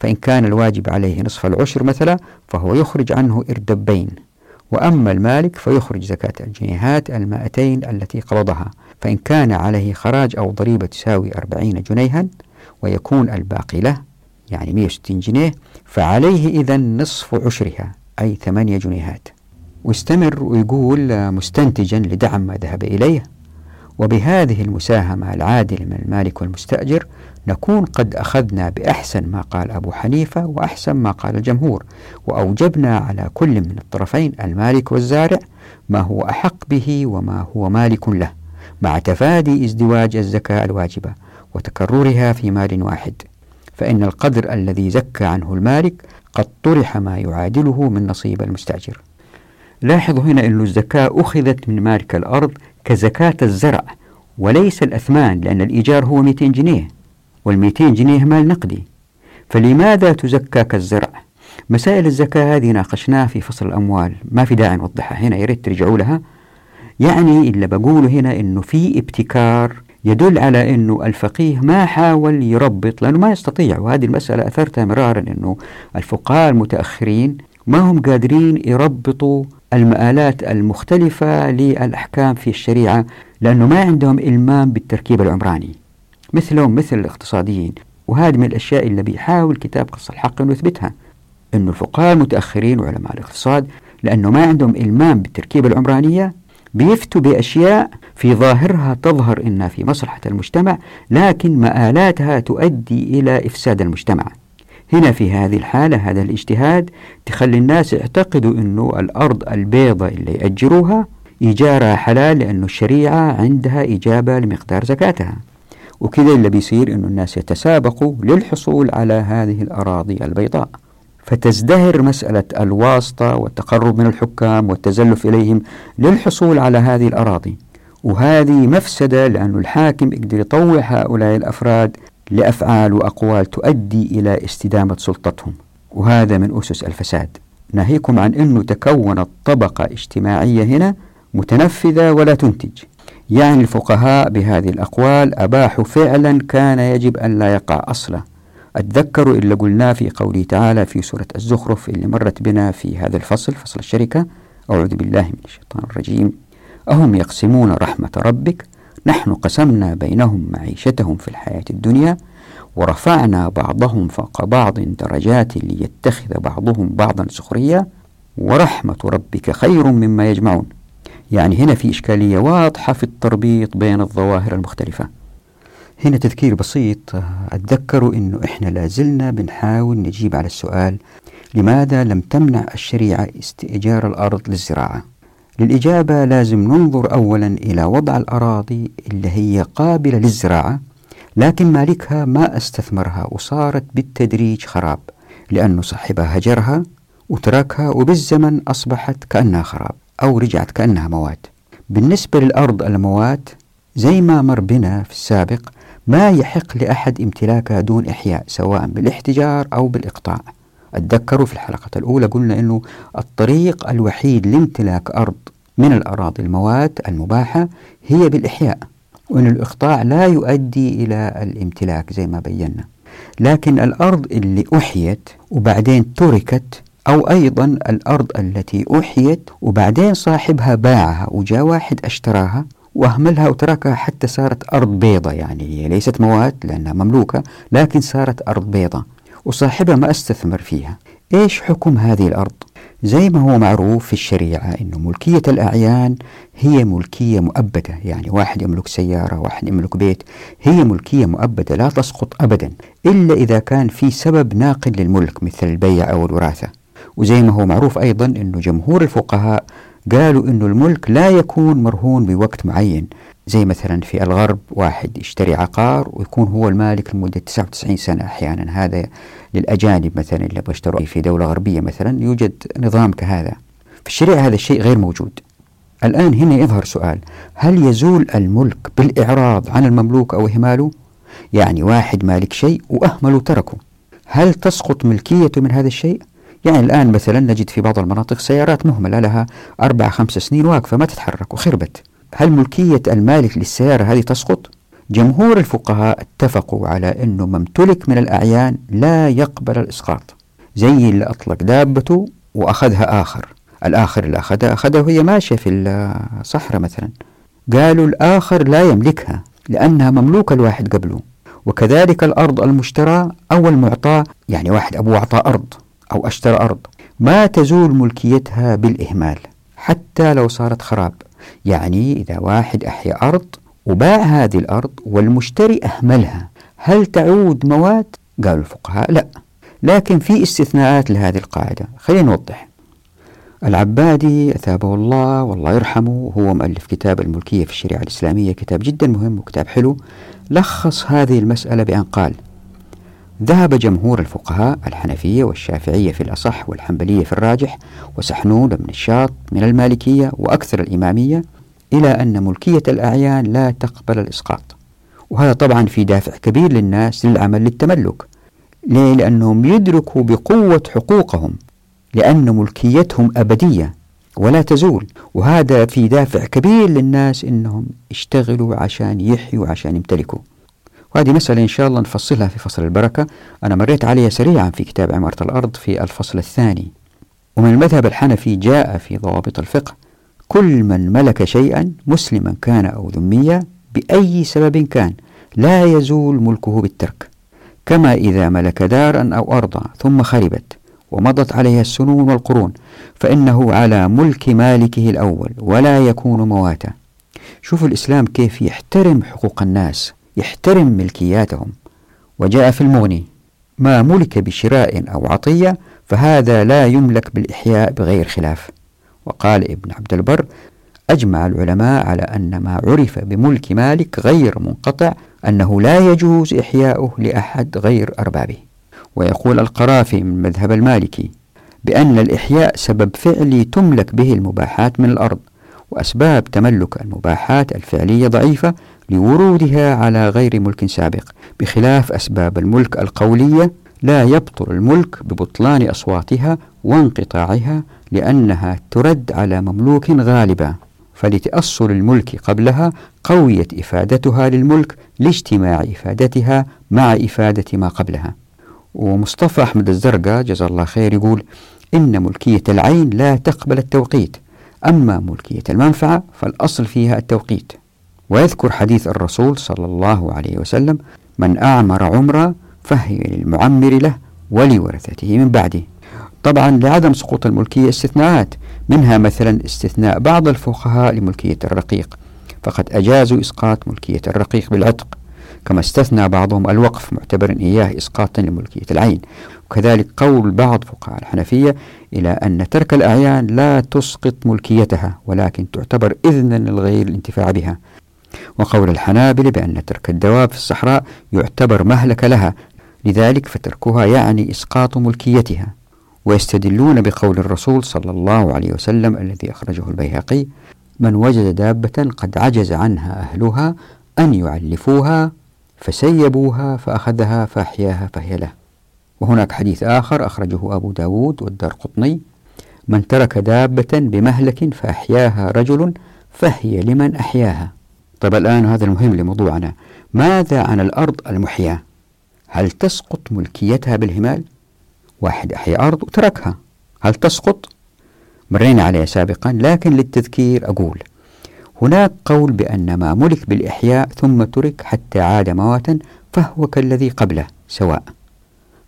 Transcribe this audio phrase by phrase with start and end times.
[0.00, 2.16] فإن كان الواجب عليه نصف العشر مثلا
[2.48, 4.29] فهو يخرج عنه إردبين.
[4.70, 11.34] وأما المالك فيخرج زكاة الجنيهات المائتين التي قبضها فإن كان عليه خراج أو ضريبة تساوي
[11.38, 12.26] أربعين جنيها
[12.82, 14.02] ويكون الباقي له
[14.50, 15.52] يعني 160 جنيه
[15.84, 19.28] فعليه إذا نصف عشرها أي ثمانية جنيهات.
[19.84, 23.22] واستمر ويقول مستنتجا لدعم ما ذهب إليه.
[23.98, 27.06] وبهذه المساهمة العادلة من المالك والمستأجر
[27.50, 31.84] نكون قد أخذنا بأحسن ما قال أبو حنيفة وأحسن ما قال الجمهور
[32.26, 35.38] وأوجبنا على كل من الطرفين المالك والزارع
[35.88, 38.32] ما هو أحق به وما هو مالك له
[38.82, 41.14] مع تفادي ازدواج الزكاة الواجبة
[41.54, 43.14] وتكررها في مال واحد.
[43.74, 49.00] فإن القدر الذي زكى عنه المالك قد طرح ما يعادله من نصيب المستأجر.
[49.82, 52.52] لاحظوا هنا أن الزكاة أخذت من مالك الأرض
[52.84, 53.84] كزكاة الزرع
[54.38, 56.88] وليس الأثمان لأن الإيجار هو 200 جنيه.
[57.48, 58.84] وال200 جنيه مال نقدي.
[59.48, 61.10] فلماذا تزكى كالزرع؟
[61.70, 64.12] مسائل الزكاة هذه ناقشناها في فصل الأموال.
[64.30, 66.20] ما في داعي نوضحها هنا يا ريت ترجعوا لها.
[67.00, 73.18] يعني اللي بقوله هنا أنه في ابتكار يدل على أنه الفقيه ما حاول يربط لأنه
[73.18, 73.78] ما يستطيع.
[73.78, 75.56] وهذه المسألة أثرتها مرارا أنه
[75.96, 83.06] الفقهاء المتأخرين ما هم قادرين يربطوا المآلات المختلفة للأحكام في الشريعة
[83.40, 85.70] لأنه ما عندهم إلمام بالتركيب العمراني.
[86.32, 87.74] مثلهم مثل الاقتصاديين
[88.08, 90.92] وهذه من الأشياء اللي بيحاول كتاب قص الحق أنه يثبتها.
[91.54, 93.66] أنه الفقهاء المتأخرين وعلماء الاقتصاد
[94.02, 96.34] لأنه ما عندهم إلمام بالتركيبة العمرانية
[96.74, 100.78] بيفتوا بأشياء في ظاهرها تظهر إنها في مصلحة المجتمع
[101.10, 104.24] لكن مآلاتها تؤدي إلى إفساد المجتمع.
[104.92, 106.90] هنا في هذه الحالة هذا الاجتهاد
[107.26, 111.06] تخلي الناس يعتقدوا أنه الأرض البيضة اللي يأجروها
[111.42, 115.36] إيجارها حلال لأنه الشريعة عندها إجابة لمقدار زكاتها.
[116.00, 120.68] وكذا اللي بيصير أنه الناس يتسابقوا للحصول على هذه الأراضي البيضاء.
[121.24, 125.62] فتزدهر مسألة الواسطة والتقرب من الحكام والتزلف إليهم
[125.98, 127.58] للحصول على هذه الأراضي.
[128.04, 131.96] وهذه مفسدة لأن الحاكم يقدر يطوع هؤلاء الأفراد
[132.30, 135.54] لأفعال وأقوال تؤدي إلى استدامة سلطتهم.
[135.90, 137.36] وهذا من أسس الفساد.
[137.72, 140.94] ناهيكم عن أنه تكونت طبقة اجتماعية هنا
[141.34, 142.70] متنفذة ولا تنتج.
[143.30, 148.22] يعني الفقهاء بهذه الأقوال أباحوا فعلا كان يجب أن لا يقع أصلا.
[148.76, 153.54] أتذكروا اللي قلناه في قوله تعالى في سورة الزخرف اللي مرت بنا في هذا الفصل
[153.54, 154.26] فصل الشركة
[154.70, 156.32] أعوذ بالله من الشيطان الرجيم.
[156.90, 158.64] أهم يقسمون رحمة ربك؟
[159.06, 162.16] نحن قسمنا بينهم معيشتهم في الحياة الدنيا
[162.76, 167.86] ورفعنا بعضهم فوق بعض درجات ليتخذ بعضهم بعضا سخريا
[168.38, 170.66] ورحمة ربك خير مما يجمعون.
[171.32, 175.08] يعني هنا في إشكالية واضحة في التربيط بين الظواهر المختلفة.
[176.04, 176.98] هنا تذكير بسيط
[177.52, 180.96] أتذكروا أنه إحنا لازلنا بنحاول نجيب على السؤال
[181.54, 185.04] لماذا لم تمنع الشريعة استئجار الأرض للزراعة؟
[185.58, 190.80] للإجابة لازم ننظر أولا إلى وضع الأراضي اللي هي قابلة للزراعة
[191.36, 194.98] لكن مالكها ما استثمرها وصارت بالتدريج خراب
[195.50, 196.82] لأنه صاحبها هجرها
[197.28, 199.94] وتركها وبالزمن أصبحت كأنها خراب.
[200.22, 201.46] أو رجعت كأنها موات.
[201.90, 203.48] بالنسبة للأرض الموات
[203.96, 205.68] زي ما مر بنا في السابق
[206.06, 210.38] ما يحق لأحد امتلاكها دون إحياء سواء بالاحتجار أو بالإقطاع.
[210.94, 212.82] أتذكروا في الحلقة الأولى قلنا أنه
[213.18, 215.34] الطريق الوحيد لامتلاك أرض
[215.78, 217.68] من الأراضي الموات المباحة
[218.06, 218.78] هي بالإحياء
[219.30, 222.84] وأن الإقطاع لا يؤدي إلى الامتلاك زي ما بينا.
[223.40, 231.62] لكن الأرض اللي أحيت وبعدين تركت أو أيضا الأرض التي أحيت وبعدين صاحبها باعها وجاء
[231.62, 237.42] واحد أشتراها وأهملها وتركها حتى صارت أرض بيضة يعني هي ليست موات لأنها مملوكة
[237.72, 239.04] لكن صارت أرض بيضة
[239.44, 240.98] وصاحبها ما استثمر فيها.
[241.34, 242.52] إيش حكم هذه الأرض؟
[243.02, 246.16] زي ما هو معروف في الشريعة أنه ملكية الأعيان
[246.58, 247.98] هي ملكية مؤبدة.
[248.04, 250.22] يعني واحد يملك سيارة واحد يملك بيت
[250.62, 252.72] هي ملكية مؤبدة لا تسقط أبدا
[253.06, 256.79] إلا إذا كان في سبب ناقل للملك مثل البيع أو الوراثة.
[257.16, 259.64] وزي ما هو معروف أيضا أنه جمهور الفقهاء
[260.12, 263.06] قالوا أنه الملك لا يكون مرهون بوقت معين
[263.46, 268.24] زي مثلا في الغرب واحد يشتري عقار ويكون هو المالك لمدة 99 سنة.
[268.24, 269.06] أحيانا هذا
[269.54, 273.52] للأجانب مثلا اللي بيشتروا في دولة غربية مثلا يوجد نظام كهذا.
[274.04, 275.40] في الشريعة هذا الشيء غير موجود.
[276.04, 277.18] الآن هنا يظهر سؤال
[277.54, 280.90] هل يزول الملك بالإعراض عن المملوك أو إهماله؟
[281.52, 283.74] يعني واحد مالك شيء وأهمل وتركه
[284.26, 286.22] هل تسقط ملكيته من هذا الشيء؟
[286.64, 289.46] يعني الآن مثلا نجد في بعض المناطق سيارات مهملة لها
[289.80, 292.02] أربع خمس سنين واقفة ما تتحرك وخربت.
[292.34, 294.70] هل ملكية المالك للسيارة هذه تسقط؟
[295.10, 300.34] جمهور الفقهاء اتفقوا على أنه ما امتلك من الأعيان لا يقبل الإسقاط.
[300.76, 303.46] زي اللي أطلق دابته وأخذها آخر.
[303.84, 305.70] الآخر اللي أخذها أخذها وهي ماشية في
[306.40, 307.08] الصحراء مثلا.
[307.72, 311.20] قالوا الآخر لا يملكها لأنها مملوكة الواحد قبله.
[311.66, 315.74] وكذلك الأرض المشترى أو المعطاة يعني واحد أبوه أعطى أرض.
[316.12, 316.78] أو أشترى أرض.
[317.20, 319.38] ما تزول ملكيتها بالإهمال
[319.76, 321.12] حتى لو صارت خراب.
[321.64, 323.46] يعني إذا واحد أحيا أرض
[323.86, 329.26] وباع هذه الأرض والمشتري أهملها هل تعود مواد؟ قالوا الفقهاء لا.
[329.82, 331.88] لكن في استثناءات لهذه القاعدة.
[331.98, 332.68] خلينا نوضح.
[333.64, 339.38] العبادي أثابه الله والله يرحمه هو مؤلف كتاب الملكية في الشريعة الإسلامية كتاب جدا مهم
[339.38, 339.96] وكتاب حلو.
[340.50, 342.34] لخص هذه المسألة بأن قال
[343.42, 347.78] ذهب جمهور الفقهاء الحنفية والشافعية في الأصح والحنبلية في الراجح
[348.18, 351.42] وسحنون بن الشاط من المالكية وأكثر الإمامية
[351.92, 354.76] إلى أن ملكية الأعيان لا تقبل الإسقاط.
[355.30, 358.26] وهذا طبعا في دافع كبير للناس للعمل للتملك.
[358.86, 361.52] ليه؟ لأنهم يدركوا بقوة حقوقهم
[362.14, 363.94] لأن ملكيتهم أبدية
[364.36, 365.06] ولا تزول.
[365.34, 370.38] وهذا في دافع كبير للناس إنهم يشتغلوا عشان يحيوا عشان يمتلكوا.
[371.14, 373.26] وهذه مسألة إن شاء الله نفصلها في فصل البركة.
[373.64, 376.92] أنا مريت عليها سريعا في كتاب عمارة الأرض في الفصل الثاني.
[377.56, 379.94] ومن المذهب الحنفي جاء في ضوابط الفقه
[380.48, 383.62] كل من ملك شيئا مسلما كان أو ذميا
[383.94, 385.12] بأي سبب كان
[385.56, 387.30] لا يزول ملكه بالترك.
[387.86, 390.76] كما إذا ملك دارا أو أرضا ثم خربت
[391.10, 392.72] ومضت عليها السنون والقرون
[393.14, 396.92] فإنه على ملك مالكه الأول ولا يكون مواتا.
[397.62, 400.12] شوفوا الإسلام كيف يحترم حقوق الناس.
[400.40, 401.72] يحترم ملكياتهم.
[402.38, 403.24] وجاء في المغني
[403.78, 408.70] ما ملك بشراء أو عطية فهذا لا يملك بالإحياء بغير خلاف.
[409.26, 410.46] وقال ابن عبد البر
[411.10, 415.12] أجمع العلماء على أن ما عرف بملك مالك غير منقطع
[415.48, 418.56] أنه لا يجوز إحياؤه لأحد غير أربابه.
[419.16, 421.30] ويقول القرافي من مذهب المالكي
[421.84, 425.38] بأن الإحياء سبب فعلي تملك به المباحات من الأرض
[425.90, 428.74] وأسباب تملك المباحات الفعلية ضعيفة
[429.10, 431.30] لورودها على غير ملك سابق
[431.60, 437.82] بخلاف أسباب الملك القولية لا يبطل الملك ببطلان أصواتها وانقطاعها
[438.12, 440.74] لأنها ترد على مملوك غالبا.
[441.14, 442.92] فلتأصل الملك قبلها
[443.24, 448.34] قويت إفادتها للملك لاجتماع إفادتها مع إفادة ما قبلها.
[448.94, 451.42] ومصطفى أحمد الزرقاء جزا الله خير يقول
[451.94, 454.36] إن ملكية العين لا تقبل التوقيت
[454.86, 457.72] أما ملكية المنفعة فالأصل فيها التوقيت.
[458.30, 460.98] ويذكر حديث الرسول صلى الله عليه وسلم
[461.38, 464.14] من أعمر عمرا فهي للمعمر له
[464.50, 465.80] ولورثته من بعده.
[466.42, 468.54] طبعا لعدم سقوط الملكية استثناءات
[468.88, 472.18] منها مثلا استثناء بعض الفقهاء لملكية الرقيق
[472.62, 475.06] فقد أجازوا إسقاط ملكية الرقيق بالعتق
[475.64, 479.20] كما استثنى بعضهم الوقف معتبرا إياه إسقاطا لملكية العين.
[479.70, 481.76] وكذلك قول بعض فقهاء الحنفية
[482.12, 487.78] إلى أن ترك الأعيان لا تسقط ملكيتها ولكن تعتبر إذنا للغير الانتفاع بها.
[488.58, 492.54] وقول الحنابلة بأن ترك الدواب في الصحراء يعتبر مهلك لها
[493.04, 495.66] لذلك فتركها يعني إسقاط ملكيتها.
[496.24, 500.46] ويستدلون بقول الرسول صلى الله عليه وسلم الذي أخرجه البيهقي
[501.00, 503.74] من وجد دابة قد عجز عنها أهلها
[504.18, 505.32] أن يعلفوها
[505.76, 508.52] فسيبوها فأخذها فأحياها فهي له.
[509.20, 512.20] وهناك حديث آخر أخرجه أبو داود والدار قطني
[512.88, 515.94] من ترك دابة بمهلك فأحياها رجل
[516.30, 517.72] فهي لمن أحياها.
[518.20, 519.72] طيب الآن هذا المهم لموضوعنا.
[520.14, 521.82] ماذا عن الأرض المحياة؟
[522.48, 524.44] هل تسقط ملكيتها بالهمال؟
[525.20, 526.56] واحد أحيا أرض وتركها.
[527.00, 527.68] هل تسقط؟
[528.50, 530.98] مرينا عليها سابقا لكن للتذكير أقول.
[531.82, 535.98] هناك قول بأن ما ملك بالإحياء ثم ترك حتى عاد مواتا
[536.32, 538.02] فهو كالذي قبله سواء.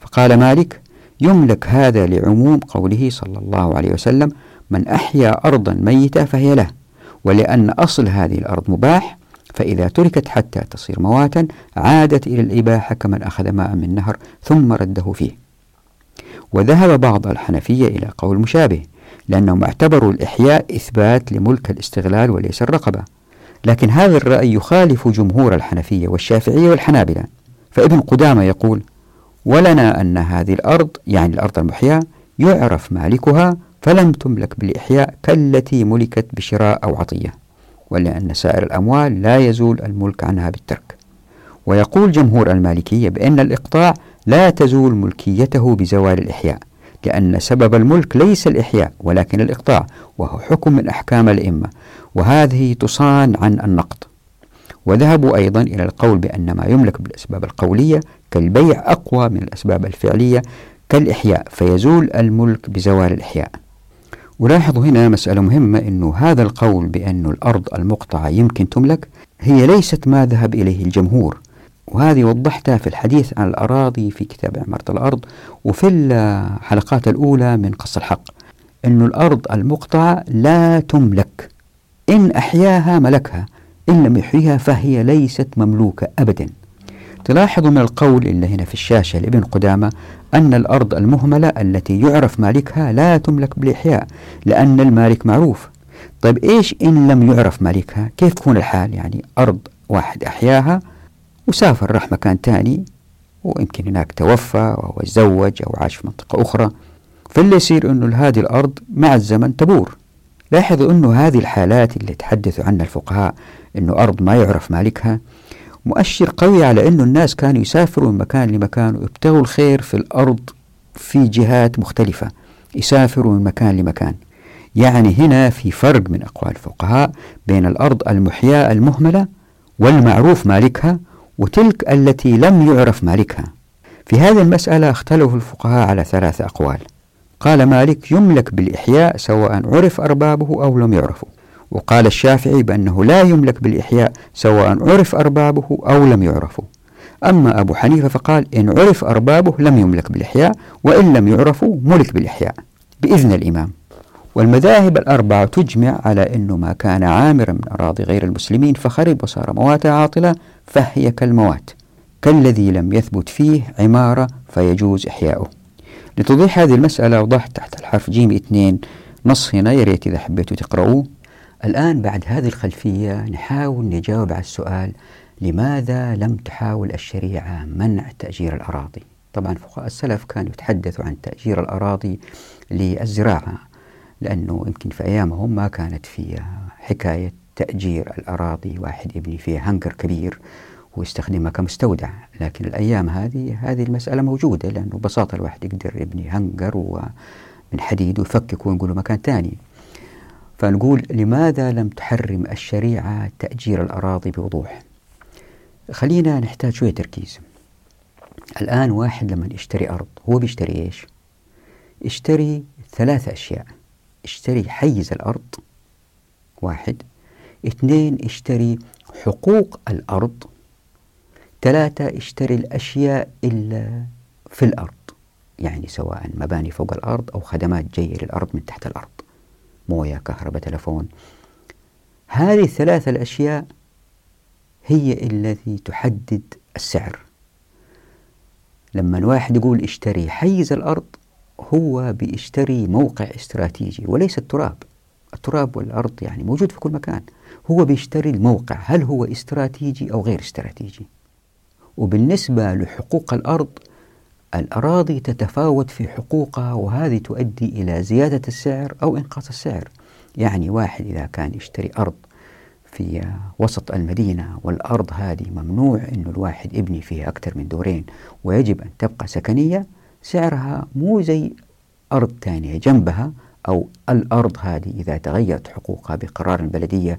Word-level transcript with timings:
فقال 0.01 0.39
مالك 0.39 0.81
يملك 1.21 1.67
هذا 1.67 2.07
لعموم 2.07 2.59
قوله 2.59 3.11
صلى 3.11 3.39
الله 3.39 3.77
عليه 3.77 3.93
وسلم 3.93 4.33
من 4.71 4.89
أحيا 4.89 5.47
أرضا 5.47 5.73
ميتة 5.73 6.25
فهي 6.25 6.55
له 6.55 6.71
ولأن 7.25 7.71
أصل 7.71 8.09
هذه 8.09 8.39
الأرض 8.39 8.71
مباح 8.71 9.19
فإذا 9.55 9.89
تركت 9.89 10.29
حتى 10.29 10.61
تصير 10.61 11.01
مواتا 11.01 11.47
عادت 11.77 12.27
إلى 12.27 12.41
الإباحة 12.41 12.95
كمن 12.95 13.23
أخذ 13.23 13.53
ماء 13.53 13.75
من 13.75 13.95
نهر 13.95 14.17
ثم 14.43 14.73
رده 14.73 15.13
فيه. 15.13 15.31
وذهب 16.53 17.01
بعض 17.01 17.27
الحنفية 17.27 17.87
إلى 17.87 18.11
قول 18.19 18.39
مشابه 18.39 18.83
لأنهم 19.29 19.65
اعتبروا 19.65 20.13
الإحياء 20.13 20.77
إثبات 20.77 21.33
لملك 21.33 21.71
الاستغلال 21.71 22.31
وليس 22.31 22.63
الرقبة. 22.63 23.03
لكن 23.65 23.91
هذا 23.91 24.17
الرأي 24.17 24.53
يخالف 24.53 25.09
جمهور 25.09 25.55
الحنفية 25.55 26.09
والشافعية 26.09 26.71
والحنابلة. 26.71 27.25
فابن 27.71 28.01
قدامة 28.01 28.43
يقول 28.43 28.83
ولنا 29.45 30.01
أن 30.01 30.19
هذه 30.19 30.53
الأرض 30.53 30.89
يعني 31.07 31.35
الأرض 31.35 31.59
المحياة 31.59 32.01
يعرف 32.39 32.93
مالكها 32.93 33.57
فلم 33.83 34.13
تملك 34.13 34.61
بالإحياء 34.61 35.15
كالتي 35.23 35.85
ملكت 35.85 36.27
بشراء 36.33 36.85
أو 36.85 36.97
عطية. 36.97 37.42
ولأن 37.93 38.35
سائر 38.35 38.63
الأموال 38.63 39.23
لا 39.23 39.37
يزول 39.37 39.81
الملك 39.81 40.25
عنها 40.25 40.51
بالترك. 40.51 40.97
ويقول 41.67 42.13
جمهور 42.13 42.51
المالكية 42.51 43.09
بأن 43.09 43.41
الإقطاع 43.41 43.95
لا 44.27 44.51
تزول 44.51 44.95
ملكيته 44.95 45.75
بزوال 45.77 46.19
الإحياء 46.19 46.59
لأن 47.07 47.41
سبب 47.41 47.75
الملك 47.75 48.17
ليس 48.17 48.47
الإحياء 48.47 48.93
ولكن 49.01 49.41
الإقطاع 49.41 49.87
وهو 50.19 50.39
حكم 50.39 50.73
من 50.73 50.89
أحكام 50.89 51.29
الأئمة. 51.29 51.69
وهذه 52.15 52.73
تصان 52.73 53.37
عن 53.43 53.61
النقض 53.61 53.97
وذهبوا 54.87 55.37
أيضا 55.37 55.61
إلى 55.63 55.83
القول 55.83 56.19
بأن 56.19 56.53
ما 56.53 56.67
يملك 56.67 57.03
بالأسباب 57.03 57.45
القولية 57.45 58.01
كالبيع 58.31 58.83
أقوى 58.93 59.29
من 59.29 59.43
الأسباب 59.43 59.87
الفعلية 59.87 60.43
كالإحياء 60.89 61.45
فيزول 61.51 62.11
الملك 62.15 62.71
بزوال 62.71 63.13
الإحياء. 63.13 63.51
ولاحظوا 64.43 64.85
هنا 64.85 65.09
مسألة 65.09 65.41
مهمة 65.41 65.79
أنه 65.79 66.15
هذا 66.17 66.43
القول 66.43 66.87
بأن 66.87 67.27
الأرض 67.27 67.69
المقطعة 67.75 68.29
يمكن 68.29 68.69
تملك 68.69 69.09
هي 69.41 69.67
ليست 69.67 70.09
ما 70.09 70.27
ذهب 70.27 70.55
إليه 70.55 70.85
الجمهور. 70.85 71.41
وهذه 71.89 72.25
وضحتها 72.25 72.77
في 72.77 72.87
الحديث 72.87 73.33
عن 73.39 73.49
الأراضي 73.49 74.11
في 74.11 74.25
كتاب 74.25 74.59
عمارة 74.67 74.85
الأرض 74.89 75.25
وفي 75.65 75.89
الحلقات 75.89 77.09
الأولى 77.09 77.57
من 77.57 77.71
قص 77.71 77.97
الحق 77.97 78.23
أن 78.85 79.03
الأرض 79.03 79.47
المقطعة 79.53 80.25
لا 80.29 80.81
تملك 80.81 81.49
إن 82.09 82.31
أحياها 82.31 82.99
ملكها 82.99 83.47
إن 83.89 84.05
لم 84.05 84.17
يحييها 84.17 84.57
فهي 84.57 85.03
ليست 85.03 85.49
مملوكة 85.57 86.09
أبدا. 86.19 86.47
تلاحظوا 87.25 87.71
من 87.71 87.79
القول 87.79 88.27
اللي 88.27 88.47
هنا 88.47 88.65
في 88.65 88.75
الشاشة 88.75 89.19
لابن 89.19 89.41
قدامة 89.41 89.93
أن 90.35 90.55
الأرض 90.55 90.95
المهملة 90.95 91.49
التي 91.49 92.01
يعرف 92.01 92.41
مالكها 92.41 92.93
لا 92.93 93.17
تملك 93.17 93.59
بالإحياء 93.59 94.07
لأن 94.47 94.81
المالك 94.81 95.27
معروف. 95.27 95.69
طيب 96.21 96.45
إيش 96.45 96.75
إن 96.83 97.09
لم 97.09 97.33
يعرف 97.33 97.63
مالكها؟ 97.63 98.11
كيف 98.17 98.35
تكون 98.35 98.57
الحال؟ 98.57 98.95
يعني 98.95 99.25
أرض 99.39 99.59
واحد 99.89 100.25
أحياها 100.25 100.81
وسافر 101.47 101.93
راح 101.93 102.13
مكان 102.13 102.41
تاني 102.41 102.85
ويمكن 103.45 103.87
هناك 103.87 104.13
توفى 104.13 104.59
أو 104.79 105.01
تزوج 105.05 105.63
أو 105.67 105.75
عاش 105.77 105.97
في 105.97 106.07
منطقة 106.07 106.43
أخرى. 106.43 106.71
فاللي 107.31 107.57
يصير 107.57 107.91
أنه 107.91 108.17
هذه 108.17 108.41
الأرض 108.41 108.79
مع 108.95 109.15
الزمن 109.15 109.57
تبور. 109.57 109.97
لاحظوا 110.53 110.91
أنه 110.91 111.13
هذه 111.15 111.39
الحالات 111.39 111.97
اللي 111.97 112.15
تحدثوا 112.15 112.65
عنها 112.65 112.83
الفقهاء 112.83 113.35
أنه 113.79 113.93
أرض 113.93 114.23
ما 114.23 114.37
يعرف 114.37 114.71
مالكها 114.71 115.21
مؤشر 115.87 116.33
قوي 116.37 116.65
على 116.65 116.89
أنه 116.89 117.05
الناس 117.05 117.35
كانوا 117.35 117.63
يسافروا 117.63 118.13
من 118.13 118.19
مكان 118.19 118.51
لمكان 118.51 118.97
ويبتغوا 118.97 119.41
الخير 119.41 119.83
في 119.83 119.95
الأرض 119.95 120.41
في 120.95 121.29
جهات 121.29 121.79
مختلفة. 121.79 122.29
يسافروا 122.75 123.35
من 123.35 123.45
مكان 123.45 123.77
لمكان. 123.77 124.15
يعني 124.77 125.15
هنا 125.15 125.51
في 125.51 125.71
فرق 125.71 126.11
من 126.11 126.23
أقوال 126.23 126.53
الفقهاء 126.53 127.11
بين 127.47 127.67
الأرض 127.67 128.09
المحياة 128.09 128.73
المهملة 128.73 129.27
والمعروف 129.79 130.47
مالكها 130.47 130.99
وتلك 131.39 131.93
التي 131.93 132.37
لم 132.37 132.73
يعرف 132.75 133.05
مالكها. 133.05 133.45
في 134.07 134.21
هذه 134.21 134.43
المسألة 134.43 134.91
اختلف 134.91 135.35
الفقهاء 135.35 135.89
على 135.89 136.05
ثلاث 136.05 136.41
أقوال. 136.41 136.79
قال 137.41 137.63
مالك 137.63 138.13
يملك 138.13 138.55
بالإحياء 138.55 139.17
سواء 139.17 139.75
عرف 139.75 140.01
أربابه 140.01 140.65
أو 140.65 140.79
لم 140.79 140.93
يعرفوا 140.93 141.29
وقال 141.73 142.07
الشافعي 142.07 142.63
بأنه 142.63 143.05
لا 143.05 143.21
يملك 143.21 143.63
بالإحياء 143.63 144.13
سواء 144.35 144.91
عرف 144.91 145.15
أربابه 145.15 145.65
أو 145.71 146.05
لم 146.05 146.23
يعرفوا 146.23 146.65
أما 147.25 147.61
أبو 147.61 147.75
حنيفة 147.75 148.09
فقال 148.09 148.55
إن 148.55 148.79
عرف 148.79 149.05
أربابه 149.05 149.55
لم 149.59 149.79
يملك 149.79 150.13
بالإحياء 150.13 150.53
وإن 150.85 151.13
لم 151.13 151.29
يعرفوا 151.29 151.77
ملك 151.83 152.15
بالإحياء 152.15 152.55
بإذن 153.03 153.33
الإمام. 153.33 153.71
والمذاهب 154.35 154.97
الأربعة 154.97 155.45
تجمع 155.45 156.01
على 156.05 156.23
أنه 156.35 156.57
ما 156.57 156.73
كان 156.73 157.03
عامرا 157.03 157.53
من 157.53 157.73
أراضي 157.81 158.03
غير 158.03 158.25
المسلمين 158.25 158.75
فخرب 158.75 159.23
وصار 159.23 159.53
موات 159.53 159.87
عاطلة 159.87 160.35
فهي 160.67 161.11
كالموات. 161.11 161.71
كالذي 162.23 162.71
لم 162.71 162.93
يثبت 162.93 163.29
فيه 163.29 163.75
عمارة 163.79 164.27
فيجوز 164.49 165.07
إحياؤه. 165.07 165.51
لتوضيح 166.19 166.59
هذه 166.59 166.75
المسألة 166.75 167.19
أوضحت 167.19 167.57
تحت 167.57 167.81
الحرف 167.81 168.11
جيم 168.11 168.33
اثنين 168.33 168.81
نص 169.27 169.55
هنا 169.55 169.73
يا 169.73 169.85
ريت 169.85 170.07
إذا 170.07 170.19
حبيتوا 170.19 170.57
تقرؤوه. 170.57 171.05
الآن 171.65 172.03
بعد 172.03 172.25
هذه 172.27 172.47
الخلفية 172.47 173.25
نحاول 173.25 173.85
نجاوب 173.85 174.33
على 174.33 174.41
السؤال 174.41 174.93
لماذا 175.41 176.17
لم 176.17 176.37
تحاول 176.37 176.93
الشريعة 176.93 177.65
منع 177.65 178.05
تأجير 178.19 178.55
الأراضي؟ 178.55 179.03
طبعا 179.33 179.55
فقهاء 179.55 179.87
السلف 179.87 180.25
كانوا 180.25 180.53
يتحدثوا 180.53 181.05
عن 181.05 181.21
تأجير 181.21 181.61
الأراضي 181.61 182.21
للزراعة 182.71 183.59
لأنه 184.21 184.65
يمكن 184.67 184.91
في 184.91 185.05
أيامهم 185.05 185.51
ما 185.51 185.69
كانت 185.69 186.07
في 186.07 186.43
حكاية 186.79 187.33
تأجير 187.57 188.13
الأراضي 188.19 188.79
واحد 188.79 189.17
يبني 189.17 189.39
فيها 189.39 189.71
هنكر 189.71 189.93
كبير 189.93 190.39
ويستخدمها 190.97 191.51
كمستودع 191.51 192.11
لكن 192.41 192.65
الأيام 192.65 193.09
هذه 193.09 193.59
هذه 193.63 193.83
المسألة 193.83 194.23
موجودة 194.23 194.69
لأنه 194.69 194.97
ببساطة 194.97 195.37
الواحد 195.37 195.65
يقدر 195.65 195.93
يبني 196.03 196.31
هنجر 196.31 197.03
من 197.73 197.81
حديد 197.81 198.19
ويفكك 198.19 198.67
ونقول 198.67 198.89
له 198.89 198.95
مكان 198.95 199.19
ثاني. 199.25 199.59
فنقول 200.63 201.03
لماذا 201.11 201.73
لم 201.73 201.89
تحرم 201.89 202.47
الشريعة 202.47 203.31
تأجير 203.39 203.83
الأراضي 203.83 204.31
بوضوح؟ 204.31 204.83
خلينا 205.91 206.41
نحتاج 206.41 206.73
شوية 206.73 206.91
تركيز. 206.91 207.39
الآن 208.61 208.91
واحد 208.91 209.33
لما 209.33 209.49
يشتري 209.55 209.91
أرض 209.91 210.07
هو 210.29 210.39
بيشتري 210.39 210.83
إيش؟ 210.83 211.07
يشتري 212.03 212.65
ثلاثة 212.91 213.33
أشياء. 213.33 213.67
اشتري 214.25 214.71
حيز 214.71 215.13
الأرض 215.13 215.55
واحد. 216.63 217.03
اثنين 217.67 218.19
اشتري 218.25 218.79
حقوق 219.25 219.81
الأرض. 219.89 220.45
ثلاثة 221.63 222.17
اشتري 222.17 222.55
الأشياء 222.55 223.29
إلا 223.45 224.05
في 224.51 224.65
الأرض. 224.65 224.95
يعني 225.59 225.89
سواء 225.89 226.31
مباني 226.35 226.71
فوق 226.71 226.93
الأرض 226.93 227.31
أو 227.35 227.41
خدمات 227.41 227.85
جاية 227.95 228.25
للأرض 228.25 228.49
من 228.55 228.65
تحت 228.65 228.87
الأرض. 228.87 229.22
موية 229.89 230.17
كهرباء 230.17 230.63
تلفون. 230.63 231.09
هذه 232.27 232.63
الثلاثة 232.63 233.11
الأشياء 233.11 233.67
هي 234.87 235.13
التي 235.13 235.79
تحدد 235.79 236.55
السعر. 236.77 237.19
لما 238.95 239.19
الواحد 239.19 239.57
يقول 239.57 239.81
اشتري 239.81 240.31
حيز 240.31 240.73
الأرض 240.73 241.05
هو 241.61 242.13
بيشتري 242.13 242.87
موقع 242.87 243.25
استراتيجي 243.25 244.05
وليس 244.07 244.39
التراب. 244.39 244.77
التراب 245.35 245.77
والأرض 245.77 246.23
يعني 246.23 246.43
موجود 246.43 246.73
في 246.73 246.79
كل 246.79 246.93
مكان. 246.93 247.23
هو 247.71 247.85
بيشتري 247.85 248.31
الموقع 248.31 248.77
هل 248.85 249.03
هو 249.03 249.25
استراتيجي 249.25 250.13
أو 250.13 250.21
غير 250.21 250.41
استراتيجي؟ 250.41 251.07
وبالنسبة 251.97 252.75
لحقوق 252.75 253.35
الأرض 253.35 253.79
الأراضي 254.55 255.21
تتفاوت 255.21 255.91
في 255.91 256.09
حقوقها 256.09 256.73
وهذه 256.73 257.19
تؤدي 257.19 257.83
إلى 257.83 258.03
زيادة 258.03 258.41
السعر 258.49 258.95
أو 259.03 259.17
إنقاص 259.17 259.49
السعر. 259.49 259.89
يعني 260.37 260.71
واحد 260.71 261.07
إذا 261.07 261.27
كان 261.33 261.55
يشتري 261.55 261.91
أرض 261.99 262.15
في 262.93 263.23
وسط 263.59 263.91
المدينة 263.91 264.59
والأرض 264.63 265.11
هذه 265.13 265.51
ممنوع 265.51 266.01
أنه 266.15 266.31
الواحد 266.31 266.75
يبني 266.75 267.03
فيها 267.03 267.29
أكثر 267.29 267.53
من 267.59 267.69
دورين 267.69 268.05
ويجب 268.45 268.81
أن 268.81 268.91
تبقى 268.99 269.27
سكنية 269.27 269.87
سعرها 270.23 270.87
مو 270.95 271.21
زي 271.21 271.53
أرض 272.13 272.33
ثانية 272.43 272.79
جنبها 272.79 273.33
أو 273.69 273.89
الأرض 274.09 274.57
هذه 274.61 274.91
إذا 274.91 275.17
تغيرت 275.17 275.69
حقوقها 275.69 276.17
بقرار 276.17 276.61
البلدية 276.61 277.19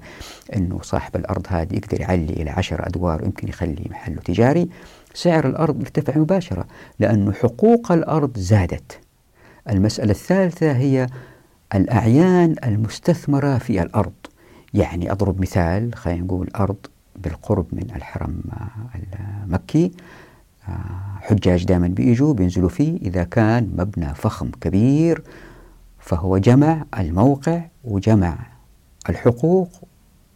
أنه 0.56 0.78
صاحب 0.82 1.16
الأرض 1.16 1.46
هذه 1.48 1.76
يقدر 1.76 2.00
يعلي 2.00 2.32
إلى 2.32 2.50
عشر 2.50 2.86
أدوار 2.86 3.22
ويمكن 3.22 3.48
يخلي 3.48 3.86
محله 3.90 4.20
تجاري. 4.20 4.68
سعر 5.14 5.46
الأرض 5.46 5.80
يرتفع 5.80 6.18
مباشرة 6.18 6.66
لأن 6.98 7.34
حقوق 7.34 7.92
الأرض 7.92 8.38
زادت. 8.38 9.00
المسألة 9.70 10.10
الثالثة 10.10 10.72
هي 10.72 11.06
الأعيان 11.74 12.54
المستثمرة 12.64 13.58
في 13.58 13.82
الأرض. 13.82 14.12
يعني 14.74 15.12
أضرب 15.12 15.40
مثال 15.40 15.94
خلينا 15.94 16.24
نقول 16.24 16.50
أرض 16.56 16.76
بالقرب 17.16 17.66
من 17.72 17.90
الحرم 17.96 18.40
المكي. 19.44 19.92
حجاج 21.20 21.64
دائما 21.64 21.88
بيجوا 21.88 22.34
بينزلوا 22.34 22.68
فيه. 22.68 22.96
إذا 22.96 23.24
كان 23.24 23.70
مبنى 23.76 24.14
فخم 24.14 24.50
كبير 24.60 25.22
فهو 25.98 26.38
جمع 26.38 26.84
الموقع 26.98 27.62
وجمع 27.84 28.36
الحقوق 29.08 29.68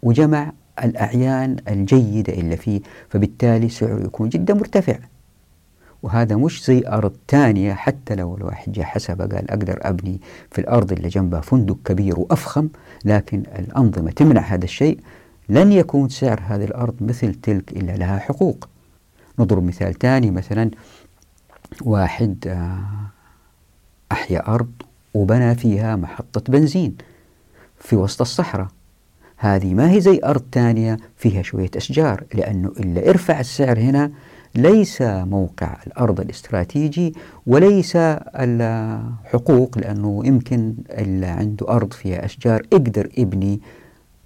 وجمع 0.03 0.53
الأعيان 0.85 1.57
الجيدة 1.69 2.33
اللي 2.33 2.57
فيه 2.57 2.81
فبالتالي 3.09 3.69
سعره 3.69 4.05
يكون 4.05 4.29
جدا 4.29 4.55
مرتفع. 4.55 4.99
وهذا 6.03 6.37
مش 6.37 6.65
زي 6.65 6.83
أرض 6.89 7.17
تانية 7.29 7.73
حتى 7.73 8.15
لو 8.15 8.37
الواحد 8.37 8.73
جاء 8.73 8.85
حسب 8.85 9.21
قال 9.21 9.51
أقدر 9.51 9.79
أبني 9.83 10.21
في 10.51 10.61
الأرض 10.61 10.93
اللي 10.93 11.09
جنبها 11.09 11.41
فندق 11.41 11.79
كبير 11.85 12.21
وأفخم 12.21 12.69
لكن 13.05 13.43
الأنظمة 13.59 14.11
تمنع 14.11 14.41
هذا 14.41 14.65
الشيء. 14.65 15.01
لن 15.49 15.73
يكون 15.73 16.09
سعر 16.09 16.41
هذه 16.47 16.65
الأرض 16.65 16.95
مثل 17.01 17.35
تلك 17.35 17.73
إلا 17.73 17.93
لها 17.93 18.19
حقوق. 18.19 18.69
نضرب 19.39 19.65
مثال 19.65 19.99
ثاني 19.99 20.31
مثلا 20.31 20.71
واحد 21.83 22.45
آه، 22.47 22.79
أحيا 24.13 24.49
أرض 24.55 24.73
وبنى 25.15 25.55
فيها 25.55 25.97
محطة 25.97 26.53
بنزين 26.53 26.97
في 27.81 27.97
وسط 27.97 28.21
الصحراء. 28.21 28.69
هذه 29.41 29.75
ما 29.75 29.91
هي 29.91 30.01
زي 30.01 30.21
أرض 30.25 30.43
ثانية 30.53 30.97
فيها 31.17 31.43
شوية 31.43 31.71
أشجار 31.77 32.25
لأنه 32.35 32.69
إلا 32.69 33.11
ارفع 33.11 33.41
السعر 33.41 33.79
هنا 33.79 34.11
ليس 34.55 35.03
موقع 35.03 35.77
الأرض 35.87 36.21
الاستراتيجي 36.21 37.15
وليس 37.47 37.93
الحقوق 37.97 39.79
لأنه 39.79 40.23
يمكن 40.27 40.75
اللي 40.91 41.27
عنده 41.27 41.69
أرض 41.69 41.93
فيها 41.93 42.25
أشجار 42.25 42.63
يقدر 42.73 43.09
يبني 43.19 43.61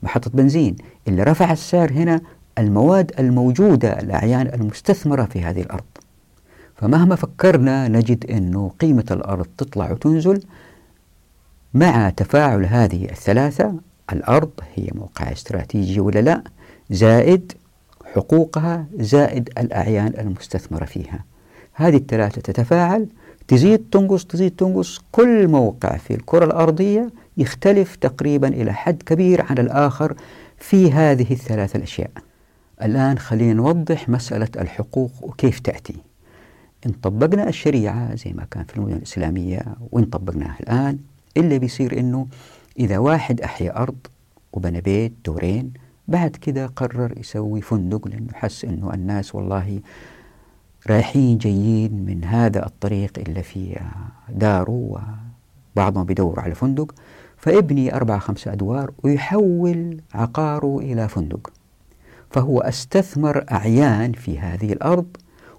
محطة 0.02 0.30
بنزين. 0.30 0.76
اللي 1.08 1.22
رفع 1.22 1.52
السعر 1.52 1.92
هنا 1.92 2.20
المواد 2.58 3.12
الموجودة 3.18 4.00
الأعيان 4.00 4.46
المستثمرة 4.54 5.24
في 5.24 5.42
هذه 5.42 5.60
الأرض. 5.60 5.84
فمهما 6.76 7.16
فكرنا 7.16 7.88
نجد 7.88 8.30
أنه 8.30 8.72
قيمة 8.80 9.04
الأرض 9.10 9.46
تطلع 9.58 9.92
وتنزل 9.92 10.42
مع 11.74 12.10
تفاعل 12.10 12.66
هذه 12.66 13.04
الثلاثة 13.04 13.74
الأرض 14.12 14.50
هي 14.74 14.88
موقع 14.94 15.32
استراتيجي 15.32 16.00
ولا 16.00 16.18
لا؟ 16.20 16.42
زائد 16.90 17.52
حقوقها 18.14 18.86
زائد 18.98 19.50
الأعيان 19.58 20.14
المستثمرة 20.18 20.84
فيها. 20.84 21.24
هذه 21.72 21.96
الثلاثة 21.96 22.40
تتفاعل 22.40 23.06
تزيد 23.48 23.84
تنقص 23.92 24.24
تزيد 24.24 24.56
تنقص. 24.56 25.00
كل 25.12 25.48
موقع 25.48 25.96
في 25.96 26.14
الكرة 26.14 26.44
الأرضية 26.44 27.10
يختلف 27.36 27.96
تقريبا 27.96 28.48
إلى 28.48 28.72
حد 28.72 29.02
كبير 29.02 29.42
عن 29.42 29.58
الآخر 29.58 30.14
في 30.58 30.92
هذه 30.92 31.32
الثلاثة 31.32 31.76
الأشياء. 31.76 32.10
الآن 32.82 33.18
خلينا 33.18 33.52
نوضح 33.52 34.08
مسألة 34.08 34.48
الحقوق 34.56 35.10
وكيف 35.22 35.60
تأتي. 35.60 35.94
إن 36.86 36.92
طبقنا 36.92 37.48
الشريعة 37.48 38.14
زي 38.14 38.32
ما 38.32 38.46
كان 38.50 38.64
في 38.64 38.76
المدن 38.76 38.92
الإسلامية 38.92 39.62
وإن 39.92 40.04
طبقناها 40.04 40.56
الآن 40.60 40.98
اللي 41.36 41.58
بيصير 41.58 41.98
إنه 41.98 42.26
إذا 42.78 42.98
واحد 42.98 43.40
أحيا 43.40 43.82
أرض 43.82 43.96
وبنى 44.52 44.80
بيت 44.80 45.12
دورين 45.24 45.72
بعد 46.08 46.30
كده 46.30 46.66
قرر 46.66 47.18
يسوي 47.18 47.60
فندق 47.60 48.08
لأنه 48.08 48.32
حس 48.32 48.64
إنه 48.64 48.94
الناس 48.94 49.34
والله 49.34 49.80
رايحين 50.86 51.38
جايين 51.38 52.04
من 52.06 52.24
هذا 52.24 52.66
الطريق 52.66 53.18
اللي 53.18 53.42
في 53.42 53.80
داره 54.28 55.00
وبعضهم 55.76 56.04
بيدور 56.04 56.40
على 56.40 56.54
فندق 56.54 56.94
فابني 57.36 57.96
أربعة 57.96 58.18
خمسة 58.18 58.52
أدوار 58.52 58.90
ويحول 59.02 60.00
عقاره 60.14 60.78
إلى 60.78 61.08
فندق. 61.08 61.52
فهو 62.30 62.60
استثمر 62.60 63.44
أعيان 63.52 64.12
في 64.12 64.38
هذه 64.38 64.72
الأرض 64.72 65.06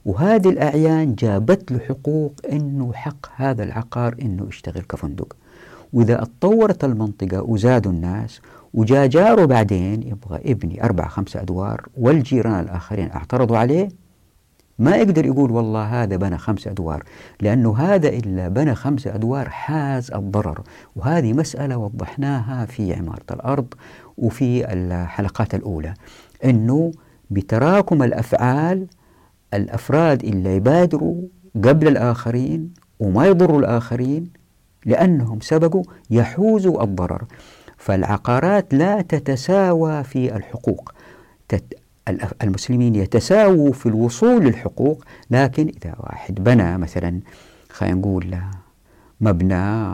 وهذه 0.05 0.49
الأعيان 0.49 1.15
جابت 1.15 1.71
له 1.71 1.79
حقوق 1.79 2.33
أنه 2.51 2.93
حق 2.93 3.27
هذا 3.35 3.63
العقار 3.63 4.15
أنه 4.21 4.47
يشتغل 4.47 4.81
كفندق. 4.81 5.35
وإذا 5.93 6.21
اتطورت 6.21 6.83
المنطقة 6.83 7.41
وزادوا 7.43 7.91
الناس 7.91 8.41
وجاء 8.73 9.07
جاره 9.07 9.45
بعدين 9.45 10.03
يبغى 10.03 10.51
ابني 10.51 10.83
أربع 10.83 11.07
خمسة 11.07 11.41
أدوار 11.41 11.85
والجيران 11.97 12.59
الآخرين 12.59 13.11
اعترضوا 13.11 13.57
عليه 13.57 13.89
ما 14.79 14.95
يقدر 14.95 15.25
يقول 15.25 15.51
والله 15.51 16.03
هذا 16.03 16.15
بنى 16.15 16.37
خمسة 16.37 16.71
أدوار 16.71 17.03
لأنه 17.41 17.77
هذا 17.77 18.09
إلا 18.09 18.47
بنى 18.47 18.75
خمسة 18.75 19.15
أدوار 19.15 19.49
حاز 19.49 20.11
الضرر. 20.11 20.61
وهذه 20.95 21.33
مسألة 21.33 21.77
وضحناها 21.77 22.65
في 22.65 22.93
عمارة 22.93 23.25
الأرض 23.31 23.73
وفي 24.17 24.73
الحلقات 24.73 25.55
الأولى 25.55 25.93
أنه 26.45 26.91
بتراكم 27.29 28.03
الأفعال 28.03 28.87
الأفراد 29.53 30.23
اللي 30.23 30.55
يبادروا 30.55 31.21
قبل 31.55 31.87
الآخرين 31.87 32.73
وما 32.99 33.25
يضروا 33.25 33.59
الآخرين 33.59 34.29
لأنهم 34.85 35.39
سبقوا 35.41 35.83
يحوزوا 36.09 36.83
الضرر. 36.83 37.23
فالعقارات 37.77 38.73
لا 38.73 39.01
تتساوى 39.01 40.03
في 40.03 40.35
الحقوق. 40.35 40.93
المسلمين 42.43 42.95
يتساووا 42.95 43.73
في 43.73 43.85
الوصول 43.85 44.43
للحقوق 44.45 45.03
لكن 45.31 45.67
إذا 45.67 45.95
واحد 45.99 46.43
بنى 46.43 46.77
مثلا 46.77 47.19
خلينا 47.69 47.95
نقول 47.95 48.37
مبنى 49.21 49.93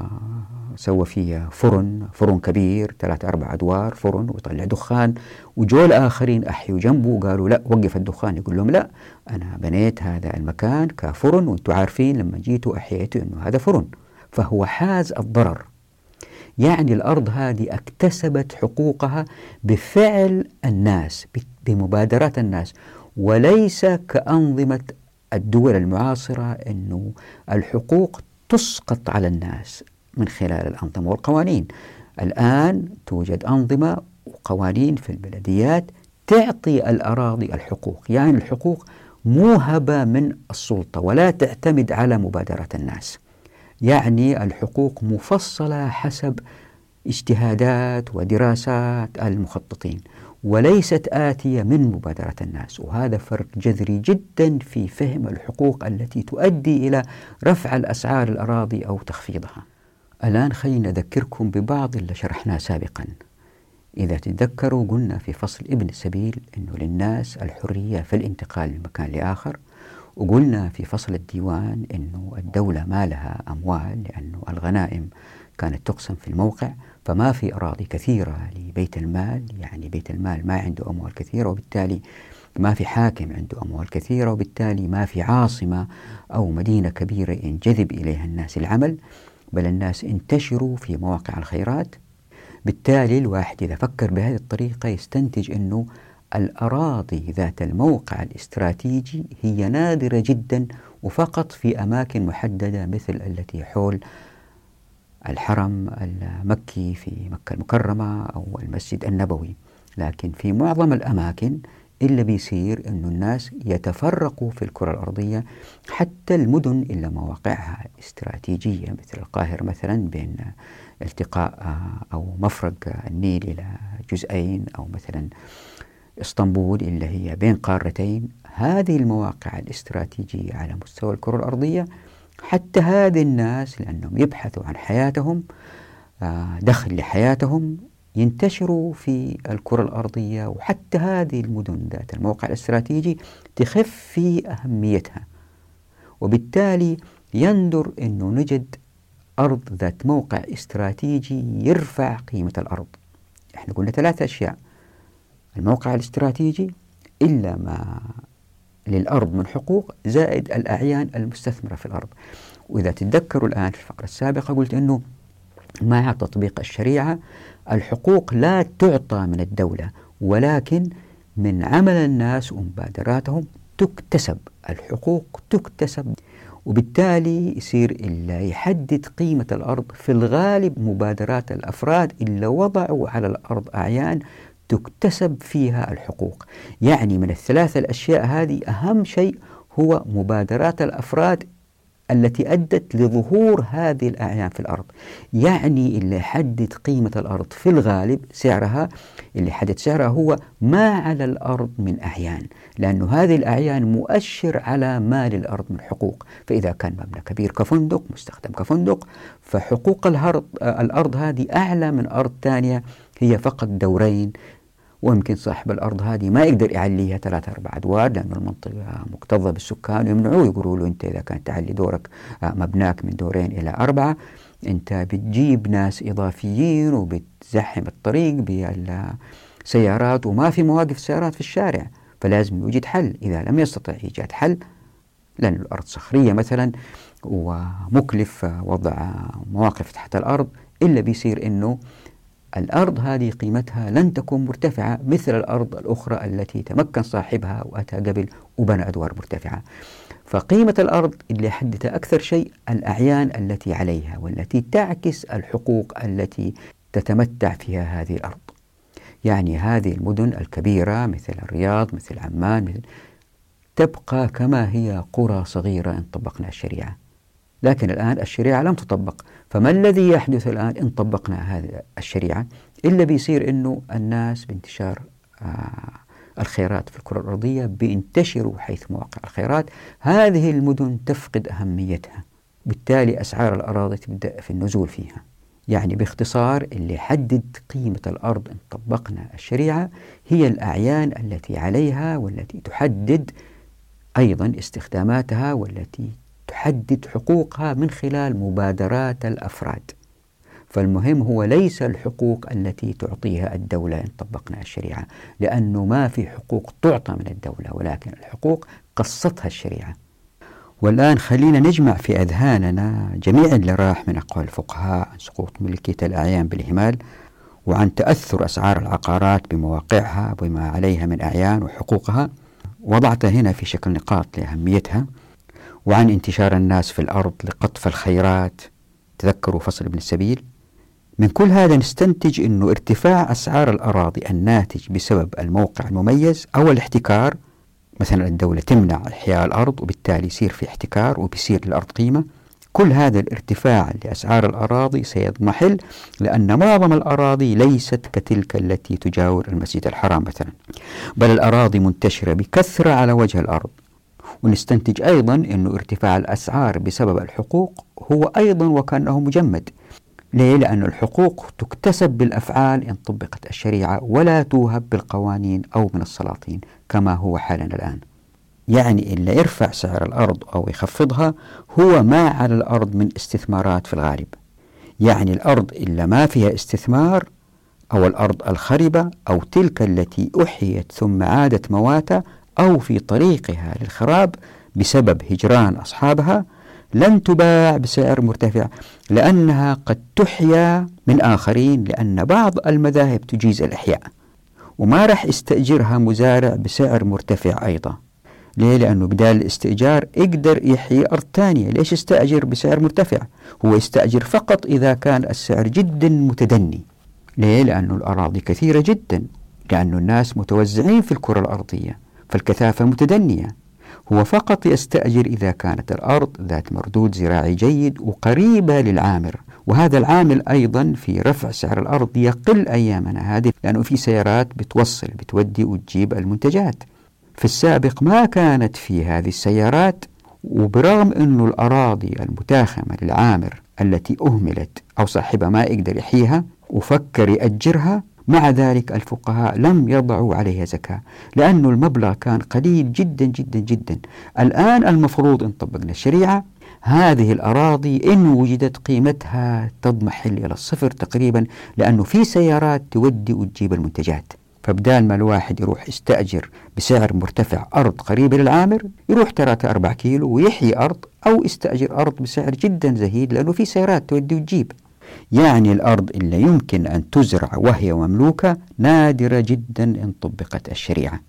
سوى 0.75 1.05
فيه 1.05 1.49
فرن 1.51 2.07
فرن 2.13 2.39
كبير 2.39 2.95
ثلاثة 2.99 3.27
أربع 3.27 3.53
أدوار 3.53 3.95
فرن 3.95 4.29
ويطلع 4.29 4.63
دخان 4.65 5.13
وجو 5.57 5.85
الآخرين 5.85 6.43
أحيوا 6.45 6.79
جنبه 6.79 7.19
قالوا 7.19 7.49
لا 7.49 7.61
وقف 7.65 7.95
الدخان 7.95 8.37
يقول 8.37 8.57
لهم 8.57 8.69
لا 8.69 8.89
أنا 9.29 9.57
بنيت 9.61 10.03
هذا 10.03 10.37
المكان 10.37 10.87
كفرن 10.87 11.47
وأنتم 11.47 11.73
عارفين 11.73 12.17
لما 12.17 12.37
جيتوا 12.37 12.77
أحييتوا 12.77 13.21
أنه 13.21 13.41
هذا 13.43 13.57
فرن. 13.57 13.85
فهو 14.31 14.65
حاز 14.65 15.13
الضرر. 15.13 15.65
يعني 16.57 16.93
الأرض 16.93 17.29
هذه 17.29 17.67
اكتسبت 17.73 18.53
حقوقها 18.53 19.25
بفعل 19.63 20.47
الناس 20.65 21.27
بمبادرات 21.65 22.39
الناس. 22.39 22.73
وليس 23.17 23.85
كأنظمة 23.85 24.81
الدول 25.33 25.75
المعاصرة 25.75 26.51
أنه 26.51 27.11
الحقوق 27.51 28.21
تسقط 28.49 29.09
على 29.09 29.27
الناس 29.27 29.83
من 30.17 30.27
خلال 30.27 30.67
الأنظمة 30.67 31.09
والقوانين. 31.09 31.67
الآن 32.21 32.89
توجد 33.05 33.45
أنظمة 33.45 33.97
وقوانين 34.25 34.95
في 34.95 35.09
البلديات 35.09 35.91
تعطي 36.27 36.89
الأراضي 36.89 37.45
الحقوق. 37.45 38.03
يعني 38.09 38.37
الحقوق 38.37 38.85
موهبة 39.25 40.03
من 40.03 40.35
السلطة 40.51 41.01
ولا 41.01 41.31
تعتمد 41.31 41.91
على 41.91 42.17
مبادرات 42.17 42.75
الناس. 42.75 43.19
يعني 43.81 44.43
الحقوق 44.43 45.03
مفصلة 45.03 45.87
حسب 45.87 46.39
اجتهادات 47.07 48.15
ودراسات 48.15 49.09
المخططين 49.21 50.01
وليست 50.43 51.07
آتية 51.11 51.63
من 51.63 51.81
مبادرة 51.81 52.35
الناس. 52.41 52.79
وهذا 52.79 53.17
فرق 53.17 53.45
جذري 53.57 53.99
جدا 53.99 54.59
في 54.59 54.87
فهم 54.87 55.27
الحقوق 55.27 55.85
التي 55.85 56.23
تؤدي 56.23 56.87
إلى 56.87 57.03
رفع 57.47 57.75
الأسعار 57.75 58.27
الأراضي 58.27 58.81
أو 58.81 58.97
تخفيضها. 58.97 59.63
الآن 60.23 60.53
خلينا 60.53 60.89
نذكركم 60.89 61.49
ببعض 61.49 61.95
اللي 61.95 62.15
شرحناه 62.15 62.57
سابقا. 62.57 63.05
إذا 63.97 64.17
تتذكروا 64.17 64.87
قلنا 64.87 65.17
في 65.17 65.33
فصل 65.33 65.65
ابن 65.69 65.89
السبيل 65.89 66.39
أنه 66.57 66.77
للناس 66.77 67.37
الحرية 67.37 68.01
في 68.01 68.15
الانتقال 68.15 68.69
من 68.71 68.79
مكان 68.85 69.11
لآخر 69.11 69.57
وقلنا 70.19 70.69
في 70.69 70.85
فصل 70.85 71.13
الديوان 71.13 71.85
أنه 71.95 72.33
الدولة 72.37 72.85
ما 72.85 73.05
لها 73.05 73.43
أموال 73.47 74.03
لأنه 74.03 74.43
الغنائم 74.49 75.09
كانت 75.57 75.87
تقسم 75.87 76.15
في 76.15 76.27
الموقع 76.27 76.71
فما 77.05 77.31
في 77.31 77.55
أراضي 77.55 77.83
كثيرة 77.83 78.49
لبيت 78.55 78.97
المال 78.97 79.43
يعني 79.59 79.89
بيت 79.89 80.09
المال 80.09 80.47
ما 80.47 80.53
عنده 80.57 80.89
أموال 80.89 81.13
كثيرة 81.13 81.49
وبالتالي 81.49 82.01
ما 82.59 82.73
في 82.73 82.85
حاكم 82.85 83.33
عنده 83.33 83.61
أموال 83.61 83.89
كثيرة 83.89 84.31
وبالتالي 84.31 84.87
ما 84.87 85.05
في 85.05 85.21
عاصمة 85.21 85.87
أو 86.33 86.51
مدينة 86.51 86.89
كبيرة 86.89 87.31
ينجذب 87.31 87.91
إليها 87.91 88.25
الناس 88.25 88.57
العمل 88.57 88.97
بل 89.53 89.65
الناس 89.65 90.03
انتشروا 90.03 90.77
في 90.77 90.97
مواقع 90.97 91.37
الخيرات. 91.37 91.95
بالتالي 92.65 93.17
الواحد 93.17 93.63
إذا 93.63 93.75
فكر 93.75 94.11
بهذه 94.11 94.35
الطريقة 94.35 94.89
يستنتج 94.89 95.51
أنه 95.51 95.85
الأراضي 96.35 97.31
ذات 97.31 97.61
الموقع 97.61 98.23
الاستراتيجي 98.23 99.25
هي 99.41 99.69
نادرة 99.69 100.23
جدا 100.25 100.67
وفقط 101.03 101.51
في 101.51 101.83
أماكن 101.83 102.25
محددة 102.25 102.85
مثل 102.85 103.15
التي 103.15 103.63
حول 103.63 103.99
الحرم 105.29 105.89
المكي 106.01 106.95
في 106.95 107.29
مكة 107.31 107.53
المكرمة 107.53 108.25
أو 108.25 108.59
المسجد 108.63 109.05
النبوي. 109.05 109.55
لكن 109.97 110.31
في 110.31 110.53
معظم 110.53 110.93
الأماكن 110.93 111.59
إلا 112.01 112.23
بيصير 112.23 112.87
أن 112.87 113.05
الناس 113.05 113.51
يتفرقوا 113.65 114.51
في 114.51 114.61
الكرة 114.61 114.91
الأرضية 114.91 115.45
حتى 115.89 116.35
المدن 116.35 116.81
إلا 116.81 117.09
مواقعها 117.09 117.87
استراتيجية 117.99 118.91
مثل 118.91 119.17
القاهرة 119.17 119.63
مثلا 119.63 120.09
بين 120.09 120.35
التقاء 121.01 121.77
أو 122.13 122.35
مفرق 122.39 122.73
النيل 123.07 123.43
إلى 123.43 123.65
جزئين 124.11 124.65
أو 124.79 124.87
مثلا 124.93 125.29
اسطنبول 126.21 126.81
اللي 126.81 127.05
هي 127.05 127.35
بين 127.35 127.55
قارتين 127.55 128.29
هذه 128.53 128.97
المواقع 128.97 129.59
الاستراتيجية 129.59 130.53
على 130.53 130.75
مستوى 130.83 131.13
الكرة 131.13 131.37
الأرضية 131.37 131.85
حتى 132.41 132.79
هذه 132.79 133.21
الناس 133.21 133.81
لأنهم 133.81 134.17
يبحثوا 134.17 134.63
عن 134.63 134.77
حياتهم 134.77 135.43
آه، 136.21 136.59
دخل 136.61 136.95
لحياتهم 136.95 137.77
ينتشروا 138.15 138.93
في 138.93 139.37
الكرة 139.49 139.81
الأرضية 139.81 140.47
وحتى 140.47 140.97
هذه 140.97 141.39
المدن 141.39 141.87
ذات 141.91 142.13
الموقع 142.13 142.47
الاستراتيجي 142.47 143.17
تخف 143.55 143.89
في 143.89 144.47
أهميتها. 144.47 145.27
وبالتالي 146.21 146.97
يندر 147.33 147.91
أنه 148.01 148.29
نجد 148.29 148.75
أرض 149.39 149.61
ذات 149.73 150.05
موقع 150.05 150.41
استراتيجي 150.53 151.67
يرفع 151.67 152.15
قيمة 152.17 152.53
الأرض. 152.57 152.87
إحنا 153.55 153.73
قلنا 153.73 153.91
ثلاثة 153.91 154.25
أشياء. 154.25 154.57
الموقع 155.59 155.95
الاستراتيجي 155.95 156.73
إلا 157.21 157.55
ما 157.55 157.99
للأرض 158.87 159.33
من 159.33 159.47
حقوق 159.47 159.95
زائد 160.05 160.51
الأعيان 160.51 161.09
المستثمرة 161.15 161.75
في 161.75 161.85
الأرض. 161.85 162.07
وإذا 162.69 162.91
تتذكروا 162.91 163.49
الآن 163.49 163.71
في 163.71 163.79
الفقرة 163.79 164.03
السابقة 164.03 164.53
قلت 164.53 164.73
أنه 164.73 165.01
مع 165.81 166.11
تطبيق 166.11 166.59
الشريعة 166.59 167.19
الحقوق 167.71 168.33
لا 168.33 168.65
تعطى 168.79 169.19
من 169.19 169.39
الدولة 169.39 169.89
ولكن 170.21 170.89
من 171.37 171.63
عمل 171.63 171.93
الناس 171.93 172.51
ومبادراتهم 172.51 173.43
تكتسب 173.77 174.37
الحقوق 174.69 175.41
تكتسب 175.49 176.13
وبالتالي 176.65 177.57
يصير 177.57 177.91
إلا 177.91 178.39
يحدد 178.39 179.05
قيمة 179.05 179.45
الأرض 179.51 179.85
في 179.93 180.11
الغالب 180.11 180.79
مبادرات 180.79 181.51
الأفراد 181.51 182.13
اللي 182.21 182.47
وضعوا 182.47 183.09
على 183.09 183.27
الأرض 183.27 183.69
أعيان 183.75 184.19
تكتسب 184.69 185.37
فيها 185.41 185.91
الحقوق. 185.91 186.45
يعني 186.81 187.17
من 187.17 187.29
الثلاثة 187.29 187.79
الأشياء 187.79 188.25
هذه 188.25 188.59
أهم 188.67 189.03
شيء 189.03 189.35
هو 189.79 190.03
مبادرات 190.05 190.81
الأفراد 190.81 191.43
التي 192.11 192.53
أدت 192.53 192.95
لظهور 192.95 193.65
هذه 193.69 194.07
الأعيان 194.07 194.49
في 194.49 194.59
الأرض. 194.59 194.83
يعني 195.33 195.97
اللي 195.97 196.15
يحدد 196.15 196.73
قيمة 196.73 197.11
الأرض 197.15 197.53
في 197.53 197.69
الغالب 197.69 198.19
سعرها 198.33 198.89
اللي 199.35 199.47
يحدد 199.47 199.79
سعرها 199.79 200.07
هو 200.07 200.37
ما 200.61 200.89
على 200.89 201.25
الأرض 201.25 201.69
من 201.79 202.01
أعيان 202.03 202.41
لأن 202.77 203.01
هذه 203.01 203.35
الأعيان 203.35 203.91
مؤشر 203.91 204.59
على 204.63 204.99
ما 204.99 205.29
للأرض 205.29 205.65
من 205.69 205.81
حقوق. 205.81 206.25
فإذا 206.47 206.71
كان 206.71 206.93
مبنى 206.93 207.21
كبير 207.25 207.51
كفندق 207.51 208.03
مستخدم 208.09 208.51
كفندق 208.51 209.07
فحقوق 209.41 210.07
الأرض 210.63 211.15
هذه 211.15 211.45
أعلى 211.55 211.91
من 211.91 212.07
أرض 212.07 212.31
ثانية 212.41 212.83
هي 213.19 213.37
فقط 213.37 213.67
دورين. 213.67 214.33
ويمكن 215.01 215.35
صاحب 215.35 215.71
الأرض 215.71 216.01
هذه 216.01 216.29
ما 216.29 216.43
يقدر 216.43 216.71
يعليها 216.71 217.17
ثلاثة 217.17 217.51
أربع 217.51 217.71
أدوار 217.73 218.11
لأن 218.11 218.31
المنطقة 218.35 219.05
مكتظة 219.13 219.51
بالسكان 219.51 220.07
ويمنعوه. 220.07 220.45
يقولوا 220.45 220.77
له 220.77 220.87
أنت 220.87 221.05
إذا 221.05 221.21
كانت 221.21 221.47
تعلي 221.47 221.73
دورك 221.73 222.09
آه، 222.43 222.53
مبناك 222.55 223.05
من 223.05 223.11
دورين 223.11 223.51
إلى 223.51 223.75
أربعة 223.79 224.17
أنت 224.67 224.93
بتجيب 224.93 225.67
ناس 225.67 226.03
إضافيين 226.03 226.93
وبتزحم 226.93 227.83
الطريق 227.87 228.33
بالسيارات 228.33 230.25
وما 230.25 230.49
في 230.49 230.63
مواقف 230.63 230.99
سيارات 230.99 231.33
في 231.33 231.39
الشارع 231.39 231.89
فلازم 232.21 232.59
يوجد 232.59 232.85
حل. 232.85 233.17
إذا 233.21 233.43
لم 233.43 233.59
يستطع 233.59 233.93
إيجاد 234.03 234.31
حل 234.31 234.57
لأن 235.39 235.53
الأرض 235.53 235.83
صخرية 235.83 236.33
مثلا 236.33 236.71
ومكلف 237.23 238.45
وضع 238.63 239.11
مواقف 239.51 239.91
تحت 239.91 240.15
الأرض 240.15 240.47
إلا 240.83 241.01
بيصير 241.01 241.45
أنه 241.45 241.77
الأرض 242.57 242.99
هذه 242.99 243.31
قيمتها 243.31 243.89
لن 243.89 244.13
تكون 244.13 244.45
مرتفعة 244.45 244.99
مثل 245.07 245.37
الأرض 245.37 245.75
الأخرى 245.75 246.25
التي 246.25 246.61
تمكن 246.61 247.03
صاحبها 247.03 247.63
وأتى 247.65 247.95
قبل 247.95 248.29
وبنى 248.57 248.87
أدوار 248.87 249.13
مرتفعة. 249.17 249.63
فقيمة 250.25 250.75
الأرض 250.79 251.15
اللي 251.31 251.47
يحددها 251.47 251.95
أكثر 251.95 252.19
شيء 252.19 252.51
الأعيان 252.69 253.31
التي 253.35 253.73
عليها 253.73 254.17
والتي 254.17 254.61
تعكس 254.71 255.23
الحقوق 255.23 255.93
التي 256.03 256.53
تتمتع 256.93 257.53
فيها 257.53 258.01
هذه 258.01 258.15
الأرض. 258.15 258.39
يعني 259.23 259.57
هذه 259.57 259.91
المدن 259.91 260.33
الكبيرة 260.33 261.05
مثل 261.05 261.33
الرياض 261.43 261.95
مثل 261.95 262.19
عمان 262.19 262.63
مثل 262.63 262.81
تبقى 263.75 264.27
كما 264.27 264.71
هي 264.71 265.03
قرى 265.13 265.45
صغيرة 265.45 265.91
إن 265.91 266.03
طبقنا 266.13 266.47
الشريعة. 266.47 266.97
لكن 267.63 267.89
الآن 267.89 268.19
الشريعة 268.19 268.61
لم 268.63 268.73
تطبق. 268.73 269.21
فما 269.49 269.69
الذي 269.69 270.09
يحدث 270.09 270.47
الآن 270.47 270.77
إن 270.77 270.89
طبقنا 270.89 271.57
هذه 271.57 271.81
الشريعة؟ 271.97 272.45
إلا 272.85 273.03
بيصير 273.03 273.49
أنه 273.49 273.81
الناس 273.93 274.45
بانتشار 274.45 275.01
آه 275.41 275.99
الخيرات 276.39 276.89
في 276.89 276.97
الكرة 276.97 277.19
الأرضية 277.21 277.65
بينتشروا 277.65 278.57
حيث 278.57 278.91
مواقع 278.91 279.21
الخيرات. 279.23 279.69
هذه 279.99 280.51
المدن 280.51 280.99
تفقد 281.05 281.47
أهميتها. 281.47 282.23
بالتالي 282.65 283.21
أسعار 283.21 283.55
الأراضي 283.55 283.97
تبدأ 283.97 284.41
في 284.41 284.49
النزول 284.49 284.87
فيها. 284.87 285.23
يعني 285.67 285.95
باختصار 285.95 286.67
اللي 286.73 286.93
يحدد 286.93 287.57
قيمة 287.69 287.99
الأرض 288.07 288.49
إن 288.49 288.57
طبقنا 288.69 289.29
الشريعة 289.33 289.89
هي 290.27 290.47
الأعيان 290.47 291.11
التي 291.17 291.57
عليها 291.57 292.17
والتي 292.17 292.59
تحدد 292.59 293.31
أيضا 294.17 294.53
استخداماتها 294.59 295.53
والتي 295.53 296.11
تحدد 296.49 297.05
حقوقها 297.13 297.73
من 297.73 297.89
خلال 297.89 298.39
مبادرات 298.39 299.25
الأفراد. 299.25 299.91
فالمهم 300.67 301.21
هو 301.21 301.43
ليس 301.43 301.81
الحقوق 301.81 302.45
التي 302.51 302.93
تعطيها 302.93 303.55
الدولة 303.55 303.97
إن 303.97 304.07
طبقنا 304.17 304.61
الشريعة 304.61 305.07
لأنه 305.39 305.85
ما 305.85 306.07
في 306.07 306.27
حقوق 306.27 306.73
تعطى 306.81 307.13
من 307.13 307.27
الدولة 307.27 307.69
ولكن 307.71 308.11
الحقوق 308.19 308.67
قصتها 308.95 309.47
الشريعة. 309.47 309.93
والآن 310.81 311.17
خلينا 311.17 311.59
نجمع 311.59 311.93
في 311.93 312.21
أذهاننا 312.21 313.11
جميع 313.15 313.55
اللي 313.55 313.75
راح 313.75 314.07
من 314.07 314.17
أقوال 314.17 314.45
الفقهاء 314.45 315.07
عن 315.11 315.19
سقوط 315.19 315.51
ملكية 315.61 316.07
الأعيان 316.07 316.47
بالإهمال 316.47 316.97
وعن 317.65 317.95
تأثر 317.95 318.45
أسعار 318.45 318.77
العقارات 318.77 319.41
بمواقعها 319.53 320.35
وما 320.41 320.69
عليها 320.69 321.05
من 321.05 321.21
أعيان 321.21 321.63
وحقوقها. 321.63 322.29
وضعتها 322.83 323.29
هنا 323.29 323.51
في 323.51 323.65
شكل 323.65 323.91
نقاط 323.91 324.37
لأهميتها. 324.37 325.05
وعن 325.89 326.09
انتشار 326.09 326.55
الناس 326.55 326.91
في 326.91 326.99
الأرض 326.99 327.33
لقطف 327.43 327.87
الخيرات. 327.87 328.61
تذكروا 329.17 329.59
فصل 329.59 329.85
ابن 329.85 329.97
السبيل. 329.97 330.43
من 331.19 331.27
كل 331.27 331.49
هذا 331.49 331.77
نستنتج 331.77 332.41
أنه 332.41 332.69
ارتفاع 332.69 333.31
أسعار 333.31 333.69
الأراضي 333.69 334.21
الناتج 334.29 334.91
بسبب 334.91 335.33
الموقع 335.39 335.87
المميز 335.87 336.47
أو 336.55 336.71
الاحتكار. 336.71 337.35
مثلا 337.99 338.27
الدولة 338.27 338.61
تمنع 338.61 339.01
إحياء 339.07 339.45
الأرض 339.45 339.81
وبالتالي 339.81 340.27
يصير 340.27 340.49
في 340.49 340.67
احتكار 340.67 341.19
وبيصير 341.19 341.65
للأرض 341.65 341.91
قيمة. 341.91 342.23
كل 342.73 342.91
هذا 342.91 343.19
الارتفاع 343.19 343.93
لأسعار 344.05 344.45
الأراضي 344.49 345.03
سيضمحل 345.03 345.77
لأن 346.19 346.59
معظم 346.59 346.93
الأراضي 346.93 347.55
ليست 347.55 348.05
كتلك 348.13 348.55
التي 348.55 348.97
تجاور 348.97 349.47
المسجد 349.47 349.87
الحرام 349.87 350.23
مثلا. 350.23 350.51
بل 351.17 351.31
الأراضي 351.31 351.79
منتشرة 351.79 352.33
بكثرة 352.33 352.91
على 352.91 353.11
وجه 353.11 353.39
الأرض. 353.39 353.69
ونستنتج 354.43 355.01
أيضا 355.01 355.35
أن 355.35 355.67
ارتفاع 355.67 356.17
الأسعار 356.17 356.79
بسبب 356.79 357.17
الحقوق 357.17 357.85
هو 358.11 358.23
أيضا 358.23 358.65
وكأنه 358.65 359.19
مجمد. 359.19 359.69
ليه؟ 360.33 360.55
لأن 360.55 360.85
الحقوق 360.85 361.45
تكتسب 361.57 362.09
بالأفعال 362.09 362.87
إن 362.87 362.95
طبقت 362.95 363.49
الشريعة 363.49 364.03
ولا 364.03 364.43
توهب 364.43 364.89
بالقوانين 364.89 365.61
أو 365.75 365.89
من 365.93 366.01
السلاطين 366.01 366.61
كما 366.89 367.13
هو 367.13 367.37
حالنا 367.37 367.75
الآن. 367.75 367.99
يعني 368.67 369.13
إلا 369.13 369.33
يرفع 369.33 369.71
سعر 369.71 370.05
الأرض 370.05 370.43
أو 370.55 370.65
يخفضها 370.69 371.33
هو 371.79 372.03
ما 372.03 372.29
على 372.29 372.55
الأرض 372.55 372.95
من 372.95 373.09
استثمارات 373.17 373.87
في 373.87 373.93
الغالب. 373.93 374.27
يعني 374.99 375.33
الأرض 375.33 375.71
إلا 375.71 376.05
ما 376.05 376.25
فيها 376.25 376.53
استثمار 376.53 377.29
أو 377.93 378.07
الأرض 378.07 378.41
الخربة 378.47 379.11
أو 379.29 379.39
تلك 379.39 379.81
التي 379.81 380.31
أحيت 380.43 380.91
ثم 380.91 381.23
عادت 381.23 381.71
مواتى 381.71 382.21
أو 382.59 382.79
في 382.79 382.99
طريقها 382.99 383.75
للخراب 383.81 384.35
بسبب 384.75 385.21
هجران 385.31 385.75
أصحابها 385.75 386.45
لن 386.93 387.23
تباع 387.23 387.77
بسعر 387.77 388.21
مرتفع 388.21 388.67
لأنها 389.09 389.77
قد 389.85 389.99
تحيا 390.15 390.87
من 391.07 391.21
آخرين 391.21 391.83
لأن 391.83 392.25
بعض 392.25 392.53
المذاهب 392.67 393.21
تجيز 393.21 393.61
الإحياء. 393.61 394.01
وما 394.77 395.05
راح 395.05 395.25
يستأجرها 395.25 395.97
مزارع 395.97 396.55
بسعر 396.55 397.03
مرتفع 397.03 397.65
أيضا. 397.65 397.97
ليه؟ 398.57 398.77
لأنه 398.77 399.07
بدال 399.07 399.35
الاستئجار 399.35 400.05
يقدر 400.17 400.65
يحيي 400.65 401.05
أرض 401.11 401.23
ثانية. 401.33 401.69
ليش 401.69 401.93
يستأجر 401.93 402.45
بسعر 402.45 402.79
مرتفع؟ 402.79 403.19
هو 403.65 403.75
يستأجر 403.75 404.23
فقط 404.23 404.65
إذا 404.65 404.93
كان 404.93 405.23
السعر 405.23 405.67
جدا 405.67 406.09
متدني. 406.09 406.81
ليه؟ 407.37 407.63
لأنه 407.63 407.95
الأراضي 407.95 408.39
كثيرة 408.39 408.83
جدا 408.85 409.23
لأن 409.71 409.97
الناس 409.97 410.37
متوزعين 410.37 411.01
في 411.01 411.11
الكرة 411.11 411.39
الأرضية. 411.39 412.08
فالكثافة 412.29 412.85
متدنية. 412.85 413.47
هو 414.13 414.23
فقط 414.23 414.65
يستأجر 414.65 415.25
إذا 415.25 415.51
كانت 415.51 415.91
الأرض 415.91 416.29
ذات 416.41 416.73
مردود 416.73 417.15
زراعي 417.15 417.55
جيد 417.55 418.01
وقريبة 418.01 418.81
للعامر 418.81 419.35
وهذا 419.67 419.97
العامل 419.97 420.49
أيضا 420.49 420.93
في 420.95 421.19
رفع 421.21 421.51
سعر 421.51 421.79
الأرض 421.81 422.17
يقل 422.17 422.67
أيامنا 422.67 423.37
هذه 423.37 423.51
لأنه 423.63 423.81
في 423.81 423.97
سيارات 423.97 424.47
بتوصل 424.55 425.07
بتودي 425.07 425.63
وتجيب 425.63 426.13
المنتجات. 426.13 426.83
في 427.35 427.45
السابق 427.45 428.03
ما 428.03 428.25
كانت 428.25 428.77
في 428.77 429.05
هذه 429.05 429.27
السيارات 429.27 430.05
وبرغم 430.43 431.11
أنه 431.11 431.45
الأراضي 431.45 432.15
المتاخمة 432.19 432.97
للعامر 433.01 433.61
التي 433.81 434.17
أهملت 434.21 434.83
أو 434.99 435.05
صاحبها 435.05 435.49
ما 435.49 435.63
يقدر 435.63 435.97
يحييها 435.97 436.43
وفكر 436.69 437.29
يأجرها 437.29 438.03
مع 438.29 438.49
ذلك 438.49 438.91
الفقهاء 438.91 439.57
لم 439.57 439.89
يضعوا 439.89 440.35
عليها 440.35 440.65
زكاة 440.65 441.01
لأن 441.35 441.65
المبلغ 441.65 442.13
كان 442.13 442.39
قليل 442.39 442.93
جدا 442.93 443.25
جدا 443.25 443.59
جدا. 443.59 443.99
الآن 444.39 444.87
المفروض 444.87 445.43
إن 445.43 445.51
طبقنا 445.51 445.91
الشريعة 445.91 446.45
هذه 446.81 447.31
الأراضي 447.31 448.13
إن 448.13 448.27
وجدت 448.27 448.77
قيمتها 448.77 449.71
تضمحل 449.81 450.37
إلى 450.37 450.53
الصفر 450.53 450.91
تقريبا 450.91 451.45
لأنه 451.77 452.03
في 452.03 452.23
سيارات 452.23 452.83
تودي 452.91 453.33
وتجيب 453.33 453.73
المنتجات. 453.73 454.33
فبدال 454.63 455.07
ما 455.07 455.15
الواحد 455.15 455.59
يروح 455.59 455.89
يستأجر 455.89 456.49
بسعر 456.77 457.13
مرتفع 457.13 457.67
أرض 457.75 458.01
قريبة 458.01 458.37
للعامر 458.37 458.83
يروح 459.09 459.29
3 459.29 459.69
4 459.69 459.93
كيلو 459.93 460.29
ويحيي 460.29 460.77
أرض 460.77 461.05
أو 461.27 461.43
يستأجر 461.43 461.97
أرض 461.97 462.21
بسعر 462.21 462.51
جدا 462.51 462.95
زهيد 462.95 463.33
لأنه 463.33 463.51
في 463.51 463.65
سيارات 463.65 464.09
تودي 464.09 464.35
وتجيب. 464.35 464.71
يعني 465.31 465.71
الأرض 465.71 466.09
اللي 466.15 466.41
يمكن 466.41 466.87
أن 466.87 467.09
تزرع 467.09 467.49
وهي 467.57 467.93
مملوكة 467.93 468.57
نادرة 468.77 469.39
جدا 469.39 469.83
إن 469.83 470.13
طبقت 470.21 470.71
الشريعة. 470.71 471.19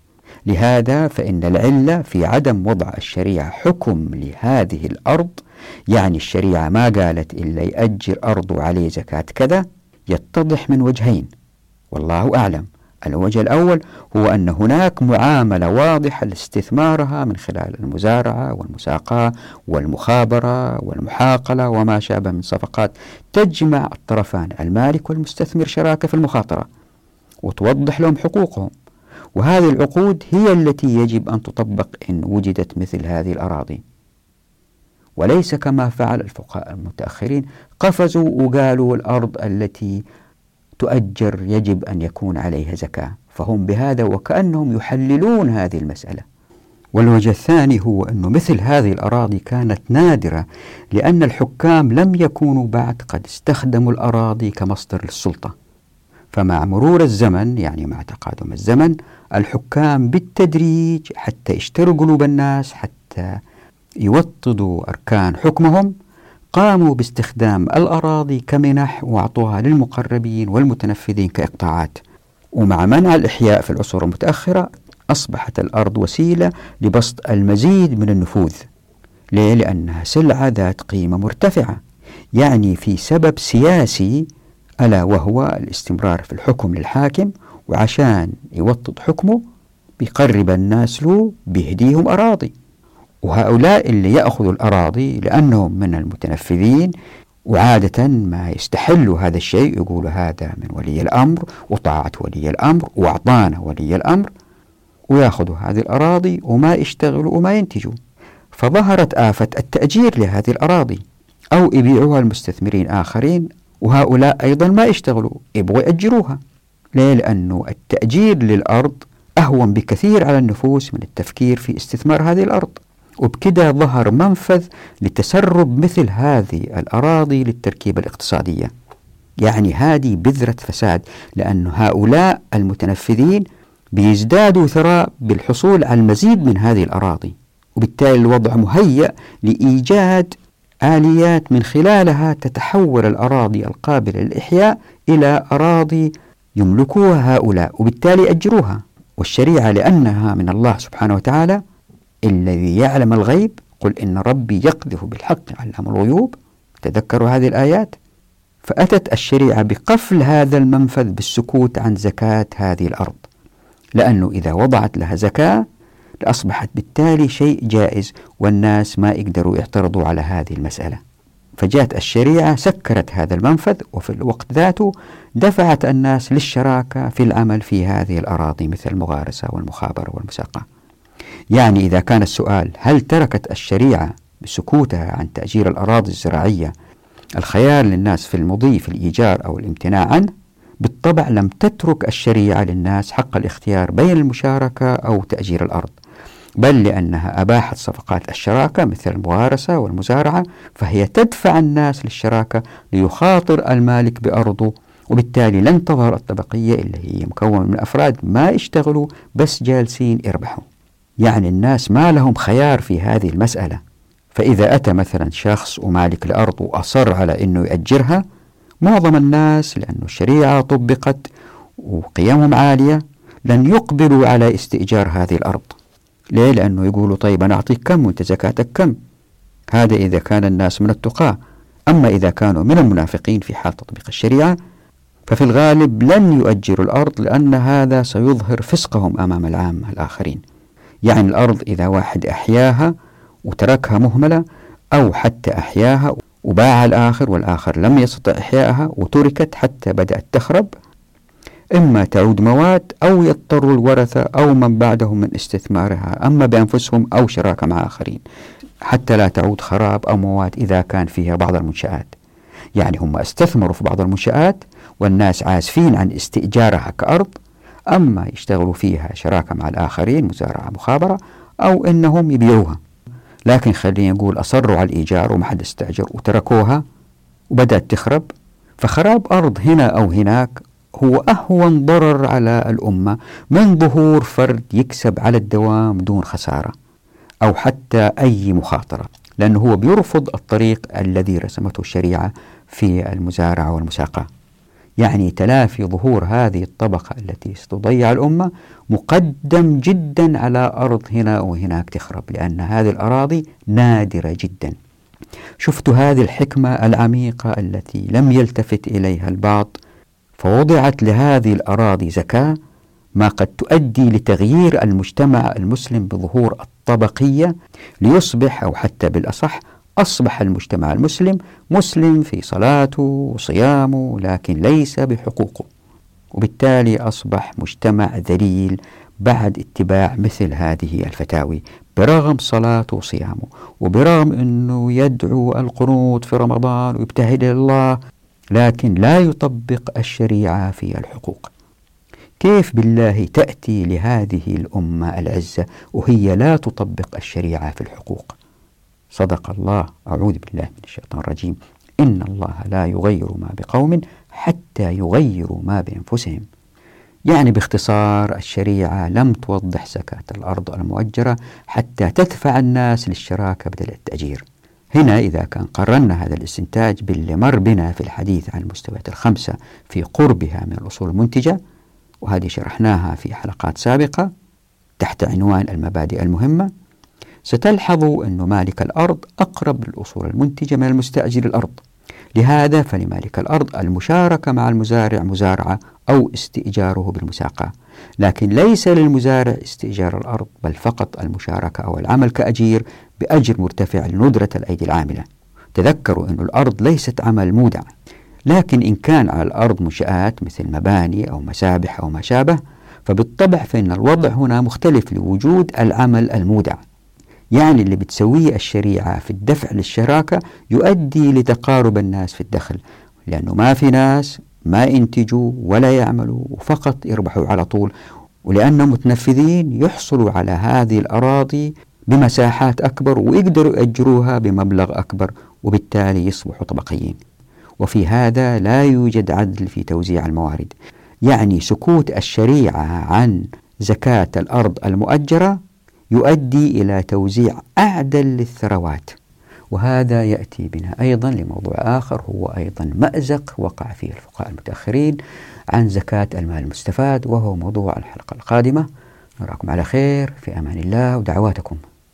لهذا 0.45 1.07
فإن 1.07 1.43
العلة 1.43 2.01
في 2.01 2.25
عدم 2.25 2.67
وضع 2.67 2.93
الشريعة 2.97 3.49
حكم 3.49 4.09
لهذه 4.13 4.85
الأرض 4.85 5.29
يعني 5.87 6.17
الشريعة 6.17 6.69
ما 6.69 6.89
قالت 6.89 7.33
إلا 7.33 7.61
يأجر 7.61 8.17
أرضه 8.23 8.61
عليه 8.61 8.89
زكاة 8.89 9.25
كذا 9.35 9.65
يتضح 10.09 10.69
من 10.69 10.81
وجهين. 10.81 11.27
والله 11.91 12.37
أعلم. 12.37 12.65
الوجه 13.07 13.41
الأول 13.41 13.81
هو 14.17 14.25
أن 14.25 14.49
هناك 14.49 15.03
معاملة 15.03 15.69
واضحة 15.69 16.25
لاستثمارها 16.25 17.25
من 17.25 17.37
خلال 17.37 17.79
المزارعة 17.79 18.53
والمساقاة 18.53 19.31
والمخابرة 19.67 20.83
والمحاقلة 20.83 21.69
وما 21.69 21.99
شابه 21.99 22.31
من 22.31 22.41
صفقات 22.41 22.91
تجمع 23.33 23.89
الطرفان 23.93 24.49
المالك 24.59 25.09
والمستثمر 25.09 25.65
شراكة 25.65 26.07
في 26.07 26.13
المخاطرة 26.13 26.67
وتوضح 27.43 28.01
لهم 28.01 28.17
حقوقهم. 28.17 28.69
وهذه 29.35 29.69
العقود 29.69 30.23
هي 30.31 30.51
التي 30.51 30.95
يجب 30.95 31.29
أن 31.29 31.41
تطبق 31.41 31.87
إن 32.09 32.21
وجدت 32.25 32.77
مثل 32.77 33.05
هذه 33.05 33.31
الأراضي. 33.31 33.83
وليس 35.17 35.55
كما 35.55 35.89
فعل 35.89 36.21
الفقهاء 36.21 36.73
المتأخرين 36.73 37.45
قفزوا 37.79 38.29
وقالوا 38.29 38.95
الأرض 38.95 39.37
التي 39.43 40.03
تؤجر 40.81 41.39
يجب 41.47 41.85
أن 41.85 42.01
يكون 42.01 42.37
عليها 42.37 42.75
زكاة. 42.75 43.11
فهم 43.29 43.65
بهذا 43.65 44.03
وكأنهم 44.03 44.75
يحللون 44.75 45.49
هذه 45.49 45.77
المسألة. 45.77 46.23
والوجه 46.93 47.29
الثاني 47.29 47.79
هو 47.81 48.03
أن 48.03 48.21
مثل 48.21 48.61
هذه 48.61 48.91
الأراضي 48.91 49.39
كانت 49.39 49.81
نادرة 49.89 50.45
لأن 50.91 51.23
الحكام 51.23 51.91
لم 51.91 52.15
يكونوا 52.15 52.67
بعد 52.67 53.01
قد 53.07 53.21
استخدموا 53.25 53.91
الأراضي 53.91 54.51
كمصدر 54.51 55.01
للسلطة. 55.05 55.55
فمع 56.31 56.65
مرور 56.65 57.01
الزمن 57.01 57.57
يعني 57.57 57.85
مع 57.85 58.01
تقادم 58.01 58.53
الزمن 58.53 58.95
الحكام 59.35 60.09
بالتدريج 60.09 61.07
حتى 61.15 61.53
يشتروا 61.53 61.97
قلوب 61.97 62.23
الناس 62.23 62.73
حتى 62.73 63.39
يوطدوا 63.95 64.89
أركان 64.89 65.35
حكمهم 65.35 65.93
قاموا 66.53 66.95
باستخدام 66.95 67.63
الأراضي 67.63 68.39
كمنح 68.39 69.03
وأعطوها 69.03 69.61
للمقربين 69.61 70.49
والمتنفذين 70.49 71.29
كإقطاعات. 71.29 71.97
ومع 72.51 72.85
منع 72.85 73.15
الإحياء 73.15 73.61
في 73.61 73.69
العصور 73.69 74.03
المتأخرة 74.03 74.69
أصبحت 75.09 75.59
الأرض 75.59 75.97
وسيلة 75.97 76.51
لبسط 76.81 77.29
المزيد 77.29 77.99
من 77.99 78.09
النفوذ. 78.09 78.53
ليه؟ 79.31 79.53
لأنها 79.53 80.03
سلعة 80.03 80.47
ذات 80.47 80.81
قيمة 80.81 81.17
مرتفعة 81.17 81.81
يعني 82.33 82.75
في 82.75 82.97
سبب 82.97 83.39
سياسي 83.39 84.25
ألا 84.81 85.03
وهو 85.03 85.57
الاستمرار 85.63 86.23
في 86.23 86.33
الحكم 86.33 86.75
للحاكم 86.75 87.31
وعشان 87.67 88.31
يوطد 88.51 88.99
حكمه 88.99 89.41
بيقرب 89.99 90.49
الناس 90.49 91.03
له 91.03 91.33
بيهديهم 91.47 92.07
أراضي. 92.07 92.53
وهؤلاء 93.21 93.89
اللي 93.89 94.13
يأخذوا 94.13 94.51
الأراضي 94.51 95.19
لأنهم 95.19 95.71
من 95.71 95.95
المتنفذين 95.95 96.91
وعادة 97.45 98.07
ما 98.07 98.49
يستحلوا 98.49 99.19
هذا 99.19 99.37
الشيء 99.37 99.77
يقولوا 99.77 100.09
هذا 100.09 100.53
من 100.57 100.67
ولي 100.69 101.01
الأمر 101.01 101.43
وطاعة 101.69 102.11
ولي 102.19 102.49
الأمر 102.49 102.89
وأعطانا 102.95 103.59
ولي 103.59 103.95
الأمر 103.95 104.29
ويأخذوا 105.09 105.55
هذه 105.55 105.79
الأراضي 105.79 106.39
وما 106.43 106.75
يشتغلوا 106.75 107.37
وما 107.37 107.57
ينتجوا. 107.57 107.91
فظهرت 108.51 109.13
آفة 109.13 109.47
التأجير 109.57 110.19
لهذه 110.19 110.49
الأراضي 110.49 110.99
أو 111.53 111.69
يبيعوها 111.73 112.21
لمستثمرين 112.21 112.87
آخرين 112.87 113.49
وهؤلاء 113.81 114.37
أيضا 114.43 114.67
ما 114.67 114.85
يشتغلوا 114.85 115.31
يبغوا 115.55 115.81
يأجروها. 115.81 116.39
ليه؟ 116.95 117.13
لأنه 117.13 117.65
التأجير 117.69 118.43
للأرض 118.43 119.03
أهون 119.37 119.73
بكثير 119.73 120.27
على 120.27 120.37
النفوس 120.37 120.93
من 120.93 120.99
التفكير 121.03 121.59
في 121.59 121.77
استثمار 121.77 122.21
هذه 122.21 122.43
الأرض. 122.43 122.69
وبكده 123.19 123.71
ظهر 123.71 124.11
منفذ 124.11 124.63
لتسرب 125.01 125.79
مثل 125.79 126.09
هذه 126.09 126.61
الأراضي 126.77 127.43
للتركيبة 127.43 128.01
الاقتصادية. 128.01 128.71
يعني 129.37 129.73
هذه 129.73 130.15
بذرة 130.15 130.55
فساد 130.57 131.01
لأن 131.35 131.71
هؤلاء 131.75 132.41
المتنفذين 132.53 133.43
بيزدادوا 133.91 134.67
ثراء 134.67 135.09
بالحصول 135.19 135.83
على 135.83 135.99
المزيد 135.99 136.45
من 136.45 136.57
هذه 136.57 136.83
الأراضي. 136.83 137.35
وبالتالي 137.75 138.15
الوضع 138.15 138.55
مهيأ 138.55 139.11
لإيجاد 139.43 140.33
آليات 140.83 141.51
من 141.51 141.63
خلالها 141.63 142.33
تتحول 142.33 143.05
الأراضي 143.05 143.65
القابلة 143.65 144.21
للإحياء 144.21 144.77
إلى 145.09 145.45
أراضي 145.51 146.11
يملكوها 146.55 147.35
هؤلاء 147.35 147.71
وبالتالي 147.79 148.29
أجروها 148.31 148.81
والشريعة 149.17 149.71
لأنها 149.71 150.35
من 150.35 150.49
الله 150.49 150.77
سبحانه 150.77 151.15
وتعالى 151.15 151.61
الذي 152.23 152.77
يعلم 152.77 153.13
الغيب 153.13 153.59
قل 153.79 153.99
إن 153.99 154.17
ربي 154.17 154.55
يقذف 154.55 155.05
بالحق 155.05 155.59
علام 155.59 155.87
الغيوب. 155.87 156.35
تذكروا 156.81 157.29
هذه 157.29 157.47
الآيات؟ 157.47 157.95
فأتت 158.63 159.13
الشريعة 159.13 159.61
بقفل 159.61 160.23
هذا 160.23 160.57
المنفذ 160.57 161.03
بالسكوت 161.03 161.79
عن 161.79 161.95
زكاة 161.95 162.45
هذه 162.55 162.87
الأرض. 162.87 163.15
لأنه 163.93 164.31
إذا 164.31 164.53
وضعت 164.53 164.97
لها 164.97 165.15
زكاة 165.15 165.65
لأصبحت 166.21 166.69
بالتالي 166.75 167.29
شيء 167.29 167.67
جائز 167.67 168.13
والناس 168.39 168.99
ما 168.99 169.11
يقدروا 169.11 169.57
يعترضوا 169.57 170.03
على 170.03 170.21
هذه 170.21 170.53
المسألة. 170.53 170.99
فجاءت 171.57 171.95
الشريعة 171.95 172.55
سكرت 172.55 173.11
هذا 173.11 173.35
المنفذ 173.35 173.75
وفي 173.93 174.09
الوقت 174.09 174.53
ذاته 174.53 174.91
دفعت 175.35 175.85
الناس 175.85 176.31
للشراكة 176.31 177.09
في 177.09 177.23
العمل 177.23 177.61
في 177.61 177.85
هذه 177.85 178.19
الأراضي 178.19 178.67
مثل 178.67 178.89
المغارسة 178.91 179.47
والمخابرة 179.51 180.09
والمساقة. 180.13 180.80
يعني 181.49 181.79
إذا 181.79 181.99
كان 181.99 182.21
السؤال 182.21 182.71
هل 182.79 183.01
تركت 183.01 183.51
الشريعة 183.51 184.15
بسكوتها 184.41 185.11
عن 185.11 185.33
تأجير 185.33 185.69
الأراضي 185.69 186.11
الزراعية 186.11 186.73
الخيار 187.37 187.85
للناس 187.85 188.25
في 188.25 188.37
المضي 188.37 188.79
في 188.79 188.89
الإيجار 188.89 189.45
أو 189.45 189.59
الامتناع 189.59 190.07
عنه؟ 190.13 190.33
بالطبع 190.79 191.29
لم 191.29 191.47
تترك 191.47 192.07
الشريعة 192.07 192.63
للناس 192.63 193.11
حق 193.11 193.37
الاختيار 193.37 193.91
بين 193.91 194.09
المشاركة 194.09 194.93
أو 194.95 195.23
تأجير 195.23 195.65
الأرض 195.65 195.89
بل 196.55 196.83
لأنها 196.83 197.41
أباحت 197.41 197.77
صفقات 197.77 198.29
الشراكة 198.29 198.85
مثل 198.85 199.11
المغارسة 199.11 199.79
والمزارعة 199.79 200.43
فهي 200.75 201.07
تدفع 201.07 201.59
الناس 201.59 202.05
للشراكة 202.05 202.63
ليخاطر 202.93 203.71
المالك 203.71 204.21
بأرضه 204.23 204.73
وبالتالي 205.09 205.61
لن 205.61 205.85
تظهر 205.85 206.15
الطبقية 206.15 206.75
اللي 206.75 206.97
هي 206.97 207.25
مكونة 207.25 207.65
من 207.65 207.79
أفراد 207.79 208.17
ما 208.23 208.49
يشتغلوا 208.49 209.07
بس 209.35 209.63
جالسين 209.63 210.19
يربحوا 210.25 210.63
يعني 211.17 211.49
الناس 211.49 211.91
ما 211.91 212.11
لهم 212.11 212.33
خيار 212.33 212.81
في 212.81 213.01
هذه 213.01 213.29
المسألة. 213.29 213.79
فإذا 214.29 214.75
أتى 214.75 214.93
مثلا 214.93 215.29
شخص 215.29 215.79
ومالك 215.79 216.25
الأرض 216.25 216.53
وأصر 216.59 217.13
على 217.13 217.43
أنه 217.43 217.65
يأجرها 217.65 218.23
معظم 218.81 219.15
الناس 219.15 219.77
لأن 219.77 219.97
الشريعة 220.03 220.61
طبقت 220.61 221.27
وقيمهم 221.77 222.53
عالية 222.53 222.99
لن 223.45 223.65
يقبلوا 223.65 224.27
على 224.27 224.55
استئجار 224.55 225.09
هذه 225.09 225.35
الأرض. 225.35 225.61
ليه؟ 226.31 226.51
لأنه 226.51 226.85
يقولوا 226.85 227.15
طيب 227.15 227.43
أنا 227.43 227.55
أعطيك 227.55 227.83
كم 227.83 228.05
وأنت 228.05 228.23
زكاتك 228.23 228.69
كم؟ 228.75 228.95
هذا 229.71 229.95
إذا 229.95 230.19
كان 230.19 230.45
الناس 230.45 230.81
من 230.81 230.89
التقاة 230.89 231.37
أما 231.87 232.09
إذا 232.09 232.29
كانوا 232.29 232.63
من 232.63 232.77
المنافقين 232.77 233.39
في 233.39 233.55
حال 233.55 233.75
تطبيق 233.75 234.03
الشريعة 234.07 234.57
ففي 235.27 235.43
الغالب 235.43 236.03
لن 236.03 236.33
يؤجروا 236.33 236.85
الأرض 236.85 237.21
لأن 237.21 237.53
هذا 237.53 238.03
سيظهر 238.03 238.61
فسقهم 238.61 239.19
أمام 239.19 239.45
العامة 239.45 239.89
الآخرين. 239.89 240.41
يعني 241.03 241.29
الأرض 241.29 241.61
إذا 241.67 241.87
واحد 241.87 242.25
أحياها 242.25 242.93
وتركها 243.43 243.97
مهملة 243.97 244.45
أو 244.93 245.13
حتى 245.13 245.57
أحياها 245.57 246.15
وباع 246.43 246.85
الآخر 246.85 247.31
والآخر 247.31 247.79
لم 247.79 247.97
يستطع 247.97 248.31
إحيائها 248.31 248.89
وتركت 248.93 249.55
حتى 249.55 249.93
بدأت 249.93 250.25
تخرب 250.31 250.67
إما 251.75 252.03
تعود 252.03 252.41
مواد 252.41 252.93
أو 253.03 253.23
يضطر 253.23 253.71
الورثة 253.71 254.21
أو 254.21 254.53
من 254.53 254.77
بعدهم 254.77 255.17
من 255.17 255.35
استثمارها 255.35 256.27
أما 256.27 256.45
بأنفسهم 256.45 257.07
أو 257.13 257.27
شراكة 257.27 257.67
مع 257.67 257.85
آخرين 257.85 258.19
حتى 258.81 259.17
لا 259.17 259.27
تعود 259.27 259.61
خراب 259.61 260.05
أو 260.05 260.17
مواد 260.17 260.55
إذا 260.57 260.81
كان 260.81 261.05
فيها 261.05 261.35
بعض 261.35 261.55
المنشآت. 261.55 262.15
يعني 262.75 262.97
هم 262.97 263.17
استثمروا 263.17 263.73
في 263.73 263.83
بعض 263.83 264.01
المنشآت 264.01 264.63
والناس 264.99 265.43
عازفين 265.43 265.95
عن 265.95 266.11
استئجارها 266.11 266.93
كأرض 266.97 267.27
أما 267.87 268.27
يشتغلوا 268.33 268.73
فيها 268.73 269.09
شراكة 269.13 269.55
مع 269.55 269.69
الآخرين 269.69 270.25
مزارعة 270.25 270.69
مخابرة 270.75 271.17
أو 271.61 271.85
إنهم 271.85 272.31
يبيعوها. 272.31 272.79
لكن 273.45 273.71
خلينا 273.71 274.13
نقول 274.13 274.39
أصروا 274.39 274.77
على 274.77 274.89
الإيجار 274.89 275.33
وما 275.33 275.45
حد 275.45 275.61
استأجر 275.61 276.05
وتركوها 276.11 276.83
وبدأت 277.49 277.91
تخرب. 277.91 278.23
فخراب 278.77 279.33
أرض 279.33 279.59
هنا 279.65 279.85
أو 279.85 280.11
هناك 280.11 280.49
هو 281.03 281.17
أهون 281.17 281.85
ضرر 281.85 282.25
على 282.25 282.63
الأمة 282.69 283.17
من 283.49 283.77
ظهور 283.77 284.23
فرد 284.23 284.63
يكسب 284.73 285.19
على 285.19 285.37
الدوام 285.37 285.97
دون 285.97 286.23
خسارة 286.23 286.71
أو 287.43 287.53
حتى 287.53 288.11
أي 288.19 288.53
مخاطرة 288.53 289.05
لأنه 289.37 289.59
هو 289.59 289.75
بيرفض 289.75 290.29
الطريق 290.35 290.87
الذي 290.97 291.37
رسمته 291.37 291.81
الشريعة 291.81 292.33
في 292.67 293.13
المزارعة 293.13 293.71
والمساقة. 293.73 294.27
يعني 294.97 295.31
تلافي 295.31 295.85
ظهور 295.85 296.23
هذه 296.25 296.63
الطبقة 296.63 297.15
التي 297.17 297.55
ستضيع 297.55 298.11
الأمة 298.11 298.51
مقدم 298.89 299.79
جدا 299.79 300.39
على 300.39 300.73
أرض 300.75 301.03
هنا 301.11 301.39
وهناك 301.39 301.89
تخرب 301.89 302.23
لأن 302.31 302.61
هذه 302.61 302.89
الأراضي 302.89 303.45
نادرة 303.67 304.37
جدا. 304.39 304.73
شفت 305.57 305.89
هذه 305.89 306.21
الحكمة 306.21 306.69
العميقة 306.69 307.49
التي 307.51 308.07
لم 308.11 308.31
يلتفت 308.31 308.87
إليها 308.87 309.27
البعض 309.27 309.77
فوضعت 310.37 311.03
لهذه 311.03 311.53
الأراضي 311.53 312.09
زكاة 312.09 312.53
ما 313.15 313.27
قد 313.27 313.47
تؤدي 313.47 314.09
لتغيير 314.09 314.83
المجتمع 314.83 315.53
المسلم 315.57 316.07
بظهور 316.07 316.55
الطبقية 316.61 317.55
ليصبح 318.01 318.63
أو 318.63 318.75
حتى 318.75 319.09
بالأصح 319.09 319.59
أصبح 319.97 320.41
المجتمع 320.41 320.93
المسلم 320.93 321.37
مسلم 321.71 322.21
في 322.21 322.41
صلاته 322.41 323.03
وصيامه 323.03 324.19
لكن 324.19 324.53
ليس 324.53 324.99
بحقوقه. 324.99 325.65
وبالتالي 326.31 326.97
أصبح 326.97 327.51
مجتمع 327.57 328.17
ذليل 328.17 328.81
بعد 329.19 329.59
اتباع 329.59 330.15
مثل 330.17 330.53
هذه 330.53 331.03
الفتاوي 331.03 331.63
برغم 331.97 332.37
صلاته 332.37 332.97
وصيامه 332.97 333.43
وبرغم 333.79 334.31
أنه 334.31 334.91
يدعو 334.91 335.51
القنوط 335.51 336.25
في 336.25 336.35
رمضان 336.35 336.95
ويبتهل 336.95 337.43
الله 337.43 337.99
لكن 338.51 338.93
لا 338.93 339.19
يطبق 339.19 339.97
الشريعة 339.97 340.71
في 340.71 340.97
الحقوق. 340.97 341.51
كيف 342.39 342.75
بالله 342.75 343.25
تأتي 343.33 343.83
لهذه 343.83 344.41
الأمة 344.47 345.19
العزة 345.19 345.65
وهي 345.93 346.35
لا 346.35 346.57
تطبق 346.57 347.15
الشريعة 347.15 347.71
في 347.71 347.81
الحقوق؟ 347.81 348.35
صدق 349.11 349.49
الله. 349.49 349.85
أعوذ 350.07 350.37
بالله 350.37 350.63
من 350.63 350.83
الشيطان 350.83 351.19
الرجيم. 351.19 351.55
إن 351.99 352.21
الله 352.21 352.53
لا 352.65 352.85
يغير 352.85 353.37
ما 353.37 353.49
بقوم 353.57 354.01
حتى 354.31 354.93
يغيروا 354.93 355.59
ما 355.63 355.81
بأنفسهم. 355.81 356.41
يعني 357.25 357.51
باختصار 357.51 358.35
الشريعة 358.35 359.09
لم 359.09 359.33
توضح 359.33 359.85
زكاة 359.85 360.23
الأرض 360.37 360.73
المؤجرة 360.73 361.35
حتى 361.67 362.09
تدفع 362.09 362.59
الناس 362.59 363.09
للشراكة 363.09 363.69
بدل 363.69 363.93
التأجير. 363.93 364.45
هنا 364.95 365.19
إذا 365.19 365.43
كان 365.43 365.63
قررنا 365.63 366.13
هذا 366.13 366.33
الاستنتاج 366.33 367.03
باللي 367.03 367.35
مر 367.35 367.59
بنا 367.59 367.91
في 367.91 368.01
الحديث 368.01 368.55
عن 368.55 368.61
المستويات 368.61 369.09
الخمسة 369.09 369.53
في 369.89 370.03
قربها 370.03 370.63
من 370.67 370.73
الأصول 370.73 371.09
المنتجة 371.09 371.61
وهذه 372.21 372.47
شرحناها 372.47 373.15
في 373.15 373.35
حلقات 373.35 373.77
سابقة 373.77 374.31
تحت 374.99 375.23
عنوان 375.23 375.69
المبادئ 375.69 376.23
المهمة. 376.23 376.80
ستلحظوا 377.43 378.25
أن 378.25 378.37
مالك 378.37 378.81
الأرض 378.81 379.25
أقرب 379.39 379.87
للأصول 379.87 380.27
المنتجة 380.29 380.75
من 380.75 380.87
المستأجر 380.87 381.45
الأرض. 381.45 381.69
لهذا 382.35 382.81
فلمالك 382.81 383.39
الأرض 383.39 383.75
المشاركة 383.75 384.51
مع 384.51 384.69
المزارع 384.69 385.23
مزارعة 385.23 385.79
أو 386.09 386.31
استئجاره 386.33 387.11
بالمساقة. 387.15 387.71
لكن 388.19 388.49
ليس 388.49 388.87
للمزارع 388.87 389.57
استئجار 389.63 390.17
الأرض 390.17 390.47
بل 390.63 390.73
فقط 390.73 391.19
المشاركة 391.19 391.81
أو 391.81 391.99
العمل 391.99 392.29
كأجير 392.29 392.85
بأجر 393.21 393.61
مرتفع 393.61 394.05
لندرة 394.05 394.49
الأيدي 394.55 394.85
العاملة. 394.85 395.23
تذكروا 395.73 396.29
أن 396.29 396.39
الأرض 396.39 396.81
ليست 396.81 397.21
عمل 397.21 397.53
مودع 397.53 397.81
لكن 398.45 398.81
إن 398.81 398.95
كان 398.95 399.29
على 399.29 399.43
الأرض 399.43 399.81
منشآت 399.81 400.43
مثل 400.43 400.71
مباني 400.71 401.31
أو 401.31 401.39
مسابح 401.39 401.99
أو 401.99 402.09
ما 402.09 402.21
شابه 402.21 402.59
فبالطبع 403.05 403.57
فإن 403.57 403.91
الوضع 403.91 404.29
هنا 404.29 404.61
مختلف 404.61 405.13
لوجود 405.13 405.71
العمل 405.79 406.31
المودع. 406.31 406.73
يعني 407.51 407.81
اللي 407.81 407.95
بتسويه 407.95 408.55
الشريعة 408.55 409.19
في 409.19 409.29
الدفع 409.31 409.71
للشراكة 409.71 410.39
يؤدي 410.71 411.31
لتقارب 411.31 411.97
الناس 411.97 412.33
في 412.33 412.41
الدخل 412.41 412.77
لأنه 413.27 413.53
ما 413.53 413.73
في 413.73 413.91
ناس 413.91 414.39
ما 414.65 414.83
ينتجوا 414.85 415.51
ولا 415.63 415.91
يعملوا 415.97 416.43
وفقط 416.49 417.05
يربحوا 417.05 417.47
على 417.47 417.65
طول 417.65 417.93
ولأنهم 418.43 418.89
متنفذين 418.89 419.81
يحصلوا 419.83 420.31
على 420.31 420.51
هذه 420.51 420.99
الأراضي 420.99 421.73
بمساحات 422.07 422.81
أكبر 422.81 423.19
ويقدروا 423.19 423.75
يأجروها 423.75 424.37
بمبلغ 424.37 424.99
أكبر 424.99 425.31
وبالتالي 425.63 426.25
يصبحوا 426.27 426.65
طبقيين. 426.65 427.15
وفي 427.79 428.07
هذا 428.07 428.59
لا 428.59 428.83
يوجد 428.83 429.31
عدل 429.31 429.67
في 429.67 429.83
توزيع 429.83 430.25
الموارد. 430.25 430.73
يعني 431.21 431.59
سكوت 431.59 432.11
الشريعة 432.17 433.13
عن 433.13 433.43
زكاة 433.79 434.29
الأرض 434.37 434.77
المؤجرة 434.85 435.59
يؤدي 436.11 436.81
إلى 436.81 437.03
توزيع 437.03 437.61
أعدل 437.77 438.25
للثروات 438.25 439.09
وهذا 439.71 440.23
يأتي 440.23 440.67
بنا 440.67 440.95
أيضا 441.01 441.31
لموضوع 441.31 441.73
آخر 441.77 442.21
هو 442.21 442.45
أيضا 442.45 442.91
مأزق 442.95 443.53
وقع 443.57 443.91
فيه 443.91 444.09
الفقهاء 444.09 444.49
المتأخرين 444.49 445.17
عن 445.69 445.89
زكاة 445.89 446.27
المال 446.33 446.63
المستفاد 446.63 447.27
وهو 447.27 447.55
موضوع 447.55 447.97
الحلقة 447.97 448.33
القادمة. 448.33 448.85
نراكم 449.41 449.69
على 449.69 449.83
خير 449.83 450.33
في 450.41 450.59
أمان 450.59 450.77
الله 450.77 451.17
ودعواتكم. 451.17 451.77